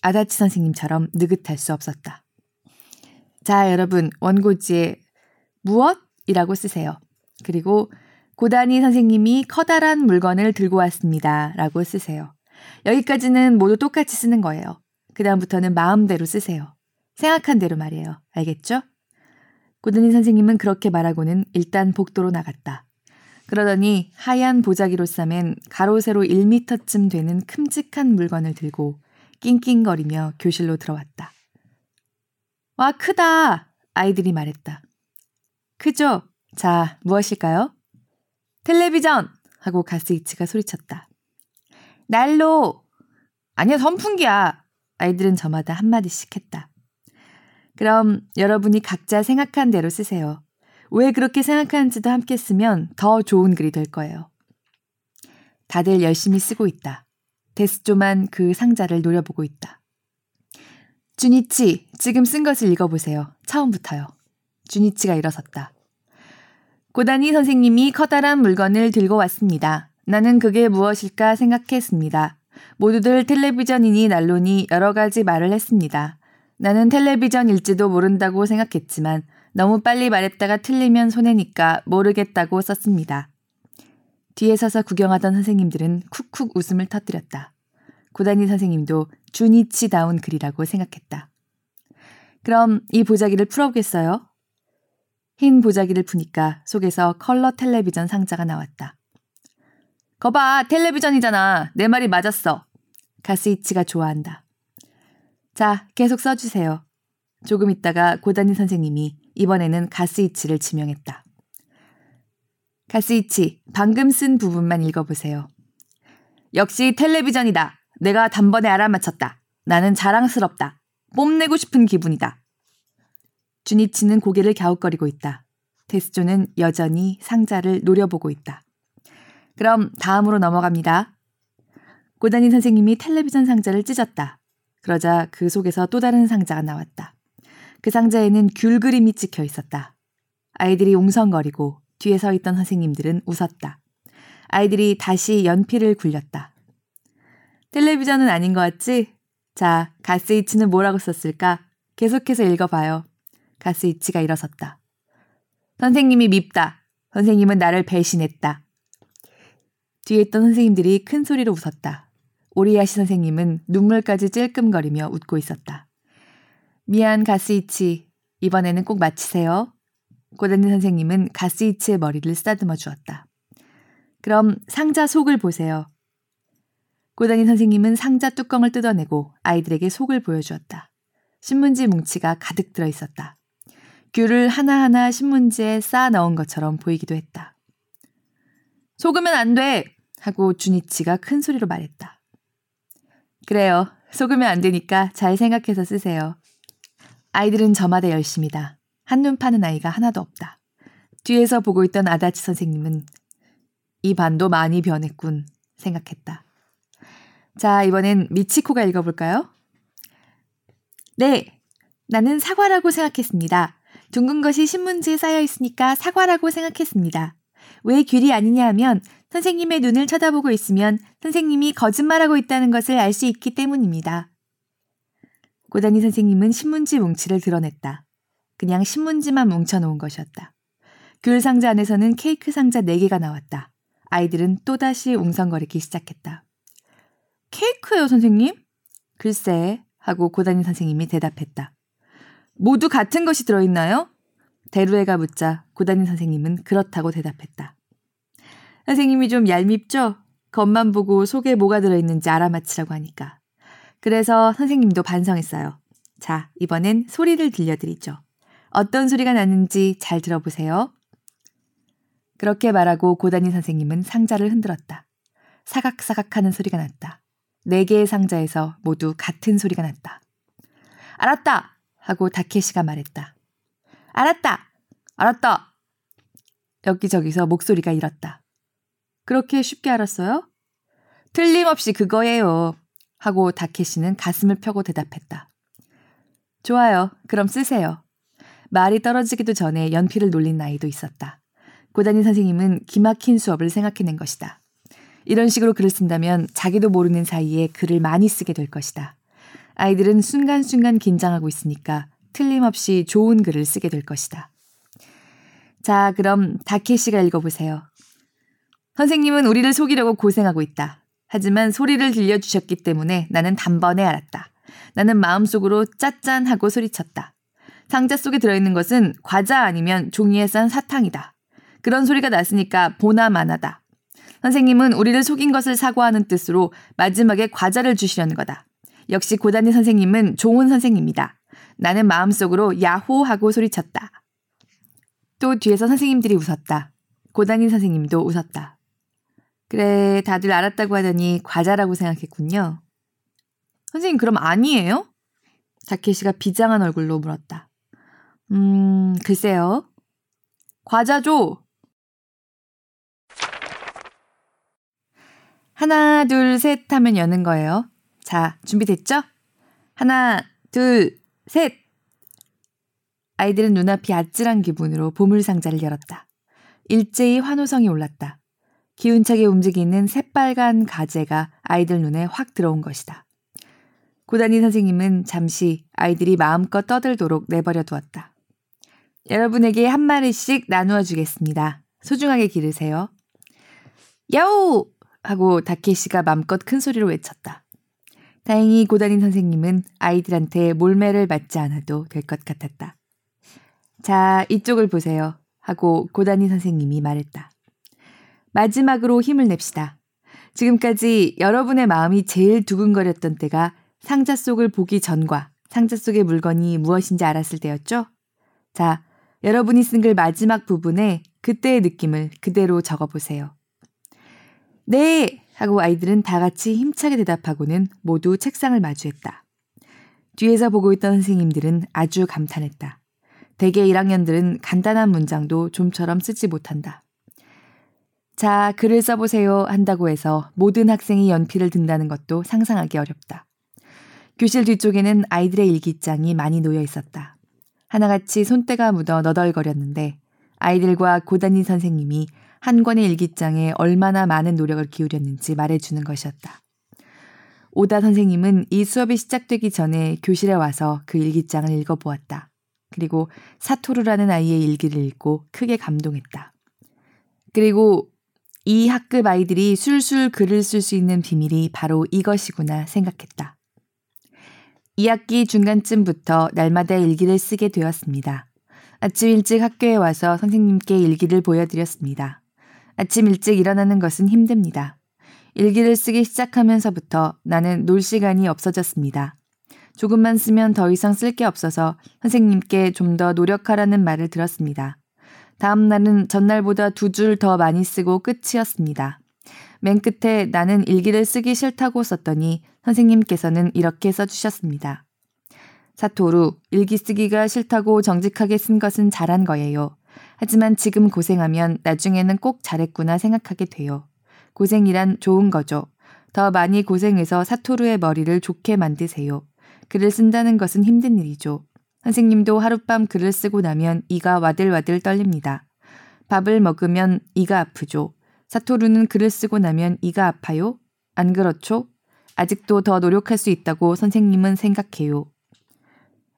아다치 0.00 0.38
선생님처럼 0.38 1.08
느긋할 1.12 1.58
수 1.58 1.72
없었다. 1.72 2.22
자, 3.42 3.72
여러분, 3.72 4.10
원고지에 4.20 4.96
무엇이라고 5.62 6.54
쓰세요. 6.54 6.98
그리고 7.44 7.90
고다니 8.36 8.80
선생님이 8.80 9.44
커다란 9.48 10.06
물건을 10.06 10.52
들고 10.52 10.76
왔습니다. 10.76 11.52
라고 11.56 11.82
쓰세요. 11.82 12.32
여기까지는 12.86 13.58
모두 13.58 13.76
똑같이 13.76 14.14
쓰는 14.14 14.40
거예요. 14.40 14.80
그다음부터는 15.14 15.74
마음대로 15.74 16.24
쓰세요. 16.26 16.74
생각한 17.16 17.58
대로 17.58 17.76
말이에요. 17.76 18.20
알겠죠? 18.30 18.82
고다니 19.82 20.12
선생님은 20.12 20.58
그렇게 20.58 20.90
말하고는 20.90 21.44
일단 21.54 21.92
복도로 21.92 22.30
나갔다. 22.30 22.86
그러더니 23.50 24.12
하얀 24.14 24.62
보자기로 24.62 25.06
싸맨 25.06 25.56
가로 25.70 25.98
세로 25.98 26.22
1미터쯤 26.22 27.10
되는 27.10 27.40
큼직한 27.46 28.14
물건을 28.14 28.54
들고 28.54 29.00
낑낑거리며 29.40 30.34
교실로 30.38 30.76
들어왔다. 30.76 31.32
와, 32.76 32.92
크다! 32.92 33.74
아이들이 33.92 34.32
말했다. 34.32 34.82
크죠? 35.78 36.22
자, 36.54 37.00
무엇일까요? 37.02 37.74
텔레비전! 38.62 39.28
하고 39.58 39.82
가스이치가 39.82 40.46
소리쳤다. 40.46 41.08
난로! 42.06 42.84
아니야, 43.56 43.78
선풍기야! 43.78 44.64
아이들은 44.98 45.34
저마다 45.34 45.74
한마디씩 45.74 46.36
했다. 46.36 46.68
그럼 47.76 48.20
여러분이 48.36 48.78
각자 48.78 49.24
생각한 49.24 49.72
대로 49.72 49.90
쓰세요. 49.90 50.40
왜 50.90 51.12
그렇게 51.12 51.42
생각하는지도 51.42 52.10
함께 52.10 52.36
쓰면 52.36 52.90
더 52.96 53.22
좋은 53.22 53.54
글이 53.54 53.70
될 53.70 53.86
거예요. 53.86 54.28
다들 55.68 56.02
열심히 56.02 56.38
쓰고 56.38 56.66
있다. 56.66 57.06
데스조만 57.54 58.28
그 58.30 58.54
상자를 58.54 59.02
노려보고 59.02 59.44
있다. 59.44 59.80
주니치, 61.16 61.86
지금 61.98 62.24
쓴 62.24 62.42
것을 62.42 62.72
읽어보세요. 62.72 63.32
처음부터요. 63.46 64.06
주니치가 64.68 65.14
일어섰다. 65.14 65.72
고다니 66.92 67.32
선생님이 67.32 67.92
커다란 67.92 68.40
물건을 68.40 68.90
들고 68.90 69.16
왔습니다. 69.16 69.90
나는 70.06 70.38
그게 70.38 70.68
무엇일까 70.68 71.36
생각했습니다. 71.36 72.36
모두들 72.78 73.26
텔레비전이니 73.26 74.08
난로니 74.08 74.66
여러 74.70 74.92
가지 74.92 75.22
말을 75.22 75.52
했습니다. 75.52 76.18
나는 76.56 76.88
텔레비전일지도 76.88 77.88
모른다고 77.88 78.44
생각했지만 78.46 79.22
너무 79.52 79.80
빨리 79.80 80.10
말했다가 80.10 80.58
틀리면 80.58 81.10
손해니까 81.10 81.82
모르겠다고 81.86 82.60
썼습니다. 82.60 83.30
뒤에 84.36 84.56
서서 84.56 84.82
구경하던 84.82 85.34
선생님들은 85.34 86.02
쿡쿡 86.10 86.56
웃음을 86.56 86.86
터뜨렸다. 86.86 87.52
고다니 88.12 88.46
선생님도 88.46 89.06
주니치다운 89.32 90.20
글이라고 90.20 90.64
생각했다. 90.64 91.30
그럼 92.42 92.80
이 92.92 93.04
보자기를 93.04 93.46
풀어보겠어요? 93.46 94.26
흰 95.36 95.60
보자기를 95.60 96.04
푸니까 96.04 96.62
속에서 96.66 97.14
컬러 97.14 97.50
텔레비전 97.50 98.06
상자가 98.06 98.44
나왔다. 98.44 98.96
거봐, 100.20 100.64
텔레비전이잖아. 100.68 101.72
내 101.74 101.88
말이 101.88 102.08
맞았어. 102.08 102.66
가스이치가 103.22 103.84
좋아한다. 103.84 104.44
자, 105.54 105.88
계속 105.94 106.20
써주세요. 106.20 106.84
조금 107.46 107.70
있다가 107.70 108.16
고단인 108.20 108.54
선생님이 108.54 109.16
이번에는 109.34 109.88
가스이치를 109.88 110.58
지명했다. 110.58 111.24
가스이치, 112.88 113.62
방금 113.72 114.10
쓴 114.10 114.38
부분만 114.38 114.82
읽어보세요. 114.82 115.48
역시 116.54 116.94
텔레비전이다. 116.96 117.78
내가 118.00 118.28
단번에 118.28 118.68
알아맞혔다. 118.68 119.40
나는 119.64 119.94
자랑스럽다. 119.94 120.80
뽐내고 121.14 121.56
싶은 121.56 121.86
기분이다. 121.86 122.40
주니치는 123.64 124.20
고개를 124.20 124.54
갸웃거리고 124.54 125.06
있다. 125.06 125.44
데스조는 125.86 126.48
여전히 126.58 127.18
상자를 127.20 127.82
노려보고 127.84 128.30
있다. 128.30 128.62
그럼 129.56 129.90
다음으로 130.00 130.38
넘어갑니다. 130.38 131.12
고단인 132.18 132.50
선생님이 132.50 132.96
텔레비전 132.96 133.46
상자를 133.46 133.82
찢었다. 133.82 134.38
그러자 134.82 135.28
그 135.30 135.48
속에서 135.48 135.86
또 135.86 136.00
다른 136.00 136.26
상자가 136.26 136.62
나왔다. 136.62 137.14
그 137.82 137.90
상자에는 137.90 138.48
귤 138.56 138.80
그림이 138.80 139.12
찍혀 139.14 139.44
있었다. 139.44 139.94
아이들이 140.54 140.94
웅성거리고 140.94 141.80
뒤에 141.98 142.18
서 142.18 142.32
있던 142.32 142.56
선생님들은 142.56 143.22
웃었다. 143.26 143.80
아이들이 144.48 144.98
다시 144.98 145.44
연필을 145.44 145.94
굴렸다. 145.94 146.52
텔레비전은 147.70 148.28
아닌 148.28 148.52
것 148.52 148.60
같지? 148.60 149.14
자, 149.54 149.94
가스이치는 150.02 150.70
뭐라고 150.70 150.98
썼을까? 150.98 151.66
계속해서 151.96 152.44
읽어봐요. 152.44 153.04
가스이치가 153.58 154.20
일어섰다. 154.20 154.80
선생님이 155.78 156.28
밉다. 156.28 156.84
선생님은 157.12 157.58
나를 157.58 157.84
배신했다. 157.84 158.64
뒤에 160.04 160.22
있던 160.22 160.42
선생님들이 160.42 161.04
큰 161.04 161.24
소리로 161.24 161.52
웃었다. 161.52 162.10
오리야시 162.52 162.96
선생님은 162.96 163.60
눈물까지 163.68 164.30
찔끔거리며 164.30 165.10
웃고 165.12 165.38
있었다. 165.38 165.89
미안 166.84 167.24
가스이치. 167.24 168.08
이번에는 168.40 168.84
꼭 168.84 168.98
마치세요. 168.98 169.72
고단니 170.38 170.68
선생님은 170.68 171.30
가스이치의 171.32 171.98
머리를 171.98 172.32
쓰다듬어 172.34 172.76
주었다. 172.76 173.26
그럼 174.22 174.56
상자 174.68 175.06
속을 175.06 175.38
보세요. 175.38 175.90
고단니 177.16 177.44
선생님은 177.46 177.96
상자 177.96 178.30
뚜껑을 178.30 178.72
뜯어내고 178.72 179.34
아이들에게 179.42 179.88
속을 179.88 180.22
보여주었다. 180.22 180.90
신문지 181.40 181.86
뭉치가 181.86 182.36
가득 182.38 182.72
들어 182.72 182.86
있었다. 182.86 183.36
귤을 184.14 184.48
하나하나 184.48 185.10
신문지에 185.10 185.80
쌓아 185.80 186.10
넣은 186.10 186.34
것처럼 186.34 186.76
보이기도 186.78 187.14
했다. 187.14 187.56
속으면 188.96 189.34
안 189.34 189.54
돼! 189.54 189.84
하고 190.20 190.52
주니치가 190.52 191.16
큰 191.16 191.40
소리로 191.40 191.66
말했다. 191.66 192.20
그래요. 193.46 193.90
속으면 194.10 194.48
안 194.48 194.60
되니까 194.60 195.10
잘 195.14 195.36
생각해서 195.36 195.84
쓰세요. 195.84 196.39
아이들은 197.32 197.74
저마다 197.74 198.10
열심이다. 198.10 198.78
한눈 199.04 199.36
파는 199.36 199.64
아이가 199.64 199.88
하나도 199.88 200.20
없다. 200.20 200.60
뒤에서 201.24 201.60
보고 201.60 201.84
있던 201.84 202.08
아다치 202.08 202.42
선생님은 202.42 203.06
이 204.02 204.14
반도 204.14 204.48
많이 204.48 204.82
변했군 204.82 205.46
생각했다. 205.76 206.44
자, 207.58 207.82
이번엔 207.84 208.28
미치코가 208.30 208.84
읽어볼까요? 208.84 209.50
네. 211.16 211.60
나는 212.08 212.38
사과라고 212.38 212.90
생각했습니다. 212.90 213.76
둥근 214.10 214.40
것이 214.40 214.66
신문지에 214.66 215.16
쌓여 215.16 215.40
있으니까 215.40 215.94
사과라고 215.94 216.50
생각했습니다. 216.50 217.36
왜 217.84 218.02
귤이 218.02 218.32
아니냐 218.32 218.66
하면 218.68 219.00
선생님의 219.30 219.80
눈을 219.80 220.06
쳐다보고 220.06 220.50
있으면 220.50 220.98
선생님이 221.22 221.72
거짓말하고 221.72 222.36
있다는 222.36 222.70
것을 222.70 222.98
알 222.98 223.12
수 223.12 223.26
있기 223.26 223.54
때문입니다. 223.54 224.29
고단희 225.70 226.00
선생님은 226.00 226.52
신문지 226.52 226.98
뭉치를 226.98 227.40
드러냈다. 227.40 228.04
그냥 228.58 228.84
신문지만 228.84 229.48
뭉쳐놓은 229.48 229.98
것이었다. 229.98 230.52
귤 231.22 231.40
상자 231.40 231.70
안에서는 231.70 232.16
케이크 232.16 232.52
상자 232.52 232.82
4개가 232.82 233.18
나왔다. 233.18 233.70
아이들은 234.10 234.58
또다시 234.64 235.14
웅성거리기 235.14 235.80
시작했다. 235.80 236.44
케이크요, 237.50 238.08
선생님? 238.08 238.54
글쎄, 239.18 239.82
하고 239.98 240.30
고단희 240.30 240.62
선생님이 240.64 241.06
대답했다. 241.06 241.72
모두 242.54 242.88
같은 242.88 243.24
것이 243.24 243.44
들어있나요? 243.44 244.08
대루에가 244.70 245.16
묻자 245.16 245.64
고단인 245.74 246.06
선생님은 246.06 246.64
그렇다고 246.64 247.10
대답했다. 247.10 247.76
선생님이 248.86 249.28
좀 249.28 249.48
얄밉죠? 249.48 250.16
겉만 250.52 250.92
보고 250.92 251.24
속에 251.26 251.54
뭐가 251.54 251.80
들어있는지 251.80 252.28
알아맞히라고 252.30 252.94
하니까. 252.94 253.39
그래서 254.00 254.52
선생님도 254.54 255.02
반성했어요. 255.02 255.78
자, 256.18 256.50
이번엔 256.58 257.06
소리를 257.08 257.50
들려드리죠. 257.50 258.18
어떤 258.70 259.08
소리가 259.08 259.32
나는지 259.32 259.96
잘 259.98 260.20
들어보세요. 260.20 260.92
그렇게 262.38 262.72
말하고 262.72 263.16
고단인 263.16 263.50
선생님은 263.52 264.02
상자를 264.02 264.50
흔들었다. 264.50 265.06
사각사각 265.64 266.36
하는 266.36 266.52
소리가 266.52 266.78
났다. 266.78 267.20
네 267.66 267.84
개의 267.84 268.06
상자에서 268.06 268.76
모두 268.82 269.14
같은 269.16 269.58
소리가 269.58 269.82
났다. 269.82 270.20
알았다! 271.18 271.78
하고 271.98 272.30
다케시가 272.30 272.82
말했다. 272.82 273.34
알았다! 274.12 274.70
알았다! 275.16 275.74
여기저기서 276.86 277.46
목소리가 277.46 277.92
일었다. 277.92 278.40
그렇게 279.26 279.60
쉽게 279.60 279.90
알았어요? 279.90 280.48
틀림없이 281.34 281.92
그거예요. 281.92 282.74
하고 283.20 283.52
다케시는 283.52 284.16
가슴을 284.16 284.56
펴고 284.56 284.82
대답했다. 284.82 285.48
좋아요. 286.62 287.10
그럼 287.28 287.46
쓰세요. 287.46 288.02
말이 288.70 289.00
떨어지기도 289.00 289.52
전에 289.52 289.92
연필을 289.92 290.30
놀린 290.30 290.60
아이도 290.60 290.86
있었다. 290.86 291.40
고단인 291.92 292.22
선생님은 292.22 292.80
기막힌 292.86 293.38
수업을 293.38 293.68
생각해낸 293.70 294.16
것이다. 294.16 294.60
이런 295.24 295.48
식으로 295.48 295.74
글을 295.74 295.90
쓴다면 295.90 296.48
자기도 296.54 296.88
모르는 296.88 297.24
사이에 297.24 297.68
글을 297.68 298.00
많이 298.00 298.28
쓰게 298.28 298.52
될 298.52 298.68
것이다. 298.68 299.16
아이들은 299.74 300.22
순간순간 300.22 300.98
긴장하고 300.98 301.48
있으니까 301.48 302.06
틀림없이 302.32 303.04
좋은 303.06 303.42
글을 303.42 303.64
쓰게 303.64 303.88
될 303.88 304.02
것이다. 304.02 304.50
자, 305.82 306.12
그럼 306.16 306.58
다케시가 306.64 307.20
읽어보세요. 307.22 307.82
선생님은 308.96 309.46
우리를 309.46 309.72
속이려고 309.72 310.14
고생하고 310.14 310.62
있다. 310.62 310.99
하지만 311.32 311.70
소리를 311.70 312.10
들려주셨기 312.10 312.82
때문에 312.82 313.28
나는 313.30 313.54
단번에 313.54 314.04
알았다. 314.04 314.50
나는 314.94 315.16
마음속으로 315.16 315.84
짠짠하고 315.84 316.68
소리쳤다. 316.68 317.34
상자 317.88 318.16
속에 318.16 318.38
들어있는 318.38 318.74
것은 318.74 319.14
과자 319.22 319.62
아니면 319.62 320.10
종이에 320.10 320.48
싼 320.48 320.68
사탕이다. 320.68 321.34
그런 321.82 322.04
소리가 322.04 322.30
났으니까 322.30 322.96
보나마나다. 322.98 323.80
선생님은 324.42 324.92
우리를 324.92 325.22
속인 325.22 325.52
것을 325.52 325.76
사과하는 325.76 326.26
뜻으로 326.26 326.72
마지막에 326.96 327.46
과자를 327.46 327.94
주시려는 327.94 328.34
거다. 328.34 328.66
역시 329.08 329.36
고단희 329.36 329.70
선생님은 329.70 330.36
좋은 330.36 330.68
선생님이다. 330.68 331.38
나는 331.76 332.08
마음속으로 332.08 332.82
야호 332.82 333.22
하고 333.22 333.52
소리쳤다. 333.52 334.10
또 335.38 335.54
뒤에서 335.54 335.86
선생님들이 335.86 336.34
웃었다. 336.34 336.90
고단희 337.32 337.68
선생님도 337.68 338.20
웃었다. 338.20 338.79
그래, 339.70 340.20
다들 340.26 340.50
알았다고 340.50 340.96
하더니 340.96 341.40
과자라고 341.44 341.94
생각했군요. 341.94 342.82
선생님, 343.92 344.16
그럼 344.16 344.36
아니에요? 344.36 345.06
다케시가 345.86 346.32
비장한 346.32 346.82
얼굴로 346.82 347.20
물었다. 347.20 347.68
음, 348.50 349.14
글쎄요. 349.24 349.88
과자죠? 350.84 351.62
하나, 355.72 356.24
둘, 356.24 356.58
셋 356.58 356.92
하면 356.92 357.16
여는 357.16 357.44
거예요. 357.44 357.88
자, 358.24 358.58
준비됐죠? 358.66 359.22
하나, 359.94 360.42
둘, 360.72 361.16
셋! 361.46 361.74
아이들은 363.36 363.74
눈앞이 363.74 364.12
아찔한 364.12 364.62
기분으로 364.62 365.12
보물상자를 365.12 365.80
열었다. 365.80 366.26
일제히 366.88 367.38
환호성이 367.38 367.88
올랐다. 367.88 368.39
기운차게 369.00 369.46
움직이는 369.46 370.06
새빨간 370.06 370.84
가재가 370.84 371.50
아이들 371.62 372.02
눈에 372.02 372.24
확 372.24 372.52
들어온 372.52 372.82
것이다. 372.82 373.24
고단희 374.26 374.60
선생님은 374.60 375.24
잠시 375.24 375.86
아이들이 375.94 376.36
마음껏 376.36 376.86
떠들도록 376.86 377.46
내버려 377.48 377.82
두었다. 377.82 378.34
여러분에게 379.30 379.86
한 379.86 380.02
마리씩 380.02 380.66
나누어 380.68 381.02
주겠습니다. 381.02 381.82
소중하게 382.02 382.48
기르세요. 382.48 383.08
야오! 384.34 384.86
하고 385.22 385.62
다케시가 385.62 386.22
맘껏 386.22 386.60
큰 386.62 386.78
소리로 386.78 387.06
외쳤다. 387.06 387.64
다행히 388.44 388.84
고단인 388.84 389.20
선생님은 389.20 389.82
아이들한테 389.98 390.74
몰매를 390.74 391.26
맞지 391.26 391.58
않아도 391.58 392.04
될 392.10 392.22
것 392.22 392.44
같았다. 392.44 392.96
자, 394.02 394.44
이쪽을 394.50 394.88
보세요. 394.88 395.38
하고 395.60 396.06
고단인 396.12 396.50
선생님이 396.50 397.00
말했다. 397.00 397.50
마지막으로 398.52 399.20
힘을 399.20 399.48
냅시다. 399.48 399.98
지금까지 400.54 401.36
여러분의 401.38 401.86
마음이 401.86 402.26
제일 402.26 402.64
두근거렸던 402.64 403.36
때가 403.36 403.74
상자 404.00 404.34
속을 404.34 404.70
보기 404.70 405.00
전과 405.00 405.50
상자 405.68 405.96
속의 405.96 406.24
물건이 406.24 406.78
무엇인지 406.78 407.24
알았을 407.24 407.58
때였죠? 407.58 408.06
자, 408.72 409.04
여러분이 409.44 409.82
쓴 409.82 410.00
글 410.00 410.14
마지막 410.14 410.66
부분에 410.66 411.22
그때의 411.40 411.80
느낌을 411.80 412.30
그대로 412.40 412.82
적어보세요. 412.82 413.54
네! 414.84 415.44
하고 415.54 415.80
아이들은 415.80 416.22
다 416.22 416.40
같이 416.40 416.74
힘차게 416.74 417.18
대답하고는 417.18 417.86
모두 418.02 418.38
책상을 418.38 418.78
마주했다. 418.80 419.44
뒤에서 420.36 420.70
보고 420.70 420.92
있던 420.94 421.12
선생님들은 421.14 421.84
아주 421.92 422.26
감탄했다. 422.26 422.98
대개 423.58 423.86
1학년들은 423.86 424.60
간단한 424.62 425.10
문장도 425.10 425.68
좀처럼 425.70 426.20
쓰지 426.20 426.48
못한다. 426.48 427.04
자, 428.40 428.72
글을 428.78 429.02
써보세요 429.02 429.66
한다고 429.68 430.08
해서 430.08 430.50
모든 430.54 430.88
학생이 430.88 431.28
연필을 431.28 431.68
든다는 431.68 432.08
것도 432.08 432.42
상상하기 432.42 432.96
어렵다. 432.96 433.44
교실 434.38 434.64
뒤쪽에는 434.64 435.24
아이들의 435.28 435.68
일기장이 435.68 436.32
많이 436.32 436.62
놓여 436.62 436.80
있었다. 436.80 437.36
하나같이 437.88 438.44
손때가 438.44 438.92
묻어 438.92 439.20
너덜거렸는데 439.20 440.16
아이들과 440.58 441.20
고단인 441.20 441.64
선생님이 441.64 442.28
한 442.60 442.82
권의 442.82 443.04
일기장에 443.04 443.74
얼마나 443.76 444.24
많은 444.24 444.54
노력을 444.54 444.82
기울였는지 444.86 445.54
말해주는 445.54 446.02
것이었다. 446.02 446.62
오다 447.72 448.00
선생님은 448.00 448.68
이 448.70 448.86
수업이 448.86 449.18
시작되기 449.18 449.70
전에 449.70 450.16
교실에 450.22 450.54
와서 450.54 451.02
그 451.04 451.18
일기장을 451.18 451.70
읽어보았다. 451.70 452.48
그리고 452.90 453.28
사토루라는 453.58 454.30
아이의 454.30 454.62
일기를 454.62 455.04
읽고 455.04 455.44
크게 455.52 455.76
감동했다. 455.76 456.54
그리고 457.52 458.09
이 458.72 458.86
학급 458.86 459.26
아이들이 459.26 459.74
술술 459.74 460.30
글을 460.30 460.62
쓸 460.62 460.80
수 460.80 460.94
있는 460.94 461.22
비밀이 461.22 461.70
바로 461.72 462.06
이것이구나 462.12 462.86
생각했다. 462.86 463.56
2학기 464.96 465.48
중간쯤부터 465.48 466.50
날마다 466.52 466.94
일기를 466.94 467.36
쓰게 467.36 467.70
되었습니다. 467.70 468.46
아침 469.00 469.30
일찍 469.30 469.60
학교에 469.60 469.96
와서 469.96 470.36
선생님께 470.36 470.96
일기를 470.96 471.40
보여드렸습니다. 471.40 472.42
아침 472.94 473.26
일찍 473.26 473.58
일어나는 473.58 473.98
것은 473.98 474.28
힘듭니다. 474.28 474.98
일기를 475.54 475.96
쓰기 475.96 476.22
시작하면서부터 476.22 477.40
나는 477.42 477.86
놀 477.86 478.00
시간이 478.00 478.46
없어졌습니다. 478.46 479.34
조금만 479.96 480.36
쓰면 480.36 480.74
더 480.74 480.92
이상 480.92 481.12
쓸 481.12 481.32
게 481.32 481.44
없어서 481.44 481.98
선생님께 482.22 482.92
좀 482.92 483.16
더 483.16 483.32
노력하라는 483.32 484.04
말을 484.04 484.28
들었습니다. 484.28 484.99
다음 485.60 485.88
날은 485.88 486.28
전날보다 486.28 486.90
두 486.90 487.10
줄 487.12 487.36
더 487.36 487.58
많이 487.58 487.84
쓰고 487.84 488.20
끝이었습니다. 488.20 489.20
맨 489.80 490.00
끝에 490.00 490.46
나는 490.46 490.86
일기를 490.86 491.26
쓰기 491.26 491.54
싫다고 491.54 492.02
썼더니 492.02 492.62
선생님께서는 492.84 493.70
이렇게 493.74 494.10
써주셨습니다. 494.10 495.04
사토루, 495.96 496.56
일기 496.70 496.96
쓰기가 496.96 497.46
싫다고 497.46 498.00
정직하게 498.00 498.56
쓴 498.56 498.78
것은 498.78 499.10
잘한 499.10 499.44
거예요. 499.44 499.96
하지만 500.38 500.76
지금 500.76 501.10
고생하면 501.10 501.76
나중에는 501.82 502.38
꼭 502.38 502.60
잘했구나 502.62 503.18
생각하게 503.18 503.66
돼요. 503.66 504.06
고생이란 504.54 505.18
좋은 505.20 505.50
거죠. 505.50 505.86
더 506.32 506.50
많이 506.50 506.82
고생해서 506.82 507.44
사토루의 507.44 507.98
머리를 507.98 508.40
좋게 508.40 508.76
만드세요. 508.76 509.42
글을 509.88 510.10
쓴다는 510.10 510.56
것은 510.56 510.84
힘든 510.84 511.18
일이죠. 511.18 511.64
선생님도 512.04 512.58
하룻밤 512.58 513.06
글을 513.06 513.32
쓰고 513.32 513.60
나면 513.60 514.02
이가 514.08 514.38
와들와들 514.38 515.00
떨립니다. 515.00 515.66
밥을 516.28 516.60
먹으면 516.60 517.20
이가 517.34 517.60
아프죠. 517.60 518.14
사토루는 518.48 519.06
글을 519.08 519.30
쓰고 519.30 519.58
나면 519.58 519.98
이가 520.00 520.26
아파요? 520.26 520.78
안 521.14 521.32
그렇죠? 521.32 521.86
아직도 522.36 522.80
더 522.80 523.00
노력할 523.00 523.36
수 523.36 523.50
있다고 523.50 523.96
선생님은 523.96 524.56
생각해요. 524.56 525.26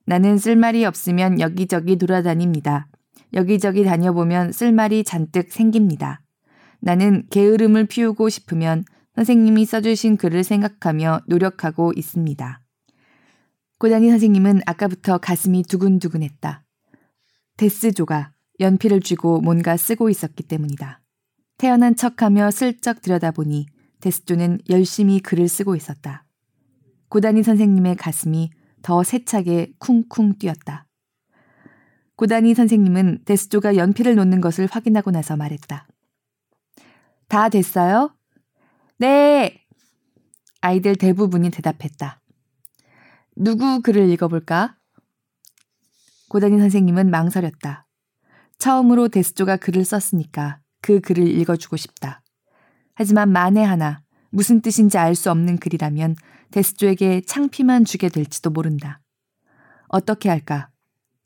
나는 0.04 0.36
쓸말이 0.36 0.84
없으면 0.84 1.40
여기저기 1.40 1.96
돌아다닙니다. 1.96 2.88
여기저기 3.34 3.84
다녀보면 3.84 4.52
쓸말이 4.52 5.04
잔뜩 5.04 5.52
생깁니다. 5.52 6.22
나는 6.80 7.24
게으름을 7.30 7.86
피우고 7.86 8.28
싶으면 8.28 8.84
선생님이 9.14 9.64
써주신 9.64 10.16
글을 10.16 10.42
생각하며 10.42 11.20
노력하고 11.26 11.92
있습니다. 11.94 12.61
고단이 13.82 14.10
선생님은 14.10 14.60
아까부터 14.64 15.18
가슴이 15.18 15.64
두근두근했다. 15.64 16.64
데스조가 17.56 18.32
연필을 18.60 19.00
쥐고 19.00 19.40
뭔가 19.40 19.76
쓰고 19.76 20.08
있었기 20.08 20.44
때문이다. 20.44 21.00
태어난 21.58 21.96
척하며 21.96 22.52
슬쩍 22.52 23.02
들여다보니 23.02 23.66
데스조는 23.98 24.60
열심히 24.70 25.18
글을 25.18 25.48
쓰고 25.48 25.74
있었다. 25.74 26.24
고단이 27.08 27.42
선생님의 27.42 27.96
가슴이 27.96 28.50
더 28.82 29.02
세차게 29.02 29.72
쿵쿵 29.80 30.38
뛰었다. 30.38 30.86
고단이 32.14 32.54
선생님은 32.54 33.22
데스조가 33.24 33.74
연필을 33.74 34.14
놓는 34.14 34.40
것을 34.40 34.68
확인하고 34.70 35.10
나서 35.10 35.36
말했다. 35.36 35.88
다 37.26 37.48
됐어요? 37.48 38.14
네! 38.98 39.60
아이들 40.60 40.94
대부분이 40.94 41.50
대답했다. 41.50 42.21
누구 43.36 43.80
글을 43.80 44.10
읽어볼까? 44.10 44.76
고다니 46.28 46.58
선생님은 46.58 47.10
망설였다. 47.10 47.86
처음으로 48.58 49.08
데스조가 49.08 49.56
글을 49.56 49.84
썼으니까 49.84 50.60
그 50.80 51.00
글을 51.00 51.26
읽어주고 51.26 51.76
싶다. 51.76 52.22
하지만 52.94 53.30
만에 53.32 53.62
하나 53.62 54.02
무슨 54.30 54.60
뜻인지 54.60 54.98
알 54.98 55.14
수 55.14 55.30
없는 55.30 55.58
글이라면 55.58 56.16
데스조에게 56.50 57.22
창피만 57.22 57.84
주게 57.84 58.08
될지도 58.08 58.50
모른다. 58.50 59.00
어떻게 59.88 60.28
할까? 60.28 60.70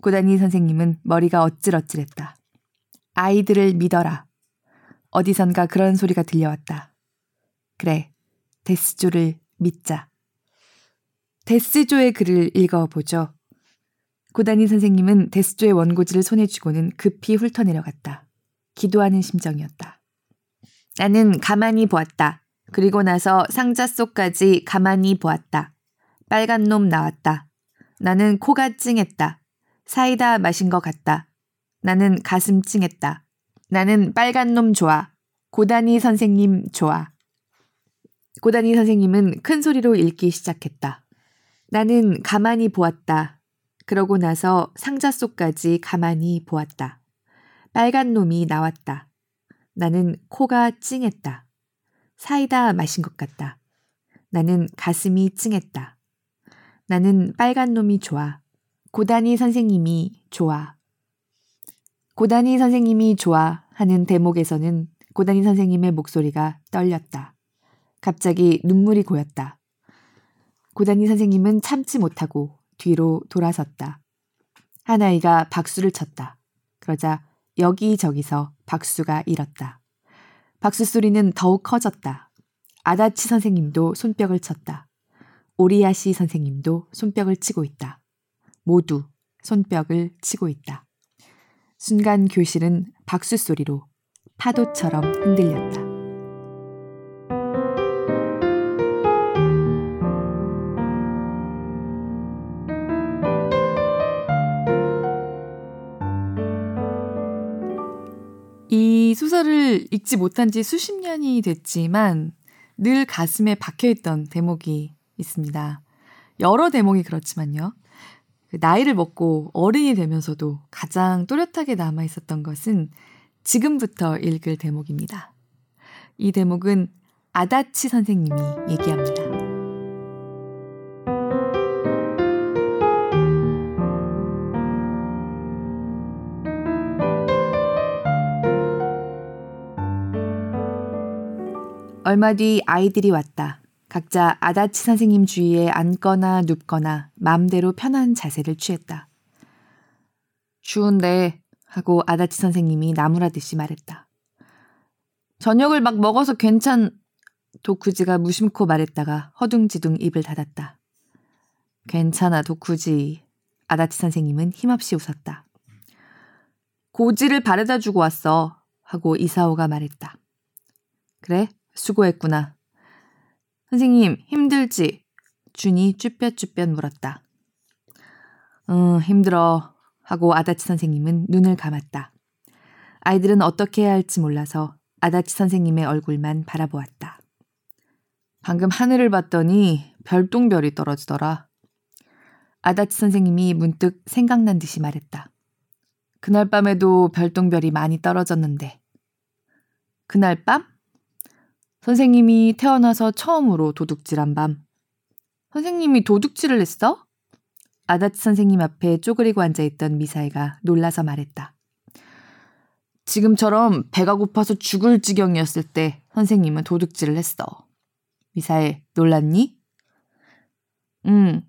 고다니 0.02 0.38
선생님은 0.38 1.00
머리가 1.02 1.42
어찔어찔했다. 1.42 2.36
아이들을 3.14 3.74
믿어라. 3.74 4.26
어디선가 5.10 5.66
그런 5.66 5.96
소리가 5.96 6.22
들려왔다. 6.22 6.94
그래, 7.78 8.12
데스조를 8.64 9.38
믿자. 9.56 10.08
데스조의 11.46 12.12
글을 12.12 12.56
읽어보죠. 12.56 13.32
고다니 14.32 14.66
선생님은 14.66 15.30
데스조의 15.30 15.72
원고지를 15.72 16.24
손에 16.24 16.46
쥐고는 16.46 16.90
급히 16.96 17.36
훑어내려갔다. 17.36 18.26
기도하는 18.74 19.22
심정이었다. 19.22 20.00
나는 20.98 21.38
가만히 21.38 21.86
보았다. 21.86 22.42
그리고 22.72 23.04
나서 23.04 23.46
상자 23.48 23.86
속까지 23.86 24.64
가만히 24.64 25.18
보았다. 25.18 25.72
빨간 26.28 26.64
놈 26.64 26.88
나왔다. 26.88 27.46
나는 28.00 28.38
코가 28.38 28.76
찡했다. 28.76 29.40
사이다 29.86 30.38
마신 30.38 30.68
것 30.68 30.80
같다. 30.80 31.28
나는 31.80 32.20
가슴 32.24 32.60
찡했다. 32.60 33.24
나는 33.70 34.12
빨간 34.14 34.52
놈 34.52 34.72
좋아. 34.72 35.12
고다니 35.52 36.00
선생님 36.00 36.72
좋아. 36.72 37.12
고다니 38.42 38.74
선생님은 38.74 39.42
큰 39.42 39.62
소리로 39.62 39.94
읽기 39.94 40.32
시작했다. 40.32 41.05
나는 41.68 42.22
가만히 42.22 42.68
보았다. 42.68 43.40
그러고 43.86 44.18
나서 44.18 44.72
상자 44.76 45.10
속까지 45.10 45.80
가만히 45.80 46.44
보았다. 46.44 47.00
빨간 47.72 48.12
놈이 48.14 48.46
나왔다. 48.46 49.08
나는 49.74 50.16
코가 50.28 50.78
찡했다. 50.80 51.44
사이다 52.16 52.72
마신 52.72 53.02
것 53.02 53.16
같다. 53.16 53.58
나는 54.30 54.68
가슴이 54.76 55.34
찡했다. 55.34 55.96
나는 56.86 57.32
빨간 57.36 57.74
놈이 57.74 57.98
좋아. 57.98 58.40
고다니 58.92 59.36
선생님이 59.36 60.22
좋아. 60.30 60.76
고다니 62.14 62.58
선생님이 62.58 63.16
좋아 63.16 63.64
하는 63.72 64.06
대목에서는 64.06 64.88
고다니 65.12 65.42
선생님의 65.42 65.92
목소리가 65.92 66.60
떨렸다. 66.70 67.34
갑자기 68.00 68.60
눈물이 68.64 69.02
고였다. 69.02 69.55
고다니 70.76 71.06
선생님은 71.06 71.62
참지 71.62 71.98
못하고 71.98 72.58
뒤로 72.76 73.22
돌아섰다. 73.30 73.98
한 74.84 75.00
아이가 75.00 75.48
박수를 75.48 75.90
쳤다. 75.90 76.36
그러자 76.80 77.24
여기저기서 77.56 78.52
박수가 78.66 79.22
일었다. 79.24 79.80
박수 80.60 80.84
소리는 80.84 81.32
더욱 81.34 81.62
커졌다. 81.62 82.30
아다치 82.84 83.26
선생님도 83.26 83.94
손뼉을 83.94 84.38
쳤다. 84.40 84.86
오리야시 85.56 86.12
선생님도 86.12 86.88
손뼉을 86.92 87.36
치고 87.36 87.64
있다. 87.64 88.02
모두 88.62 89.08
손뼉을 89.44 90.10
치고 90.20 90.50
있다. 90.50 90.84
순간 91.78 92.28
교실은 92.28 92.92
박수 93.06 93.38
소리로 93.38 93.82
파도처럼 94.36 95.04
흔들렸다. 95.04 95.85
소설을 109.46 109.86
읽지 109.90 110.16
못한 110.16 110.50
지 110.50 110.62
수십 110.62 111.00
년이 111.00 111.40
됐지만 111.42 112.32
늘 112.76 113.06
가슴에 113.06 113.54
박혀있던 113.54 114.26
대목이 114.26 114.92
있습니다. 115.16 115.80
여러 116.40 116.68
대목이 116.68 117.04
그렇지만요. 117.04 117.72
그 118.50 118.58
나이를 118.60 118.94
먹고 118.94 119.50
어른이 119.54 119.94
되면서도 119.94 120.60
가장 120.70 121.26
또렷하게 121.26 121.76
남아 121.76 122.04
있었던 122.04 122.42
것은 122.42 122.90
지금부터 123.44 124.18
읽을 124.18 124.56
대목입니다. 124.56 125.32
이 126.18 126.32
대목은 126.32 126.88
아다치 127.32 127.88
선생님이 127.88 128.40
얘기합니다. 128.70 129.45
얼마 142.06 142.34
뒤 142.34 142.62
아이들이 142.66 143.10
왔다. 143.10 143.60
각자 143.88 144.36
아다치 144.38 144.80
선생님 144.80 145.26
주위에 145.26 145.68
앉거나 145.68 146.42
눕거나 146.42 147.10
마음대로 147.16 147.72
편한 147.72 148.14
자세를 148.14 148.54
취했다. 148.54 149.08
추운데 150.60 151.42
하고 151.64 152.04
아다치 152.06 152.40
선생님이 152.40 152.92
나무라듯이 152.92 153.56
말했다. 153.56 154.06
저녁을 155.40 155.80
막 155.80 155.98
먹어서 155.98 156.34
괜찮... 156.34 156.92
도쿠지가 157.64 158.18
무심코 158.18 158.66
말했다가 158.66 159.32
허둥지둥 159.40 159.96
입을 159.98 160.22
닫았다. 160.22 160.78
괜찮아 161.88 162.42
도쿠지. 162.42 163.24
아다치 163.66 163.98
선생님은 163.98 164.52
힘없이 164.52 164.94
웃었다. 164.94 165.44
고지를 166.92 167.40
바래다 167.40 167.80
주고 167.80 167.98
왔어. 167.98 168.62
하고 168.82 169.16
이사오가 169.16 169.66
말했다. 169.66 170.16
그래? 171.20 171.48
수고했구나. 171.76 172.56
선생님, 173.70 174.16
힘들지? 174.26 175.04
준이 175.52 175.96
쭈뼛쭈뼛 175.96 176.68
물었다. 176.70 177.22
응, 178.70 179.00
힘들어. 179.00 179.74
하고 180.02 180.34
아다치 180.34 180.66
선생님은 180.66 181.26
눈을 181.28 181.56
감았다. 181.56 182.12
아이들은 183.00 183.42
어떻게 183.42 183.82
해야 183.82 183.92
할지 183.92 184.20
몰라서 184.20 184.76
아다치 185.00 185.34
선생님의 185.34 185.84
얼굴만 185.84 186.44
바라보았다. 186.44 187.18
방금 188.42 188.68
하늘을 188.70 189.10
봤더니 189.10 189.94
별똥별이 190.04 190.74
떨어지더라. 190.74 191.48
아다치 192.62 192.96
선생님이 192.96 193.54
문득 193.54 194.02
생각난 194.06 194.58
듯이 194.58 194.80
말했다. 194.80 195.30
그날 196.20 196.48
밤에도 196.48 197.08
별똥별이 197.10 197.70
많이 197.70 198.00
떨어졌는데. 198.00 198.80
그날 200.06 200.44
밤? 200.44 200.64
선생님이 201.86 202.54
태어나서 202.58 203.12
처음으로 203.12 203.70
도둑질한 203.70 204.34
밤. 204.34 204.66
선생님이 205.52 206.02
도둑질을 206.02 206.60
했어? 206.60 207.06
아다치 207.86 208.20
선생님 208.20 208.60
앞에 208.60 208.98
쪼그리고 208.98 209.40
앉아있던 209.40 209.96
미사이가 209.96 210.58
놀라서 210.64 211.04
말했다. 211.04 211.54
지금처럼 213.04 213.84
배가 213.92 214.16
고파서 214.16 214.54
죽을 214.54 215.00
지경이었을 215.00 215.62
때 215.62 216.02
선생님은 216.12 216.64
도둑질을 216.64 217.16
했어. 217.16 217.46
미사일, 218.32 218.82
놀랐니? 218.96 219.56
응. 221.06 221.42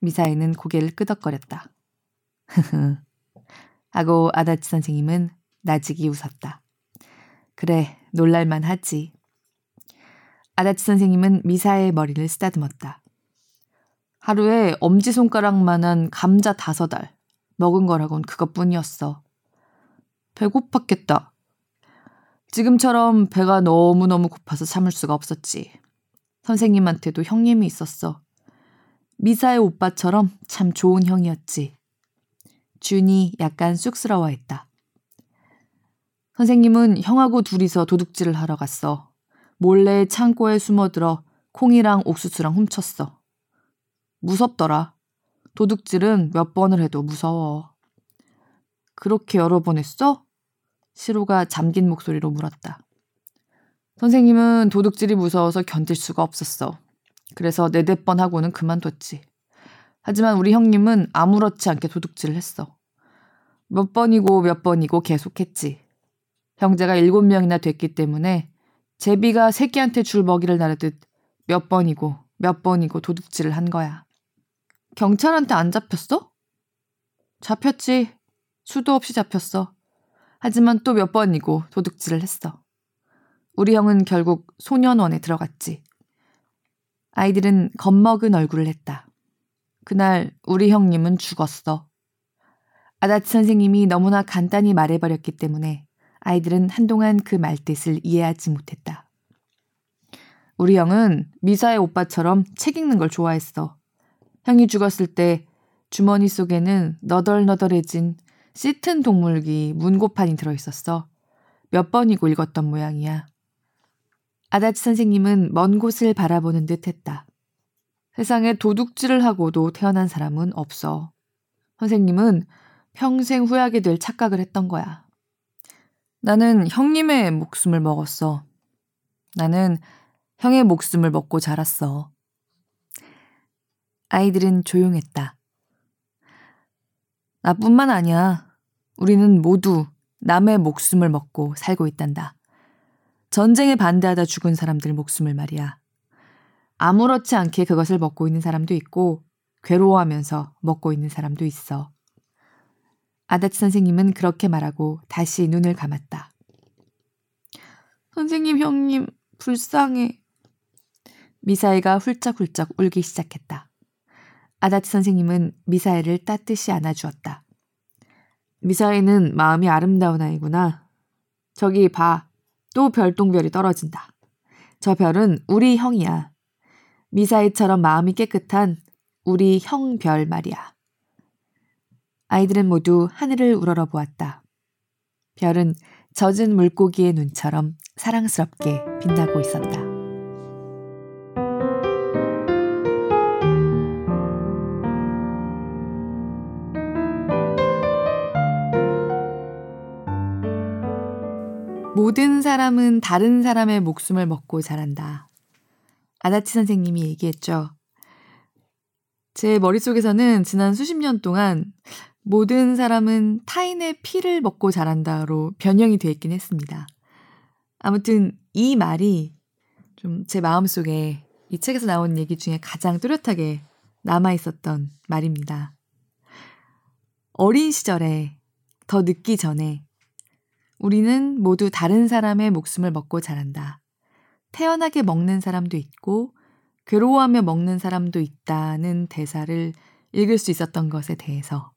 미사일은 0.00 0.54
고개를 0.54 0.90
끄덕거렸다. 0.96 1.70
하고 3.90 4.30
아다치 4.32 4.68
선생님은 4.68 5.30
나직이 5.62 6.08
웃었다. 6.08 6.62
그래, 7.54 7.96
놀랄만 8.12 8.64
하지. 8.64 9.12
아다치 10.56 10.84
선생님은 10.84 11.42
미사의 11.44 11.92
머리를 11.92 12.26
쓰다듬었다. 12.28 13.02
하루에 14.20 14.76
엄지손가락만한 14.80 16.10
감자 16.10 16.52
다섯 16.52 16.94
알. 16.94 17.12
먹은 17.56 17.86
거라곤 17.86 18.22
그것뿐이었어. 18.22 19.22
배고팠겠다. 20.34 21.30
지금처럼 22.50 23.28
배가 23.28 23.60
너무너무 23.60 24.28
고파서 24.28 24.64
참을 24.64 24.92
수가 24.92 25.14
없었지. 25.14 25.72
선생님한테도 26.44 27.24
형님이 27.24 27.66
있었어. 27.66 28.20
미사의 29.18 29.58
오빠처럼 29.58 30.30
참 30.46 30.72
좋은 30.72 31.04
형이었지. 31.04 31.76
준이 32.80 33.32
약간 33.40 33.74
쑥스러워했다. 33.76 34.68
선생님은 36.36 37.02
형하고 37.02 37.42
둘이서 37.42 37.86
도둑질을 37.86 38.34
하러 38.34 38.56
갔어. 38.56 39.13
몰래 39.64 40.04
창고에 40.04 40.58
숨어들어 40.58 41.22
콩이랑 41.52 42.02
옥수수랑 42.04 42.54
훔쳤어. 42.54 43.18
무섭더라. 44.20 44.92
도둑질은 45.54 46.32
몇 46.34 46.52
번을 46.52 46.82
해도 46.82 47.02
무서워. 47.02 47.72
그렇게 48.94 49.38
여러 49.38 49.60
번 49.60 49.78
했어? 49.78 50.22
시로가 50.92 51.46
잠긴 51.46 51.88
목소리로 51.88 52.30
물었다. 52.30 52.78
선생님은 53.96 54.68
도둑질이 54.68 55.14
무서워서 55.14 55.62
견딜 55.62 55.96
수가 55.96 56.22
없었어. 56.22 56.76
그래서 57.34 57.70
네댓 57.72 58.04
번 58.04 58.20
하고는 58.20 58.52
그만뒀지. 58.52 59.22
하지만 60.02 60.36
우리 60.36 60.52
형님은 60.52 61.08
아무렇지 61.14 61.70
않게 61.70 61.88
도둑질을 61.88 62.36
했어. 62.36 62.76
몇 63.68 63.94
번이고 63.94 64.42
몇 64.42 64.62
번이고 64.62 65.00
계속했지. 65.00 65.80
형제가 66.58 66.96
일곱 66.96 67.22
명이나 67.22 67.56
됐기 67.56 67.94
때문에 67.94 68.50
제비가 69.04 69.50
새끼한테 69.50 70.02
줄 70.02 70.22
먹이를 70.22 70.56
나르듯 70.56 70.98
몇 71.46 71.68
번이고 71.68 72.16
몇 72.38 72.62
번이고 72.62 73.00
도둑질을 73.00 73.50
한 73.50 73.68
거야. 73.68 74.06
경찰한테 74.96 75.52
안 75.52 75.70
잡혔어? 75.70 76.30
잡혔지. 77.42 78.10
수도 78.64 78.94
없이 78.94 79.12
잡혔어. 79.12 79.74
하지만 80.38 80.82
또 80.84 80.94
몇 80.94 81.12
번이고 81.12 81.64
도둑질을 81.70 82.22
했어. 82.22 82.62
우리 83.56 83.74
형은 83.74 84.06
결국 84.06 84.46
소년원에 84.58 85.18
들어갔지. 85.18 85.84
아이들은 87.10 87.72
겁먹은 87.76 88.34
얼굴을 88.34 88.66
했다. 88.68 89.06
그날 89.84 90.34
우리 90.44 90.70
형님은 90.70 91.18
죽었어. 91.18 91.90
아다치 93.00 93.30
선생님이 93.30 93.84
너무나 93.84 94.22
간단히 94.22 94.72
말해버렸기 94.72 95.32
때문에 95.32 95.83
아이들은 96.24 96.70
한동안 96.70 97.18
그 97.18 97.34
말뜻을 97.34 98.00
이해하지 98.02 98.50
못했다. 98.50 99.08
우리 100.56 100.76
형은 100.76 101.30
미사의 101.40 101.78
오빠처럼 101.78 102.44
책 102.56 102.76
읽는 102.76 102.98
걸 102.98 103.08
좋아했어. 103.10 103.76
형이 104.44 104.66
죽었을 104.66 105.06
때 105.06 105.46
주머니 105.90 106.28
속에는 106.28 106.98
너덜너덜해진 107.00 108.16
짙은 108.54 109.02
동물기 109.02 109.74
문고판이 109.76 110.36
들어있었어. 110.36 111.08
몇 111.70 111.90
번이고 111.90 112.28
읽었던 112.28 112.64
모양이야. 112.64 113.26
아다치 114.50 114.82
선생님은 114.82 115.52
먼 115.52 115.78
곳을 115.78 116.14
바라보는 116.14 116.66
듯 116.66 116.86
했다. 116.86 117.26
세상에 118.16 118.54
도둑질을 118.54 119.24
하고도 119.24 119.72
태어난 119.72 120.06
사람은 120.06 120.56
없어. 120.56 121.10
선생님은 121.80 122.44
평생 122.92 123.44
후회하게 123.44 123.80
될 123.80 123.98
착각을 123.98 124.38
했던 124.38 124.68
거야. 124.68 125.03
나는 126.24 126.66
형님의 126.66 127.32
목숨을 127.32 127.80
먹었어. 127.80 128.46
나는 129.36 129.76
형의 130.38 130.64
목숨을 130.64 131.10
먹고 131.10 131.38
자랐어. 131.38 132.10
아이들은 134.08 134.64
조용했다. 134.64 135.36
나뿐만 137.42 137.90
아니야. 137.90 138.46
우리는 138.96 139.42
모두 139.42 139.86
남의 140.20 140.56
목숨을 140.56 141.10
먹고 141.10 141.56
살고 141.58 141.86
있단다. 141.88 142.34
전쟁에 143.28 143.76
반대하다 143.76 144.24
죽은 144.24 144.54
사람들 144.54 144.94
목숨을 144.94 145.34
말이야. 145.34 145.78
아무렇지 146.78 147.36
않게 147.36 147.66
그것을 147.66 147.98
먹고 147.98 148.28
있는 148.28 148.40
사람도 148.40 148.72
있고 148.72 149.22
괴로워하면서 149.62 150.54
먹고 150.62 150.94
있는 150.94 151.10
사람도 151.10 151.44
있어. 151.44 151.93
아다치 153.26 153.58
선생님은 153.58 154.12
그렇게 154.12 154.48
말하고 154.48 155.00
다시 155.08 155.48
눈을 155.48 155.74
감았다. 155.74 156.30
선생님, 158.14 158.58
형님, 158.58 159.06
불쌍해. 159.38 160.20
미사일가 161.40 161.98
훌쩍훌쩍 161.98 162.70
울기 162.78 163.02
시작했다. 163.02 163.68
아다치 164.60 164.90
선생님은 164.90 165.52
미사일을 165.66 166.24
따뜻이 166.24 166.72
안아주었다. 166.72 167.44
미사일은 168.60 169.36
마음이 169.36 169.68
아름다운 169.68 170.22
아이구나. 170.22 170.88
저기 171.54 171.88
봐. 171.88 172.28
또 172.74 172.90
별똥별이 172.90 173.50
떨어진다. 173.50 174.08
저 174.80 174.94
별은 174.94 175.38
우리 175.46 175.76
형이야. 175.76 176.30
미사일처럼 177.10 177.80
마음이 177.80 178.14
깨끗한 178.14 178.76
우리 179.24 179.60
형별 179.62 180.26
말이야. 180.26 180.73
아이들은 182.28 182.68
모두 182.68 183.08
하늘을 183.12 183.54
우러러 183.54 183.86
보았다. 183.86 184.42
별은 185.36 185.74
젖은 186.14 186.54
물고기의 186.54 187.12
눈처럼 187.12 187.76
사랑스럽게 187.96 188.82
빛나고 189.00 189.40
있었다. 189.40 189.94
모든 201.96 202.42
사람은 202.42 203.00
다른 203.00 203.42
사람의 203.42 203.80
목숨을 203.80 204.26
먹고 204.26 204.62
자란다. 204.62 205.28
아다치 206.20 206.52
선생님이 206.52 207.02
얘기했죠. 207.02 207.70
제 209.34 209.58
머릿속에서는 209.58 210.44
지난 210.44 210.74
수십 210.74 210.96
년 210.96 211.20
동안 211.20 211.72
모든 212.24 212.74
사람은 212.74 213.40
타인의 213.44 214.00
피를 214.02 214.40
먹고 214.40 214.70
자란다로 214.70 215.52
변형이 215.58 215.98
되어 215.98 216.10
있긴 216.10 216.32
했습니다. 216.32 216.86
아무튼 217.78 218.32
이 218.54 218.76
말이 218.76 219.34
좀 219.96 220.24
제 220.26 220.40
마음속에 220.40 221.24
이 221.50 221.58
책에서 221.58 221.86
나온 221.86 222.18
얘기 222.18 222.36
중에 222.36 222.58
가장 222.62 222.98
뚜렷하게 222.98 223.62
남아 224.02 224.32
있었던 224.32 224.90
말입니다. 225.06 225.74
어린 227.32 227.70
시절에 227.70 228.36
더 228.86 229.02
늦기 229.02 229.36
전에 229.36 229.84
우리는 230.78 231.40
모두 231.40 231.70
다른 231.70 232.08
사람의 232.08 232.50
목숨을 232.50 232.90
먹고 232.90 233.20
자란다. 233.20 233.80
태연하게 234.52 235.02
먹는 235.02 235.40
사람도 235.40 235.76
있고 235.76 236.32
괴로워하며 236.86 237.42
먹는 237.42 237.78
사람도 237.78 238.20
있다는 238.20 239.08
대사를 239.08 239.72
읽을 240.12 240.38
수 240.38 240.50
있었던 240.50 240.88
것에 240.90 241.14
대해서 241.14 241.73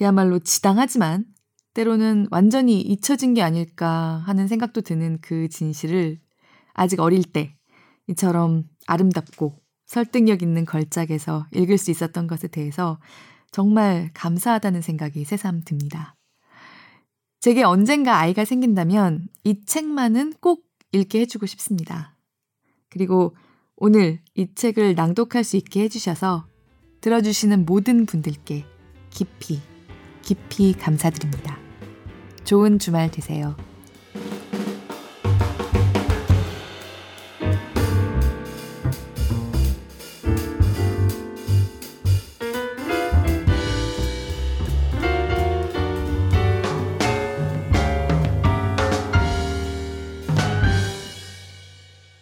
그야말로 0.00 0.38
지당하지만 0.38 1.26
때로는 1.74 2.28
완전히 2.30 2.80
잊혀진 2.80 3.34
게 3.34 3.42
아닐까 3.42 4.22
하는 4.24 4.48
생각도 4.48 4.80
드는 4.80 5.18
그 5.20 5.50
진실을 5.50 6.18
아직 6.72 7.00
어릴 7.00 7.22
때 7.22 7.54
이처럼 8.08 8.64
아름답고 8.86 9.60
설득력 9.84 10.40
있는 10.40 10.64
걸작에서 10.64 11.48
읽을 11.52 11.76
수 11.76 11.90
있었던 11.90 12.28
것에 12.28 12.48
대해서 12.48 12.98
정말 13.50 14.08
감사하다는 14.14 14.80
생각이 14.80 15.22
새삼 15.26 15.64
듭니다. 15.66 16.16
제게 17.40 17.62
언젠가 17.62 18.20
아이가 18.20 18.46
생긴다면 18.46 19.28
이 19.44 19.66
책만은 19.66 20.32
꼭 20.40 20.64
읽게 20.92 21.20
해주고 21.20 21.44
싶습니다. 21.44 22.16
그리고 22.88 23.36
오늘 23.76 24.22
이 24.34 24.46
책을 24.54 24.94
낭독할 24.94 25.44
수 25.44 25.58
있게 25.58 25.82
해주셔서 25.82 26.46
들어주시는 27.02 27.66
모든 27.66 28.06
분들께 28.06 28.64
깊이, 29.10 29.60
깊이 30.22 30.72
감사드립니다. 30.72 31.58
좋은 32.44 32.78
주말 32.78 33.10
되세요. 33.10 33.56